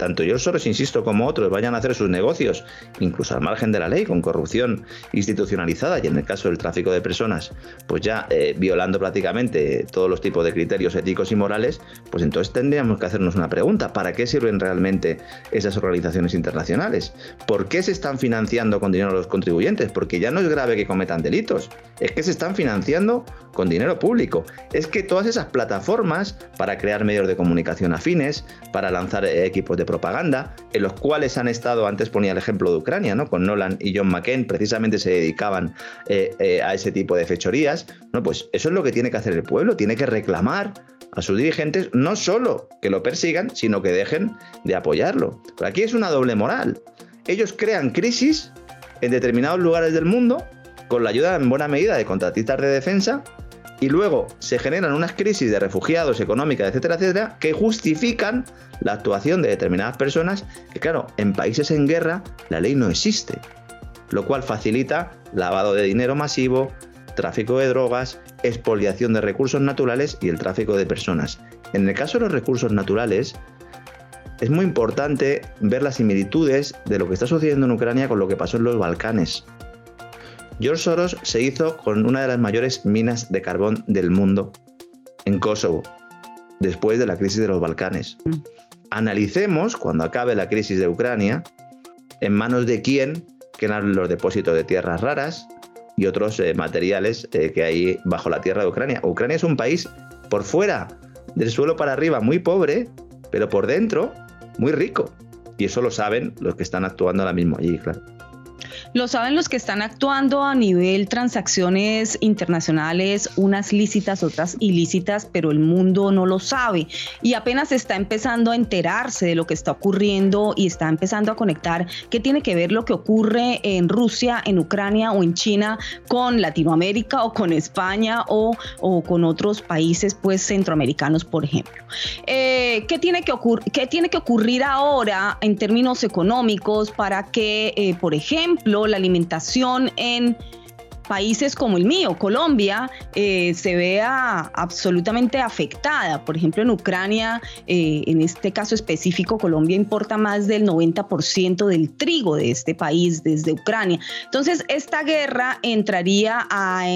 tanto 0.00 0.22
yo 0.22 0.38
Soros, 0.38 0.66
insisto, 0.66 1.04
como 1.04 1.26
otros 1.26 1.50
vayan 1.50 1.74
a 1.74 1.78
hacer 1.78 1.94
sus 1.94 2.08
negocios, 2.08 2.64
incluso 3.00 3.34
al 3.34 3.42
margen 3.42 3.70
de 3.70 3.80
la 3.80 3.86
ley, 3.86 4.06
con 4.06 4.22
corrupción 4.22 4.86
institucionalizada 5.12 5.98
y 6.02 6.06
en 6.06 6.16
el 6.16 6.24
caso 6.24 6.48
del 6.48 6.56
tráfico 6.56 6.90
de 6.90 7.02
personas, 7.02 7.52
pues 7.86 8.00
ya 8.00 8.26
eh, 8.30 8.54
violando 8.56 8.98
prácticamente 8.98 9.84
todos 9.92 10.08
los 10.08 10.22
tipos 10.22 10.42
de 10.42 10.54
criterios 10.54 10.94
éticos 10.94 11.32
y 11.32 11.36
morales, 11.36 11.82
pues 12.10 12.22
entonces 12.22 12.50
tendríamos 12.50 12.98
que 12.98 13.04
hacernos 13.04 13.34
una 13.34 13.50
pregunta, 13.50 13.92
¿para 13.92 14.14
qué 14.14 14.26
sirven 14.26 14.58
realmente 14.58 15.18
esas 15.50 15.76
organizaciones 15.76 16.32
internacionales? 16.32 17.12
¿Por 17.46 17.68
qué 17.68 17.82
se 17.82 17.92
están 17.92 18.18
financiando 18.18 18.80
con 18.80 18.92
dinero 18.92 19.10
a 19.10 19.14
los 19.14 19.26
contribuyentes? 19.26 19.92
Porque 19.92 20.18
ya 20.18 20.30
no 20.30 20.40
es 20.40 20.48
grave 20.48 20.76
que 20.76 20.86
cometan 20.86 21.20
delitos, 21.20 21.68
es 22.00 22.12
que 22.12 22.22
se 22.22 22.30
están 22.30 22.56
financiando 22.56 23.26
con 23.52 23.68
dinero 23.68 23.98
público. 23.98 24.46
Es 24.72 24.86
que 24.86 25.02
todas 25.02 25.26
esas 25.26 25.46
plataformas 25.46 26.38
para 26.56 26.78
crear 26.78 27.04
medios 27.04 27.28
de 27.28 27.36
comunicación 27.36 27.92
afines, 27.92 28.46
para 28.72 28.90
lanzar 28.90 29.24
eh, 29.24 29.44
equipos 29.44 29.76
de 29.76 29.84
propaganda, 29.90 30.54
en 30.72 30.82
los 30.82 30.92
cuales 30.92 31.36
han 31.36 31.48
estado, 31.48 31.88
antes 31.88 32.08
ponía 32.10 32.30
el 32.30 32.38
ejemplo 32.38 32.70
de 32.70 32.76
Ucrania, 32.76 33.16
¿no? 33.16 33.28
Con 33.28 33.44
Nolan 33.44 33.76
y 33.80 33.96
John 33.96 34.08
McCain, 34.08 34.46
precisamente 34.46 35.00
se 35.00 35.10
dedicaban 35.10 35.74
eh, 36.06 36.32
eh, 36.38 36.62
a 36.62 36.74
ese 36.74 36.92
tipo 36.92 37.16
de 37.16 37.26
fechorías. 37.26 37.86
No, 38.12 38.22
pues 38.22 38.48
eso 38.52 38.68
es 38.68 38.74
lo 38.74 38.84
que 38.84 38.92
tiene 38.92 39.10
que 39.10 39.16
hacer 39.16 39.32
el 39.32 39.42
pueblo, 39.42 39.76
tiene 39.76 39.96
que 39.96 40.06
reclamar 40.06 40.72
a 41.12 41.22
sus 41.22 41.36
dirigentes 41.36 41.90
no 41.92 42.14
solo 42.14 42.68
que 42.80 42.88
lo 42.88 43.02
persigan, 43.02 43.50
sino 43.54 43.82
que 43.82 43.90
dejen 43.90 44.36
de 44.64 44.76
apoyarlo. 44.76 45.42
Pero 45.56 45.68
aquí 45.68 45.82
es 45.82 45.92
una 45.92 46.08
doble 46.08 46.36
moral. 46.36 46.80
Ellos 47.26 47.52
crean 47.52 47.90
crisis 47.90 48.52
en 49.00 49.10
determinados 49.10 49.58
lugares 49.58 49.92
del 49.92 50.04
mundo 50.04 50.46
con 50.86 51.02
la 51.02 51.10
ayuda 51.10 51.34
en 51.34 51.48
buena 51.48 51.66
medida 51.66 51.96
de 51.96 52.04
contratistas 52.04 52.60
de 52.60 52.68
defensa 52.68 53.24
y 53.80 53.88
luego 53.88 54.26
se 54.38 54.58
generan 54.58 54.92
unas 54.92 55.12
crisis 55.12 55.50
de 55.50 55.58
refugiados 55.58 56.20
económicas, 56.20 56.68
etcétera, 56.68 56.96
etcétera, 56.96 57.36
que 57.40 57.52
justifican 57.52 58.44
la 58.80 58.92
actuación 58.92 59.42
de 59.42 59.48
determinadas 59.48 59.96
personas 59.96 60.44
que, 60.72 60.80
claro, 60.80 61.06
en 61.16 61.32
países 61.32 61.70
en 61.70 61.86
guerra 61.86 62.22
la 62.50 62.60
ley 62.60 62.74
no 62.74 62.88
existe, 62.88 63.38
lo 64.10 64.26
cual 64.26 64.42
facilita 64.42 65.12
lavado 65.32 65.74
de 65.74 65.82
dinero 65.82 66.14
masivo, 66.14 66.72
tráfico 67.16 67.58
de 67.58 67.68
drogas, 67.68 68.20
expoliación 68.42 69.12
de 69.14 69.20
recursos 69.20 69.60
naturales 69.60 70.18
y 70.20 70.28
el 70.28 70.38
tráfico 70.38 70.76
de 70.76 70.86
personas. 70.86 71.40
En 71.72 71.88
el 71.88 71.94
caso 71.94 72.18
de 72.18 72.24
los 72.24 72.32
recursos 72.32 72.72
naturales, 72.72 73.34
es 74.40 74.50
muy 74.50 74.64
importante 74.64 75.42
ver 75.60 75.82
las 75.82 75.96
similitudes 75.96 76.74
de 76.86 76.98
lo 76.98 77.08
que 77.08 77.14
está 77.14 77.26
sucediendo 77.26 77.66
en 77.66 77.72
Ucrania 77.72 78.08
con 78.08 78.18
lo 78.18 78.26
que 78.26 78.36
pasó 78.36 78.56
en 78.56 78.64
los 78.64 78.78
Balcanes. 78.78 79.44
George 80.60 80.82
Soros 80.82 81.16
se 81.22 81.40
hizo 81.40 81.78
con 81.78 82.04
una 82.04 82.20
de 82.20 82.28
las 82.28 82.38
mayores 82.38 82.84
minas 82.84 83.32
de 83.32 83.40
carbón 83.40 83.82
del 83.86 84.10
mundo 84.10 84.52
en 85.24 85.38
Kosovo, 85.38 85.82
después 86.60 86.98
de 86.98 87.06
la 87.06 87.16
crisis 87.16 87.40
de 87.40 87.48
los 87.48 87.60
Balcanes. 87.60 88.18
Mm. 88.26 88.34
Analicemos, 88.90 89.76
cuando 89.76 90.04
acabe 90.04 90.34
la 90.34 90.50
crisis 90.50 90.78
de 90.78 90.86
Ucrania, 90.86 91.42
en 92.20 92.34
manos 92.34 92.66
de 92.66 92.82
quién 92.82 93.24
quedan 93.58 93.94
los 93.94 94.08
depósitos 94.10 94.54
de 94.54 94.64
tierras 94.64 95.00
raras 95.00 95.48
y 95.96 96.04
otros 96.04 96.38
eh, 96.40 96.52
materiales 96.52 97.26
eh, 97.32 97.52
que 97.52 97.64
hay 97.64 97.98
bajo 98.04 98.28
la 98.28 98.42
tierra 98.42 98.62
de 98.62 98.68
Ucrania. 98.68 99.00
Ucrania 99.02 99.36
es 99.36 99.44
un 99.44 99.56
país 99.56 99.88
por 100.28 100.44
fuera, 100.44 100.88
del 101.36 101.50
suelo 101.50 101.76
para 101.76 101.94
arriba, 101.94 102.20
muy 102.20 102.38
pobre, 102.38 102.88
pero 103.30 103.48
por 103.48 103.66
dentro, 103.66 104.12
muy 104.58 104.72
rico. 104.72 105.10
Y 105.56 105.64
eso 105.64 105.80
lo 105.80 105.90
saben 105.90 106.34
los 106.40 106.54
que 106.56 106.62
están 106.62 106.84
actuando 106.84 107.22
ahora 107.22 107.32
mismo 107.32 107.56
allí, 107.58 107.78
claro. 107.78 108.02
Lo 108.92 109.06
saben 109.06 109.36
los 109.36 109.48
que 109.48 109.56
están 109.56 109.82
actuando 109.82 110.42
a 110.42 110.56
nivel 110.56 111.08
transacciones 111.08 112.18
internacionales, 112.20 113.30
unas 113.36 113.72
lícitas, 113.72 114.24
otras 114.24 114.56
ilícitas, 114.58 115.28
pero 115.30 115.52
el 115.52 115.60
mundo 115.60 116.10
no 116.10 116.26
lo 116.26 116.40
sabe 116.40 116.88
y 117.22 117.34
apenas 117.34 117.70
está 117.70 117.94
empezando 117.94 118.50
a 118.50 118.56
enterarse 118.56 119.26
de 119.26 119.36
lo 119.36 119.46
que 119.46 119.54
está 119.54 119.70
ocurriendo 119.70 120.54
y 120.56 120.66
está 120.66 120.88
empezando 120.88 121.30
a 121.30 121.36
conectar 121.36 121.86
qué 122.10 122.18
tiene 122.18 122.42
que 122.42 122.56
ver 122.56 122.72
lo 122.72 122.84
que 122.84 122.92
ocurre 122.92 123.60
en 123.62 123.88
Rusia, 123.88 124.42
en 124.44 124.58
Ucrania 124.58 125.12
o 125.12 125.22
en 125.22 125.34
China 125.34 125.78
con 126.08 126.40
Latinoamérica 126.40 127.22
o 127.22 127.32
con 127.32 127.52
España 127.52 128.24
o, 128.26 128.56
con 129.06 129.22
otros 129.24 129.62
países 129.62 130.14
pues 130.14 130.42
centroamericanos, 130.42 131.24
por 131.24 131.44
ejemplo. 131.44 131.84
Eh, 132.26 132.86
¿qué, 132.88 132.98
tiene 132.98 133.22
que 133.22 133.32
¿Qué 133.72 133.86
tiene 133.86 134.08
que 134.08 134.16
ocurrir 134.16 134.64
ahora 134.64 135.38
en 135.40 135.56
términos 135.56 136.02
económicos 136.02 136.90
para 136.90 137.30
que, 137.30 137.72
eh, 137.76 137.94
por 137.94 138.14
ejemplo, 138.14 138.79
la 138.86 138.96
alimentación 138.96 139.92
en 139.96 140.36
países 141.10 141.56
como 141.56 141.76
el 141.76 141.86
mío, 141.86 142.16
Colombia, 142.16 142.88
eh, 143.16 143.52
se 143.54 143.74
vea 143.74 144.52
absolutamente 144.54 145.38
afectada. 145.38 146.24
Por 146.24 146.36
ejemplo, 146.36 146.62
en 146.62 146.70
Ucrania, 146.70 147.42
eh, 147.66 148.04
en 148.06 148.22
este 148.22 148.52
caso 148.52 148.76
específico, 148.76 149.36
Colombia 149.36 149.74
importa 149.74 150.16
más 150.16 150.46
del 150.46 150.64
90% 150.64 151.66
del 151.66 151.90
trigo 151.90 152.36
de 152.36 152.52
este 152.52 152.76
país 152.76 153.24
desde 153.24 153.50
Ucrania. 153.50 153.98
Entonces, 154.26 154.64
esta 154.68 155.02
guerra 155.02 155.58
entraría 155.64 156.46
a, 156.48 156.86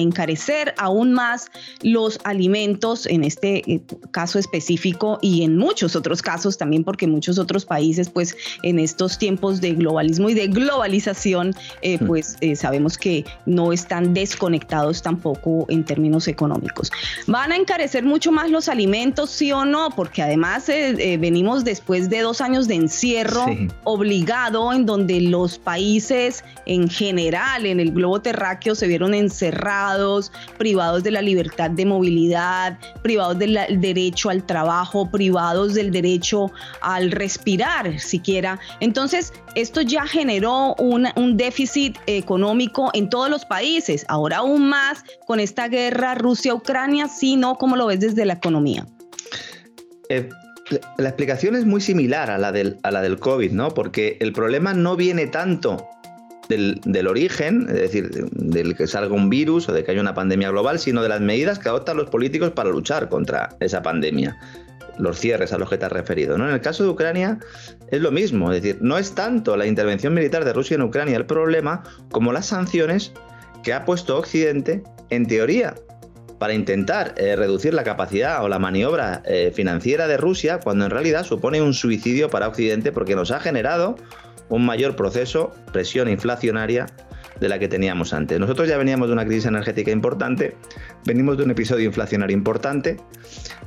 encarecer 0.00 0.72
aún 0.78 1.12
más 1.12 1.48
los 1.82 2.18
alimentos, 2.24 3.04
en 3.04 3.24
este 3.24 3.58
eh, 3.70 3.82
caso 4.10 4.38
específico 4.38 5.18
y 5.20 5.42
en 5.42 5.58
muchos 5.58 5.96
otros 5.96 6.22
casos 6.22 6.56
también, 6.56 6.82
porque 6.82 7.06
muchos 7.06 7.38
otros 7.38 7.66
países, 7.66 8.08
pues 8.08 8.34
en 8.62 8.78
estos 8.78 9.18
tiempos 9.18 9.60
de 9.60 9.74
globalismo 9.74 10.30
y 10.30 10.34
de 10.34 10.46
globalización, 10.46 11.50
hmm. 11.82 12.06
pues 12.06 12.38
sabemos 12.54 12.96
que 12.96 13.26
no 13.50 13.72
están 13.72 14.14
desconectados 14.14 15.02
tampoco 15.02 15.66
en 15.68 15.84
términos 15.84 16.28
económicos. 16.28 16.90
¿Van 17.26 17.52
a 17.52 17.56
encarecer 17.56 18.04
mucho 18.04 18.32
más 18.32 18.50
los 18.50 18.68
alimentos, 18.68 19.30
sí 19.30 19.52
o 19.52 19.64
no? 19.64 19.90
Porque 19.90 20.22
además 20.22 20.68
eh, 20.68 20.94
eh, 20.98 21.16
venimos 21.16 21.64
después 21.64 22.08
de 22.08 22.20
dos 22.20 22.40
años 22.40 22.68
de 22.68 22.76
encierro 22.76 23.46
obligado 23.84 24.72
en 24.72 24.86
donde 24.86 25.20
los 25.20 25.58
países 25.58 26.44
en 26.66 26.88
general 26.88 27.66
en 27.66 27.80
el 27.80 27.92
globo 27.92 28.20
terráqueo 28.20 28.74
se 28.74 28.86
vieron 28.86 29.14
encerrados, 29.14 30.32
privados 30.58 31.02
de 31.02 31.10
la 31.10 31.22
libertad 31.22 31.70
de 31.70 31.86
movilidad, 31.86 32.78
privados 33.02 33.38
del 33.38 33.58
derecho 33.80 34.30
al 34.30 34.44
trabajo, 34.44 35.10
privados 35.10 35.74
del 35.74 35.90
derecho 35.90 36.52
al 36.80 37.10
respirar 37.10 37.98
siquiera. 37.98 38.58
Entonces, 38.80 39.32
esto 39.54 39.80
ya 39.80 40.06
generó 40.06 40.74
un 40.78 41.36
déficit 41.36 41.96
económico 42.06 42.90
en 42.92 43.08
todos 43.08 43.29
los 43.30 43.44
países, 43.44 44.04
ahora 44.08 44.38
aún 44.38 44.68
más 44.68 45.04
con 45.26 45.40
esta 45.40 45.68
guerra 45.68 46.14
Rusia-Ucrania, 46.14 47.08
sino 47.08 47.56
como 47.56 47.76
lo 47.76 47.86
ves 47.86 48.00
desde 48.00 48.24
la 48.24 48.34
economía. 48.34 48.86
Eh, 50.08 50.28
la 50.98 51.08
explicación 51.08 51.56
es 51.56 51.64
muy 51.64 51.80
similar 51.80 52.30
a 52.30 52.38
la, 52.38 52.52
del, 52.52 52.78
a 52.82 52.90
la 52.90 53.02
del 53.02 53.18
COVID, 53.18 53.52
¿no? 53.52 53.70
Porque 53.70 54.16
el 54.20 54.32
problema 54.32 54.74
no 54.74 54.96
viene 54.96 55.26
tanto 55.26 55.88
del, 56.48 56.80
del, 56.84 57.06
origen, 57.06 57.66
es 57.68 57.74
decir, 57.74 58.10
del 58.32 58.76
que 58.76 58.86
salga 58.86 59.14
un 59.14 59.30
virus 59.30 59.68
o 59.68 59.72
de 59.72 59.84
que 59.84 59.92
haya 59.92 60.00
una 60.00 60.14
pandemia 60.14 60.50
global, 60.50 60.78
sino 60.78 61.02
de 61.02 61.08
las 61.08 61.20
medidas 61.20 61.58
que 61.58 61.68
adoptan 61.68 61.96
los 61.96 62.10
políticos 62.10 62.50
para 62.50 62.70
luchar 62.70 63.08
contra 63.08 63.56
esa 63.60 63.82
pandemia 63.82 64.36
los 65.00 65.18
cierres 65.18 65.52
a 65.52 65.58
los 65.58 65.68
que 65.68 65.78
te 65.78 65.86
has 65.86 65.92
referido. 65.92 66.38
¿no? 66.38 66.48
En 66.48 66.54
el 66.54 66.60
caso 66.60 66.84
de 66.84 66.90
Ucrania 66.90 67.38
es 67.90 68.00
lo 68.00 68.10
mismo, 68.10 68.52
es 68.52 68.62
decir, 68.62 68.78
no 68.80 68.98
es 68.98 69.14
tanto 69.14 69.56
la 69.56 69.66
intervención 69.66 70.14
militar 70.14 70.44
de 70.44 70.52
Rusia 70.52 70.76
en 70.76 70.82
Ucrania 70.82 71.16
el 71.16 71.26
problema 71.26 71.82
como 72.10 72.32
las 72.32 72.46
sanciones 72.46 73.12
que 73.62 73.72
ha 73.72 73.84
puesto 73.84 74.16
Occidente, 74.16 74.82
en 75.10 75.26
teoría, 75.26 75.74
para 76.38 76.54
intentar 76.54 77.14
eh, 77.18 77.36
reducir 77.36 77.74
la 77.74 77.84
capacidad 77.84 78.42
o 78.42 78.48
la 78.48 78.58
maniobra 78.58 79.22
eh, 79.26 79.52
financiera 79.54 80.08
de 80.08 80.16
Rusia, 80.16 80.58
cuando 80.58 80.86
en 80.86 80.90
realidad 80.90 81.24
supone 81.24 81.60
un 81.60 81.74
suicidio 81.74 82.30
para 82.30 82.48
Occidente 82.48 82.92
porque 82.92 83.14
nos 83.14 83.30
ha 83.30 83.40
generado 83.40 83.96
un 84.48 84.64
mayor 84.64 84.96
proceso, 84.96 85.52
presión 85.72 86.08
inflacionaria 86.08 86.86
de 87.40 87.48
la 87.48 87.58
que 87.58 87.68
teníamos 87.68 88.12
antes. 88.12 88.38
Nosotros 88.38 88.68
ya 88.68 88.76
veníamos 88.76 89.08
de 89.08 89.14
una 89.14 89.24
crisis 89.24 89.46
energética 89.46 89.90
importante, 89.90 90.56
venimos 91.04 91.36
de 91.38 91.44
un 91.44 91.50
episodio 91.50 91.86
inflacionario 91.86 92.36
importante. 92.36 92.98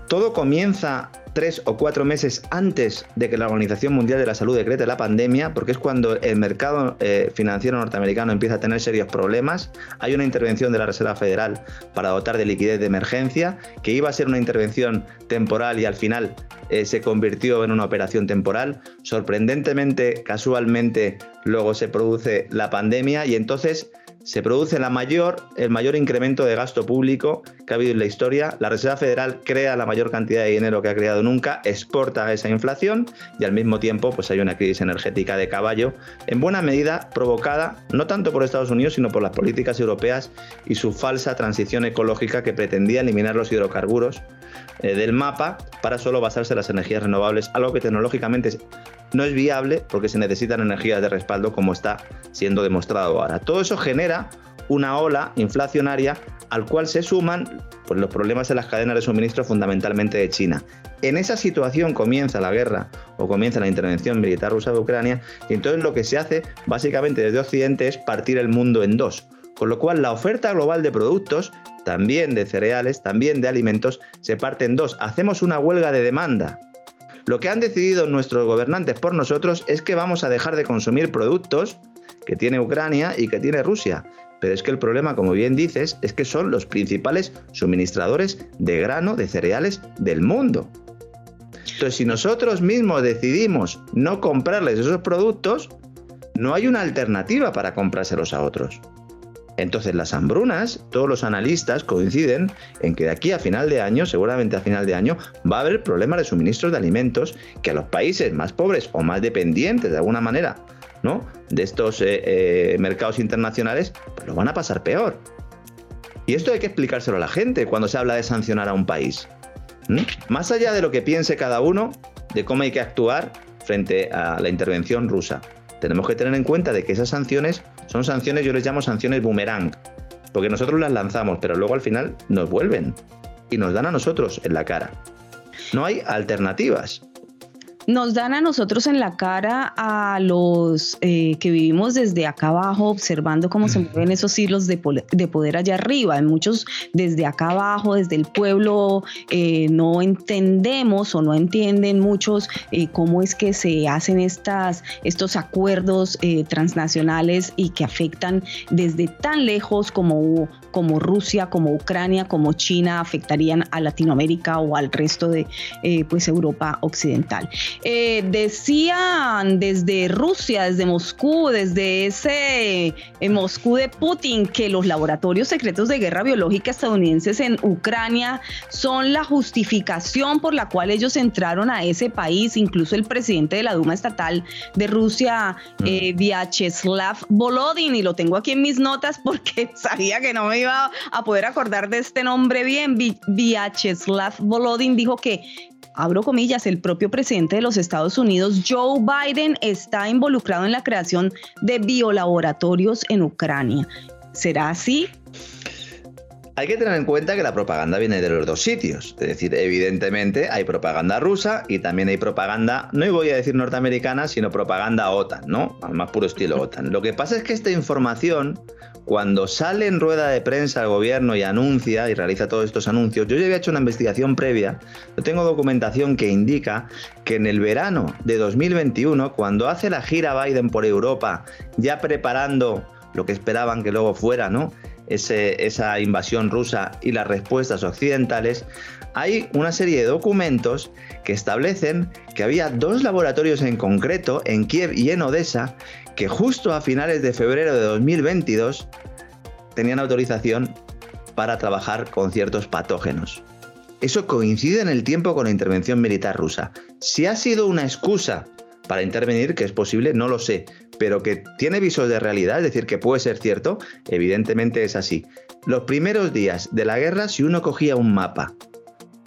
Todo 0.08 0.34
comienza 0.34 1.10
tres 1.34 1.62
o 1.66 1.78
cuatro 1.78 2.06
meses 2.06 2.44
antes 2.52 3.06
de 3.16 3.30
que 3.30 3.38
la 3.38 3.48
Organización 3.48 3.94
Mundial 3.94 4.20
de 4.20 4.26
la 4.26 4.36
Salud 4.36 4.56
decrete 4.56 4.86
la 4.86 4.98
pandemia, 4.98 5.54
porque 5.54 5.72
es 5.72 5.78
cuando 5.78 6.20
el 6.22 6.38
mercado 6.38 6.96
eh, 7.00 7.32
financiero 7.34 7.78
norteamericano 7.78 8.32
empieza 8.32 8.56
a 8.56 8.60
tener 8.60 8.80
serios 8.80 9.08
problemas. 9.08 9.72
Hay 10.00 10.14
una 10.14 10.24
intervención 10.24 10.72
de 10.72 10.80
la 10.80 10.86
Reserva 10.86 11.16
Federal 11.16 11.64
para 11.94 12.10
dotar 12.10 12.38
de 12.38 12.46
liquidez 12.46 12.80
de 12.80 12.86
emergencia, 12.86 13.58
que 13.82 13.92
iba 13.92 14.10
a 14.10 14.14
ser 14.14 14.28
una 14.28 14.38
intervención 14.38 15.06
temporal 15.28 15.80
y 15.80 15.86
al 15.86 15.96
final 15.96 16.36
eh, 16.70 16.86
se 16.86 17.02
convirtió 17.02 17.64
en 17.64 17.72
una 17.72 17.86
operación 17.86 18.28
temporal. 18.28 18.82
Sorprendentemente, 19.02 20.24
casualmente, 20.24 21.18
luego 21.44 21.74
se 21.74 21.88
produce 21.88 22.48
la 22.52 22.70
pandemia 22.70 23.26
y 23.26 23.36
entonces 23.36 23.92
se 24.24 24.42
produce 24.42 24.78
el 24.78 25.70
mayor 25.70 25.96
incremento 25.96 26.46
de 26.46 26.56
gasto 26.56 26.86
público 26.86 27.44
que 27.68 27.74
ha 27.74 27.76
habido 27.76 27.92
en 27.92 28.00
la 28.00 28.06
historia. 28.06 28.56
La 28.60 28.70
Reserva 28.70 28.98
Federal 28.98 29.42
crea 29.44 29.76
la 29.76 29.86
mayor 29.86 30.12
cantidad 30.12 30.44
de 30.44 30.52
dinero 30.52 30.82
que 30.82 30.90
ha 30.90 30.96
creado 30.96 31.24
nunca, 31.24 31.62
exporta 31.66 32.32
esa 32.32 32.50
inflación 32.50 33.06
y 33.40 33.44
al 33.44 33.52
mismo 33.52 33.80
tiempo 33.80 34.12
pues 34.12 34.32
hay 34.32 34.40
una 34.40 34.58
crisis 34.58 34.82
energética 34.82 35.38
de 35.38 35.50
caballo, 35.50 35.94
en 36.28 36.40
buena 36.40 36.62
medida 36.62 37.10
provocada 37.14 37.86
no 37.92 38.08
tanto 38.08 38.32
por 38.32 38.44
Estados 38.44 38.72
Unidos, 38.72 38.94
sino 38.94 39.10
por 39.10 39.22
las 39.22 39.32
políticas 39.32 39.80
europeas 39.80 40.32
y 40.66 40.76
su 40.76 40.94
falsa 40.94 41.36
transición 41.36 41.86
ecológica 41.86 42.44
que 42.44 42.54
pretendía 42.54 43.02
eliminar 43.02 43.36
los 43.36 43.52
hidrocarburos 43.52 44.22
eh, 44.80 44.96
del 44.96 45.14
mapa 45.14 45.58
para 45.82 45.98
solo 45.98 46.22
basarse 46.22 46.54
en 46.54 46.58
las 46.58 46.70
energías 46.70 47.04
renovables, 47.04 47.52
algo 47.54 47.74
que 47.74 47.82
tecnológicamente 47.82 48.58
no 49.14 49.24
es 49.24 49.34
viable 49.34 49.84
porque 49.90 50.10
se 50.10 50.18
necesitan 50.18 50.62
energías 50.62 51.02
de 51.02 51.10
respaldo 51.10 51.54
como 51.54 51.74
está 51.74 51.98
siendo 52.32 52.64
demostrado 52.64 53.22
ahora. 53.22 53.40
Todo 53.40 53.62
eso 53.62 53.78
genera 53.78 54.30
una 54.68 54.98
ola 54.98 55.32
inflacionaria 55.36 56.18
al 56.50 56.66
cual 56.66 56.88
se 56.88 57.02
suman 57.02 57.62
pues, 57.88 58.00
los 58.00 58.10
problemas 58.10 58.50
en 58.50 58.58
las 58.58 58.68
cadenas 58.68 58.96
de 58.96 59.02
suministro 59.02 59.44
fundamentalmente 59.44 60.18
de 60.18 60.30
China. 60.30 60.64
En 61.02 61.18
esa 61.18 61.36
situación 61.36 61.94
comienza 61.94 62.40
la 62.40 62.52
guerra 62.52 62.90
o 63.18 63.28
comienza 63.28 63.60
la 63.60 63.68
intervención 63.68 64.22
militar 64.22 64.52
rusa 64.52 64.72
de 64.72 64.80
Ucrania 64.80 65.22
y 65.50 65.54
entonces 65.54 65.84
lo 65.84 65.94
que 65.94 66.04
se 66.04 66.18
hace 66.18 66.44
básicamente 66.66 67.22
desde 67.22 67.40
Occidente 67.40 67.88
es 67.88 67.98
partir 67.98 68.38
el 68.38 68.50
mundo 68.50 68.84
en 68.84 68.98
dos. 68.98 69.28
Con 69.58 69.70
lo 69.70 69.80
cual 69.80 70.02
la 70.02 70.12
oferta 70.12 70.52
global 70.54 70.82
de 70.82 70.92
productos, 70.92 71.52
también 71.86 72.34
de 72.34 72.46
cereales, 72.46 73.04
también 73.04 73.42
de 73.42 73.48
alimentos, 73.48 74.00
se 74.22 74.36
parte 74.36 74.66
en 74.66 74.76
dos. 74.76 74.98
Hacemos 75.00 75.42
una 75.42 75.60
huelga 75.60 75.92
de 75.92 76.02
demanda 76.02 76.60
lo 77.26 77.40
que 77.40 77.50
han 77.50 77.60
decidido 77.60 78.06
nuestros 78.08 78.46
gobernantes 78.46 79.00
por 79.00 79.14
nosotros 79.14 79.64
es 79.68 79.82
que 79.82 79.96
vamos 79.96 80.24
a 80.24 80.30
dejar 80.30 80.56
de 80.56 80.64
consumir 80.64 81.12
productos 81.12 81.78
que 82.26 82.36
tiene 82.36 82.60
Ucrania 82.60 83.14
y 83.18 83.28
que 83.28 83.40
tiene 83.40 83.64
Rusia. 83.64 84.04
Pero 84.42 84.54
es 84.54 84.62
que 84.62 84.72
el 84.72 84.80
problema, 84.80 85.16
como 85.16 85.32
bien 85.32 85.56
dices, 85.56 85.98
es 86.02 86.12
que 86.12 86.26
son 86.26 86.52
los 86.52 86.66
principales 86.66 87.32
suministradores 87.54 88.46
de 88.60 88.82
grano, 88.82 89.16
de 89.16 89.28
cereales 89.28 89.82
del 90.00 90.22
mundo. 90.22 90.70
Entonces, 91.74 91.96
si 91.96 92.06
nosotros 92.06 92.62
mismos 92.62 93.04
decidimos 93.04 93.80
no 93.94 94.20
comprarles 94.20 94.80
esos 94.80 95.02
productos, 95.02 95.70
no 96.36 96.54
hay 96.54 96.68
una 96.68 96.82
alternativa 96.82 97.54
para 97.54 97.74
comprárselos 97.74 98.34
a 98.34 98.42
otros. 98.42 98.82
Entonces 99.58 99.94
las 99.94 100.14
hambrunas, 100.14 100.84
todos 100.92 101.08
los 101.08 101.24
analistas 101.24 101.84
coinciden 101.84 102.52
en 102.82 102.96
que 102.96 103.06
de 103.06 103.12
aquí 103.12 103.32
a 103.32 103.40
final 103.40 103.70
de 103.70 103.82
año, 103.82 104.06
seguramente 104.06 104.56
a 104.56 104.62
final 104.62 104.86
de 104.86 104.96
año, 104.96 105.18
va 105.50 105.58
a 105.58 105.62
haber 105.62 105.84
problemas 105.84 106.20
de 106.20 106.26
suministros 106.26 106.72
de 106.72 106.78
alimentos 106.80 107.36
que 107.62 107.72
a 107.72 107.74
los 107.74 107.86
países 107.86 108.34
más 108.34 108.52
pobres 108.52 108.90
o 108.94 109.04
más 109.04 109.22
dependientes 109.22 109.92
de 109.92 109.98
alguna 109.98 110.22
manera 110.22 110.56
¿no? 111.04 111.28
de 111.50 111.64
estos 111.64 112.02
eh, 112.02 112.22
eh, 112.26 112.78
mercados 112.80 113.20
internacionales, 113.20 113.94
pues 114.16 114.28
lo 114.28 114.34
van 114.34 114.48
a 114.48 114.54
pasar 114.54 114.82
peor. 114.82 115.20
Y 116.26 116.36
esto 116.36 116.54
hay 116.54 116.60
que 116.60 116.68
explicárselo 116.68 117.18
a 117.18 117.20
la 117.20 117.28
gente 117.28 117.66
cuando 117.66 117.88
se 117.88 117.98
habla 117.98 118.16
de 118.16 118.24
sancionar 118.24 118.70
a 118.70 118.74
un 118.74 118.86
país. 118.86 119.28
Más 120.30 120.52
allá 120.52 120.72
de 120.72 120.82
lo 120.82 120.90
que 120.90 121.02
piense 121.02 121.36
cada 121.36 121.60
uno 121.60 121.92
de 122.34 122.46
cómo 122.46 122.64
hay 122.64 122.72
que 122.72 122.80
actuar 122.80 123.34
frente 123.66 124.10
a 124.12 124.40
la 124.40 124.48
intervención 124.48 125.10
rusa, 125.10 125.42
tenemos 125.82 126.08
que 126.08 126.16
tener 126.16 126.34
en 126.34 126.46
cuenta 126.46 126.72
de 126.72 126.86
que 126.86 126.94
esas 126.94 127.10
sanciones 127.10 127.62
son 127.88 128.04
sanciones, 128.04 128.46
yo 128.46 128.54
les 128.54 128.66
llamo 128.66 128.82
sanciones 128.82 129.22
boomerang, 129.22 129.72
porque 130.32 130.50
nosotros 130.50 130.80
las 130.80 130.92
lanzamos, 130.92 131.38
pero 131.42 131.56
luego 131.56 131.74
al 131.74 131.82
final 131.82 132.16
nos 132.30 132.50
vuelven 132.50 132.94
y 133.50 133.58
nos 133.58 133.74
dan 133.74 133.86
a 133.86 133.92
nosotros 133.92 134.42
en 134.44 134.54
la 134.54 134.66
cara. 134.66 134.92
No 135.74 135.86
hay 135.86 136.02
alternativas 136.06 137.02
nos 137.88 138.14
dan 138.14 138.34
a 138.34 138.42
nosotros 138.42 138.88
en 138.88 139.00
la 139.00 139.16
cara 139.18 139.74
a 139.78 140.20
los 140.20 140.98
eh, 141.02 141.36
que 141.40 141.52
vivimos 141.52 141.94
desde 141.94 142.26
acá 142.26 142.48
abajo, 142.48 142.90
observando 142.90 143.50
cómo 143.50 143.68
se 143.68 143.80
mueven 143.80 144.12
esos 144.12 144.38
hilos 144.38 144.68
de, 144.68 144.78
poder 144.78 145.58
allá 145.58 145.76
arriba. 145.76 146.22
Muchos 146.22 146.66
desde 146.94 147.26
acá 147.26 147.52
abajo, 147.52 147.96
desde 147.96 148.16
el 148.16 148.26
pueblo, 148.26 149.04
eh, 149.30 149.68
no 149.70 150.02
entendemos 150.02 151.16
o 151.16 151.22
no 151.22 151.34
entienden 151.34 152.00
muchos 152.00 152.50
eh, 152.72 152.88
cómo 152.88 153.22
es 153.22 153.36
que 153.36 153.54
se 153.54 153.88
hacen 153.88 154.20
estas, 154.20 154.84
estos 155.04 155.36
acuerdos 155.36 156.18
transnacionales 156.48 157.54
y 157.56 157.70
que 157.70 157.84
afectan 157.84 158.44
desde 158.70 159.08
tan 159.08 159.46
lejos 159.46 159.92
como, 159.92 160.48
como 160.74 161.00
Rusia, 161.00 161.46
como 161.46 161.74
Ucrania, 161.74 162.26
como 162.26 162.52
China, 162.52 163.00
afectarían 163.00 163.64
a 163.72 163.80
Latinoamérica 163.80 164.60
o 164.60 164.76
al 164.76 164.92
resto 164.92 165.30
de 165.30 165.48
pues 166.10 166.28
Europa 166.28 166.80
occidental. 166.82 167.50
Eh, 167.84 168.24
decían 168.30 169.60
desde 169.60 170.08
Rusia, 170.08 170.64
desde 170.64 170.86
Moscú, 170.86 171.50
desde 171.50 172.08
ese 172.08 172.96
eh, 173.20 173.30
Moscú 173.30 173.76
de 173.76 173.90
Putin, 173.90 174.46
que 174.46 174.70
los 174.70 174.86
laboratorios 174.86 175.48
secretos 175.48 175.88
de 175.88 176.00
guerra 176.00 176.24
biológica 176.24 176.72
estadounidenses 176.72 177.40
en 177.40 177.58
Ucrania 177.62 178.42
son 178.70 179.14
la 179.14 179.24
justificación 179.24 180.40
por 180.40 180.54
la 180.54 180.70
cual 180.70 180.92
ellos 180.92 181.16
entraron 181.16 181.70
a 181.70 181.84
ese 181.84 182.10
país. 182.10 182.58
Incluso 182.58 182.96
el 182.96 183.04
presidente 183.04 183.58
de 183.58 183.64
la 183.64 183.74
Duma 183.74 183.94
Estatal 183.94 184.44
de 184.76 184.88
Rusia, 184.88 185.56
mm. 185.80 185.84
eh, 185.86 186.14
Vyacheslav 186.16 187.18
Volodin, 187.30 187.96
y 187.96 188.02
lo 188.02 188.14
tengo 188.14 188.38
aquí 188.38 188.52
en 188.52 188.62
mis 188.62 188.80
notas 188.80 189.20
porque 189.24 189.72
sabía 189.76 190.20
que 190.20 190.34
no 190.34 190.46
me 190.46 190.58
iba 190.64 190.92
a 191.12 191.24
poder 191.24 191.46
acordar 191.46 191.90
de 191.90 192.00
este 192.00 192.24
nombre 192.24 192.64
bien. 192.64 192.98
Vyacheslav 193.28 194.36
Volodin 194.40 194.96
dijo 194.96 195.16
que 195.16 195.44
abro 195.96 196.24
comillas, 196.24 196.66
el 196.66 196.80
propio 196.80 197.10
presidente 197.10 197.58
de 197.58 197.62
los 197.62 197.78
Estados 197.78 198.18
Unidos, 198.18 198.62
Joe 198.68 199.00
Biden, 199.00 199.58
está 199.62 200.10
involucrado 200.10 200.66
en 200.66 200.72
la 200.72 200.84
creación 200.84 201.32
de 201.62 201.80
biolaboratorios 201.80 203.06
en 203.10 203.22
Ucrania. 203.22 203.88
¿Será 204.34 204.70
así? 204.70 205.08
Hay 206.56 206.68
que 206.68 206.78
tener 206.78 206.94
en 206.94 207.06
cuenta 207.06 207.36
que 207.36 207.42
la 207.42 207.52
propaganda 207.52 207.98
viene 207.98 208.22
de 208.22 208.30
los 208.30 208.46
dos 208.46 208.62
sitios. 208.62 209.16
Es 209.20 209.28
decir, 209.28 209.56
evidentemente 209.56 210.50
hay 210.52 210.64
propaganda 210.64 211.20
rusa 211.20 211.64
y 211.68 211.80
también 211.80 212.10
hay 212.10 212.18
propaganda, 212.18 212.90
no 212.92 213.12
voy 213.12 213.32
a 213.32 213.36
decir 213.36 213.56
norteamericana, 213.56 214.28
sino 214.28 214.52
propaganda 214.52 215.10
OTAN, 215.10 215.46
¿no? 215.48 215.80
Al 215.82 215.96
más 215.96 216.12
puro 216.12 216.28
estilo 216.28 216.58
OTAN. 216.62 216.92
Lo 216.92 217.02
que 217.02 217.12
pasa 217.12 217.38
es 217.38 217.44
que 217.44 217.54
esta 217.54 217.72
información 217.72 218.60
cuando 219.06 219.48
sale 219.48 219.88
en 219.88 220.00
rueda 220.00 220.30
de 220.30 220.42
prensa 220.42 220.84
el 220.84 220.90
gobierno 220.90 221.36
y 221.36 221.42
anuncia 221.42 222.10
y 222.10 222.14
realiza 222.14 222.48
todos 222.48 222.66
estos 222.66 222.88
anuncios, 222.88 223.28
yo 223.28 223.36
ya 223.36 223.46
había 223.46 223.58
hecho 223.58 223.72
una 223.72 223.80
investigación 223.80 224.36
previa, 224.36 224.80
yo 225.18 225.24
tengo 225.24 225.44
documentación 225.44 226.16
que 226.16 226.30
indica 226.30 226.88
que 227.26 227.36
en 227.36 227.48
el 227.48 227.60
verano 227.60 228.14
de 228.24 228.38
2021, 228.38 229.34
cuando 229.34 229.68
hace 229.68 229.90
la 229.90 230.02
gira 230.02 230.42
Biden 230.42 230.70
por 230.70 230.86
Europa, 230.86 231.46
ya 231.78 232.00
preparando 232.00 232.88
lo 233.14 233.26
que 233.26 233.34
esperaban 233.34 233.84
que 233.84 233.92
luego 233.92 234.14
fuera, 234.14 234.50
¿no? 234.50 234.72
Esa 235.08 236.00
invasión 236.00 236.50
rusa 236.50 236.92
y 237.02 237.12
las 237.12 237.28
respuestas 237.28 237.84
occidentales, 237.84 238.66
hay 239.14 239.50
una 239.54 239.72
serie 239.72 239.98
de 239.98 240.06
documentos 240.06 240.92
que 241.24 241.34
establecen 241.34 242.10
que 242.36 242.44
había 242.44 242.70
dos 242.70 243.04
laboratorios 243.04 243.62
en 243.62 243.78
concreto, 243.78 244.42
en 244.46 244.66
Kiev 244.66 244.94
y 244.94 245.12
en 245.12 245.22
Odessa, 245.22 245.76
que 246.16 246.28
justo 246.28 246.74
a 246.74 246.82
finales 246.82 247.22
de 247.22 247.34
febrero 247.34 247.74
de 247.76 247.82
2022 247.82 248.88
tenían 249.76 250.00
autorización 250.00 250.74
para 251.36 251.58
trabajar 251.58 252.10
con 252.10 252.32
ciertos 252.32 252.68
patógenos. 252.68 253.44
Eso 254.02 254.28
coincide 254.28 254.82
en 254.82 254.90
el 254.90 255.04
tiempo 255.04 255.34
con 255.34 255.46
la 255.46 255.52
intervención 255.52 256.02
militar 256.02 256.36
rusa. 256.36 256.72
Si 257.00 257.26
ha 257.26 257.36
sido 257.36 257.68
una 257.68 257.84
excusa 257.84 258.46
para 258.88 259.02
intervenir, 259.02 259.56
que 259.56 259.64
es 259.64 259.72
posible, 259.72 260.14
no 260.14 260.28
lo 260.28 260.40
sé, 260.40 260.66
pero 261.04 261.22
que 261.22 261.44
tiene 261.58 261.82
visos 261.82 262.08
de 262.08 262.18
realidad, 262.18 262.60
es 262.60 262.64
decir, 262.64 262.86
que 262.86 262.98
puede 262.98 263.20
ser 263.20 263.38
cierto, 263.38 263.78
evidentemente 264.08 264.86
es 264.86 264.96
así. 264.96 265.26
Los 265.66 265.84
primeros 265.84 266.32
días 266.32 266.70
de 266.72 266.86
la 266.86 266.98
guerra, 266.98 267.28
si 267.28 267.44
uno 267.44 267.62
cogía 267.62 267.98
un 267.98 268.14
mapa 268.14 268.54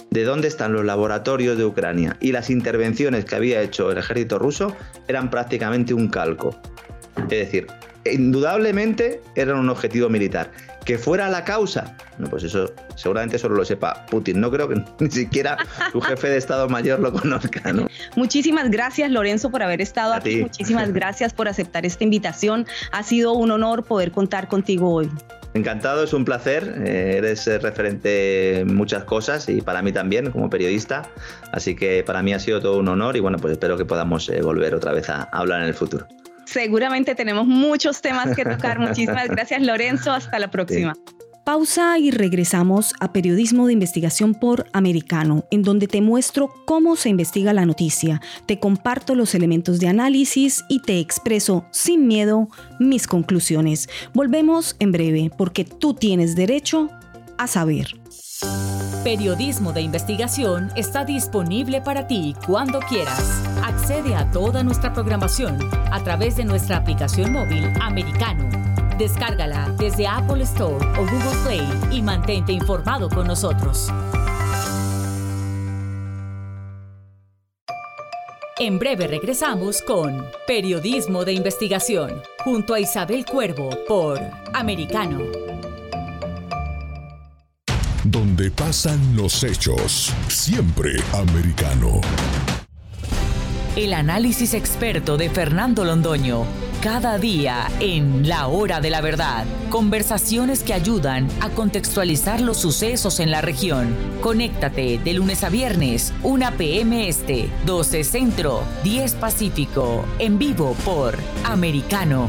de 0.09 0.25
dónde 0.25 0.49
están 0.49 0.73
los 0.73 0.87
laboratorios 0.87 1.59
de 1.59 1.67
Ucrania 1.67 2.17
y 2.19 2.33
las 2.33 2.49
intervenciones 2.49 3.27
que 3.27 3.35
había 3.35 3.61
hecho 3.61 3.93
el 3.93 3.99
ejército 3.99 4.39
ruso, 4.39 4.75
eran 5.07 5.29
prácticamente 5.29 5.93
un 5.93 6.09
calco. 6.09 6.59
Es 7.25 7.41
decir, 7.41 7.67
indudablemente 8.11 9.21
era 9.35 9.55
un 9.55 9.69
objetivo 9.69 10.09
militar. 10.09 10.53
Que 10.87 10.97
fuera 10.97 11.29
la 11.29 11.45
causa, 11.45 11.95
no, 12.19 12.29
pues 12.29 12.45
eso 12.45 12.73
seguramente 12.95 13.39
solo 13.39 13.57
lo 13.57 13.65
sepa 13.65 14.07
Putin. 14.11 14.41
No 14.41 14.51
creo 14.51 14.69
que 14.69 14.83
ni 15.01 15.11
siquiera 15.11 15.57
su 15.93 16.01
jefe 16.01 16.29
de 16.29 16.37
Estado 16.37 16.69
Mayor 16.69 17.01
lo 17.01 17.13
conozca, 17.13 17.73
¿no? 17.73 17.87
Muchísimas 18.17 18.71
gracias, 18.71 19.11
Lorenzo, 19.11 19.51
por 19.51 19.63
haber 19.63 19.81
estado 19.81 20.15
aquí. 20.15 20.43
Muchísimas 20.43 20.93
gracias 20.95 21.33
por 21.33 21.49
aceptar 21.49 21.87
esta 21.87 22.05
invitación. 22.05 22.67
Ha 22.93 23.03
sido 23.03 23.33
un 23.33 23.51
honor 23.51 23.85
poder 23.85 24.11
contar 24.13 24.49
contigo 24.49 24.93
hoy. 24.93 25.11
Encantado, 25.55 26.05
es 26.05 26.13
un 26.13 26.25
placer. 26.25 26.83
Eh, 26.85 27.15
eres 27.17 27.47
eh, 27.47 27.59
referente 27.59 28.61
en 28.61 28.75
muchas 28.75 29.05
cosas 29.05 29.49
y 29.49 29.63
para 29.63 29.81
mí 29.81 29.91
también 29.91 30.31
como 30.31 30.51
periodista. 30.51 31.09
Así 31.53 31.75
que 31.75 32.05
para 32.05 32.23
mí 32.23 32.35
ha 32.35 32.39
sido 32.39 32.61
todo 32.61 32.79
un 32.79 32.89
honor 32.89 33.17
y 33.17 33.21
bueno, 33.21 33.39
pues 33.39 33.53
espero 33.53 33.77
que 33.77 33.87
podamos 33.87 34.29
eh, 34.29 34.43
volver 34.43 34.75
otra 34.75 34.93
vez 34.93 35.09
a 35.09 35.25
hablar 35.33 35.63
en 35.63 35.69
el 35.69 35.75
futuro. 35.75 36.07
Seguramente 36.45 37.15
tenemos 37.15 37.47
muchos 37.47 38.01
temas 38.03 38.37
que 38.37 38.45
tocar. 38.45 38.79
Muchísimas 38.87 39.29
gracias, 39.29 39.63
Lorenzo. 39.63 40.13
Hasta 40.13 40.39
la 40.39 40.51
próxima. 40.51 40.95
Pausa 41.47 41.97
y 42.01 42.11
regresamos 42.11 42.93
a 42.99 43.13
Periodismo 43.13 43.69
de 43.69 43.73
Investigación 43.73 44.35
por 44.35 44.67
Americano, 44.73 45.45
en 45.53 45.63
donde 45.63 45.87
te 45.87 46.01
muestro 46.01 46.53
cómo 46.65 46.97
se 46.97 47.09
investiga 47.09 47.53
la 47.53 47.65
noticia, 47.65 48.21
te 48.47 48.59
comparto 48.59 49.15
los 49.15 49.33
elementos 49.33 49.79
de 49.79 49.87
análisis 49.87 50.65
y 50.69 50.81
te 50.81 50.99
expreso 50.99 51.65
sin 51.71 52.09
miedo 52.09 52.49
mis 52.81 53.07
conclusiones. 53.07 53.89
Volvemos 54.13 54.75
en 54.81 54.91
breve 54.91 55.31
porque 55.39 55.65
tú 55.65 55.95
tienes 55.95 56.35
derecho 56.35 56.91
a 57.39 57.47
saber. 57.47 57.95
Periodismo 59.05 59.73
de 59.73 59.83
investigación 59.83 60.73
está 60.75 61.05
disponible 61.05 61.81
para 61.81 62.09
ti 62.09 62.35
cuando 62.45 62.81
quieras. 62.81 63.41
Accede 63.63 64.17
a 64.17 64.33
toda 64.33 64.65
nuestra 64.65 64.93
programación 64.93 65.61
a 65.93 66.03
través 66.03 66.37
de 66.37 66.45
nuestra 66.45 66.79
aplicación 66.79 67.33
móvil 67.33 67.67
americano 67.81 68.67
Descárgala 68.99 69.69
desde 69.79 70.07
Apple 70.07 70.43
Store 70.45 70.87
o 70.99 71.03
Google 71.03 71.39
Play 71.45 71.81
y 71.91 72.01
mantente 72.01 72.53
informado 72.53 73.11
con 73.11 73.27
nosotros. 73.27 73.89
En 78.59 78.79
breve 78.79 79.07
regresamos 79.07 79.83
con 79.83 80.25
Periodismo 80.47 81.27
de 81.27 81.35
Investigación 81.35 82.23
junto 82.43 82.73
a 82.73 82.81
Isabel 82.81 83.27
Cuervo 83.27 83.69
por 83.87 84.19
Americano. 84.55 85.21
Donde 88.03 88.51
pasan 88.51 89.15
los 89.15 89.45
hechos, 89.45 90.11
siempre 90.29 90.93
americano. 91.13 92.01
El 93.77 93.93
análisis 93.93 94.55
experto 94.55 95.19
de 95.19 95.29
Fernando 95.29 95.85
Londoño 95.85 96.47
cada 96.83 97.19
día 97.19 97.69
en 97.81 98.29
La 98.29 98.47
Hora 98.49 98.81
de 98.81 98.91
la 98.91 99.01
Verdad. 99.01 99.45
Conversaciones 99.71 100.63
que 100.63 100.75
ayudan 100.75 101.29
a 101.41 101.51
contextualizar 101.51 102.41
los 102.41 102.59
sucesos 102.59 103.21
en 103.21 103.31
la 103.31 103.41
región. 103.41 103.95
Conéctate 104.21 104.99
de 104.99 105.13
lunes 105.13 105.45
a 105.45 105.49
viernes, 105.49 106.13
1 106.23 106.53
p.m. 106.57 107.09
Este, 107.09 107.51
12 107.65 108.05
Centro, 108.05 108.63
10 108.85 109.15
Pacífico, 109.15 110.05
en 110.19 110.39
vivo 110.39 110.75
por 110.85 111.17
Americano. 111.45 112.29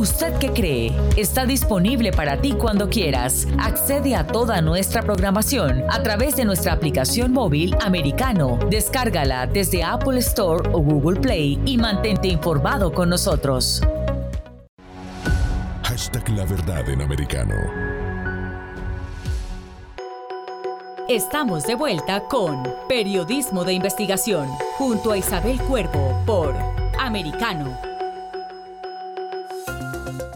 ¿Usted 0.00 0.32
qué 0.38 0.50
cree? 0.50 0.96
Está 1.18 1.44
disponible 1.44 2.10
para 2.10 2.40
ti 2.40 2.52
cuando 2.52 2.88
quieras. 2.88 3.46
Accede 3.58 4.16
a 4.16 4.26
toda 4.26 4.62
nuestra 4.62 5.02
programación 5.02 5.84
a 5.90 6.02
través 6.02 6.36
de 6.36 6.46
nuestra 6.46 6.72
aplicación 6.72 7.32
móvil 7.32 7.76
americano. 7.82 8.58
Descárgala 8.70 9.46
desde 9.46 9.84
Apple 9.84 10.18
Store 10.20 10.70
o 10.72 10.80
Google 10.80 11.20
Play 11.20 11.60
y 11.66 11.76
mantente 11.76 12.28
informado 12.28 12.94
con 12.94 13.10
nosotros. 13.10 13.82
Hashtag 15.82 16.30
La 16.30 16.46
Verdad 16.46 16.88
en 16.88 17.02
Americano. 17.02 17.54
Estamos 21.10 21.64
de 21.64 21.74
vuelta 21.74 22.22
con 22.26 22.62
Periodismo 22.88 23.64
de 23.64 23.74
Investigación 23.74 24.48
junto 24.78 25.12
a 25.12 25.18
Isabel 25.18 25.60
Cuervo 25.60 26.22
por 26.24 26.54
Americano. 26.98 27.89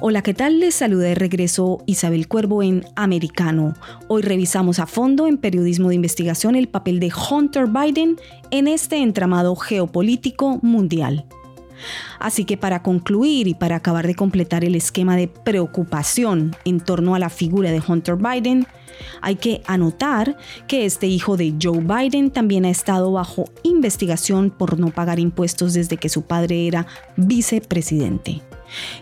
Hola, 0.07 0.21
¿qué 0.21 0.35
tal? 0.35 0.61
Les 0.61 0.75
saluda 0.75 1.07
de 1.07 1.15
regreso 1.15 1.83
Isabel 1.87 2.29
Cuervo 2.29 2.63
en 2.63 2.85
Americano. 2.95 3.73
Hoy 4.07 4.21
revisamos 4.21 4.79
a 4.79 4.87
fondo 4.87 5.27
en 5.27 5.39
periodismo 5.39 5.89
de 5.89 5.95
investigación 5.95 6.57
el 6.57 6.69
papel 6.69 7.01
de 7.01 7.11
Hunter 7.11 7.69
Biden 7.69 8.19
en 8.51 8.69
este 8.69 8.99
entramado 8.99 9.57
geopolítico 9.57 10.59
mundial. 10.61 11.25
Así 12.19 12.45
que 12.45 12.59
para 12.59 12.83
concluir 12.83 13.49
y 13.49 13.55
para 13.55 13.77
acabar 13.77 14.07
de 14.07 14.15
completar 14.15 14.63
el 14.63 14.75
esquema 14.75 15.17
de 15.17 15.27
preocupación 15.27 16.55
en 16.67 16.81
torno 16.81 17.15
a 17.15 17.19
la 17.19 17.31
figura 17.31 17.73
de 17.73 17.81
Hunter 17.81 18.17
Biden, 18.17 18.67
hay 19.23 19.37
que 19.37 19.63
anotar 19.67 20.37
que 20.69 20.85
este 20.85 21.07
hijo 21.07 21.39
de 21.39 21.55
Joe 21.59 21.81
Biden 21.81 22.31
también 22.31 22.67
ha 22.67 22.71
estado 22.71 23.11
bajo 23.11 23.47
investigación 23.63 24.51
por 24.51 24.79
no 24.79 24.91
pagar 24.91 25.19
impuestos 25.19 25.73
desde 25.73 25.97
que 25.97 26.11
su 26.11 26.27
padre 26.27 26.67
era 26.67 26.87
vicepresidente. 27.17 28.43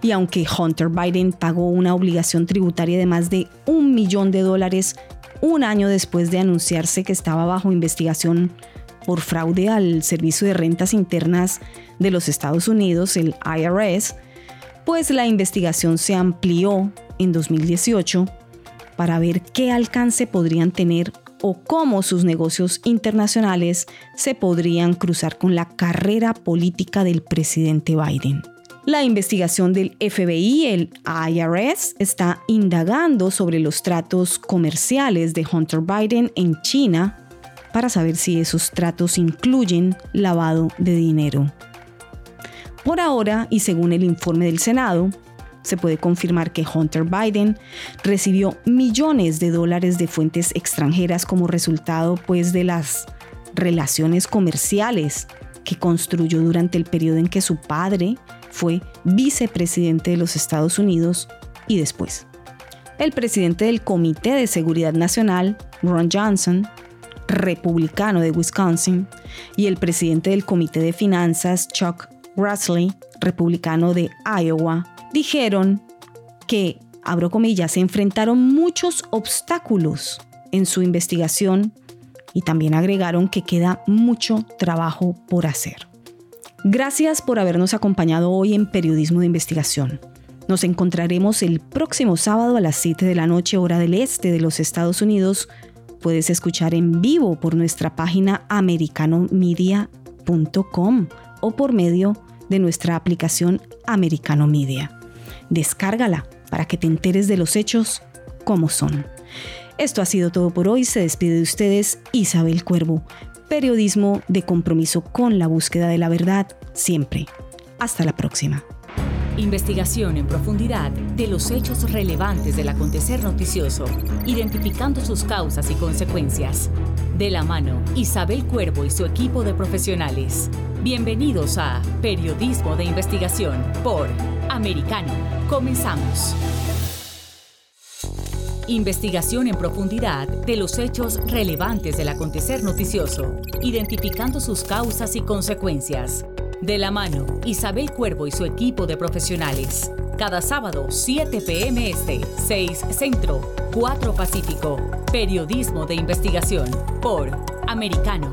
Y 0.03 0.11
aunque 0.11 0.47
Hunter 0.59 0.89
Biden 0.89 1.33
pagó 1.33 1.69
una 1.69 1.95
obligación 1.95 2.47
tributaria 2.47 2.99
de 2.99 3.07
más 3.07 3.31
de 3.31 3.49
un 3.67 3.95
millón 3.95 4.31
de 4.31 4.41
dólares 4.41 4.97
un 5.41 5.65
año 5.65 5.89
después 5.89 6.31
de 6.31 6.39
anunciarse 6.39 7.05
que 7.05 7.13
estaba 7.13 7.45
bajo 7.45 7.73
investigación 7.73 8.53
por 9.05 9.21
fraude 9.21 9.69
al 9.69 10.03
Servicio 10.03 10.47
de 10.47 10.55
Rentas 10.55 10.95
Internas 10.95 11.61
de 11.99 12.11
los 12.11 12.29
Estados 12.29 12.69
Unidos, 12.69 13.17
el 13.17 13.35
IRS, 13.45 14.15
pues 14.85 15.11
la 15.11 15.27
investigación 15.27 15.99
se 15.99 16.15
amplió 16.15 16.93
en 17.19 17.33
2018 17.33 18.27
para 18.97 19.19
ver 19.19 19.43
qué 19.43 19.73
alcance 19.73 20.27
podrían 20.27 20.71
tener 20.71 21.13
o 21.41 21.55
cómo 21.55 22.03
sus 22.03 22.25
negocios 22.25 22.81
internacionales 22.85 23.87
se 24.17 24.35
podrían 24.35 24.95
cruzar 24.95 25.39
con 25.39 25.55
la 25.55 25.69
carrera 25.69 26.35
política 26.35 27.03
del 27.05 27.23
presidente 27.23 27.97
Biden. 27.97 28.43
La 28.85 29.05
investigación 29.05 29.73
del 29.73 29.97
FBI, 30.01 30.67
el 30.67 30.91
IRS, 31.07 31.95
está 32.01 32.41
indagando 32.49 33.31
sobre 33.31 33.61
los 33.61 33.85
tratos 33.85 34.41
comerciales 34.41 35.35
de 35.35 35.47
Hunter 35.51 35.81
Biden 35.83 36.33
en 36.35 36.61
China 36.63 37.29
para 37.73 37.89
saber 37.89 38.17
si 38.17 38.41
esos 38.41 38.73
tratos 38.73 39.19
incluyen 39.19 39.97
lavado 40.13 40.67
de 40.79 40.97
dinero. 40.97 41.53
Por 42.83 42.99
ahora, 42.99 43.47
y 43.51 43.61
según 43.61 43.93
el 43.93 44.03
informe 44.03 44.47
del 44.47 44.59
Senado, 44.59 45.11
se 45.63 45.77
puede 45.77 45.97
confirmar 45.97 46.53
que 46.53 46.67
Hunter 46.67 47.05
Biden 47.05 47.57
recibió 48.03 48.57
millones 48.65 49.39
de 49.39 49.51
dólares 49.53 49.97
de 49.97 50.09
fuentes 50.09 50.51
extranjeras 50.57 51.25
como 51.25 51.47
resultado 51.47 52.17
pues 52.27 52.53
de 52.53 52.65
las 52.65 53.07
relaciones 53.55 54.27
comerciales 54.27 55.29
que 55.63 55.79
construyó 55.79 56.41
durante 56.41 56.79
el 56.79 56.85
periodo 56.85 57.19
en 57.19 57.29
que 57.29 57.41
su 57.41 57.55
padre 57.57 58.17
fue 58.53 58.81
vicepresidente 59.05 60.13
de 60.13 60.17
los 60.19 60.37
Estados 60.37 60.79
Unidos 60.79 61.29
y 61.67 61.79
después. 61.79 62.27
El 62.99 63.13
presidente 63.13 63.65
del 63.65 63.83
Comité 63.83 64.33
de 64.33 64.47
Seguridad 64.47 64.93
Nacional, 64.93 65.57
Ron 65.83 66.09
Johnson, 66.13 66.69
republicano 67.27 68.21
de 68.21 68.31
Wisconsin, 68.31 69.09
y 69.57 69.67
el 69.67 69.79
presidente 69.79 70.31
del 70.31 70.45
Comité 70.45 70.81
de 70.81 70.93
Finanzas, 70.93 71.67
Chuck 71.69 72.09
Grassley, 72.37 72.93
republicano 73.21 73.95
de 73.95 74.11
Iowa, 74.41 74.87
dijeron 75.13 75.83
que 76.47 76.79
abro 77.03 77.31
comillas, 77.31 77.73
se 77.73 77.81
enfrentaron 77.81 78.55
muchos 78.55 79.05
obstáculos 79.11 80.21
en 80.53 80.67
su 80.67 80.83
investigación 80.83 81.73
y 82.35 82.43
también 82.43 82.75
agregaron 82.75 83.29
que 83.29 83.43
queda 83.43 83.83
mucho 83.87 84.45
trabajo 84.59 85.17
por 85.29 85.47
hacer. 85.47 85.92
Gracias 86.65 87.23
por 87.23 87.41
habernos 87.41 87.75
acompañado 87.75 88.31
hoy 88.31 88.55
en 88.55 88.71
Periodismo 88.71 89.19
de 89.19 89.27
Investigación. 89.27 89.99
Nos 90.47 90.63
encontraremos 90.63 91.43
el 91.43 91.59
próximo 91.59 92.17
sábado 92.17 92.57
a 92.57 92.61
las 92.61 92.77
7 92.77 93.05
de 93.05 93.17
la 93.17 93.27
noche 93.27 93.57
hora 93.57 93.81
del 93.81 93.95
este 93.95 94.31
de 94.31 94.41
los 94.41 94.61
Estados 94.61 95.03
Unidos. 95.03 95.49
Puedes 96.01 96.31
escuchar 96.31 96.73
en 96.75 97.03
vivo 97.03 97.41
por 97.41 97.57
nuestra 97.57 97.97
página 97.97 98.47
americanomedia.com 98.49 101.09
o 101.41 101.51
por 101.51 101.73
medio 101.73 102.13
de 102.49 102.61
nuestra 102.61 102.95
aplicación 102.95 103.61
Americano 103.85 104.47
Media. 104.47 105.01
Descárgala 105.51 106.29
para 106.49 106.67
que 106.67 106.77
te 106.77 106.87
enteres 106.87 107.27
de 107.27 107.39
los 107.39 107.57
hechos 107.57 108.03
como 108.45 108.69
son. 108.69 109.05
Esto 109.79 110.01
ha 110.01 110.07
sido 110.07 110.31
todo 110.31 110.51
por 110.51 110.69
hoy. 110.69 110.85
Se 110.85 111.01
despide 111.01 111.35
de 111.35 111.43
ustedes 111.43 111.99
Isabel 112.13 112.63
Cuervo. 112.63 113.03
Periodismo 113.53 114.23
de 114.29 114.45
compromiso 114.45 115.03
con 115.03 115.39
la 115.39 115.47
búsqueda 115.47 115.89
de 115.89 115.99
la 115.99 116.09
verdad 116.09 116.47
siempre. 116.73 117.27
Hasta 117.79 118.03
la 118.03 118.17
próxima. 118.17 118.65
Investigación 119.37 120.17
en 120.17 120.27
profundidad 120.27 120.91
de 120.91 121.27
los 121.27 121.51
hechos 121.51 121.93
relevantes 121.93 122.57
del 122.57 122.71
acontecer 122.71 123.23
noticioso, 123.23 123.85
identificando 124.25 125.05
sus 125.05 125.25
causas 125.25 125.71
y 125.71 125.75
consecuencias. 125.75 126.71
De 127.19 127.31
la 127.31 127.43
mano, 127.43 127.83
Isabel 127.95 128.47
Cuervo 128.47 128.87
y 128.87 128.91
su 128.91 129.05
equipo 129.05 129.45
de 129.45 129.53
profesionales. 129.53 130.49
Bienvenidos 130.83 131.59
a 131.59 131.83
Periodismo 132.01 132.75
de 132.75 132.85
Investigación 132.85 133.63
por 133.85 134.09
Americano. 134.49 135.13
Comenzamos. 135.51 136.35
Investigación 138.69 139.49
en 139.49 139.57
profundidad 139.57 140.29
de 140.29 140.57
los 140.57 140.79
hechos 140.79 141.19
relevantes 141.27 141.97
del 141.97 142.09
acontecer 142.09 142.63
noticioso, 142.63 143.41
identificando 143.61 144.41
sus 144.41 144.63
causas 144.63 145.17
y 145.17 145.21
consecuencias. 145.21 146.25
De 146.61 146.79
la 146.79 146.93
mano, 146.93 147.27
Isabel 147.45 147.91
Cuervo 147.91 148.29
y 148.29 148.31
su 148.31 148.45
equipo 148.45 148.87
de 148.87 148.97
profesionales. 148.97 149.91
Cada 150.17 150.41
sábado, 150.41 150.87
7 150.91 151.41
p.m. 151.41 151.91
Este, 151.91 152.21
6 152.47 152.85
Centro, 152.91 153.53
4 153.75 154.15
Pacífico. 154.15 154.77
Periodismo 155.11 155.85
de 155.85 155.97
investigación 155.97 156.71
por 157.01 157.37
Americano. 157.67 158.33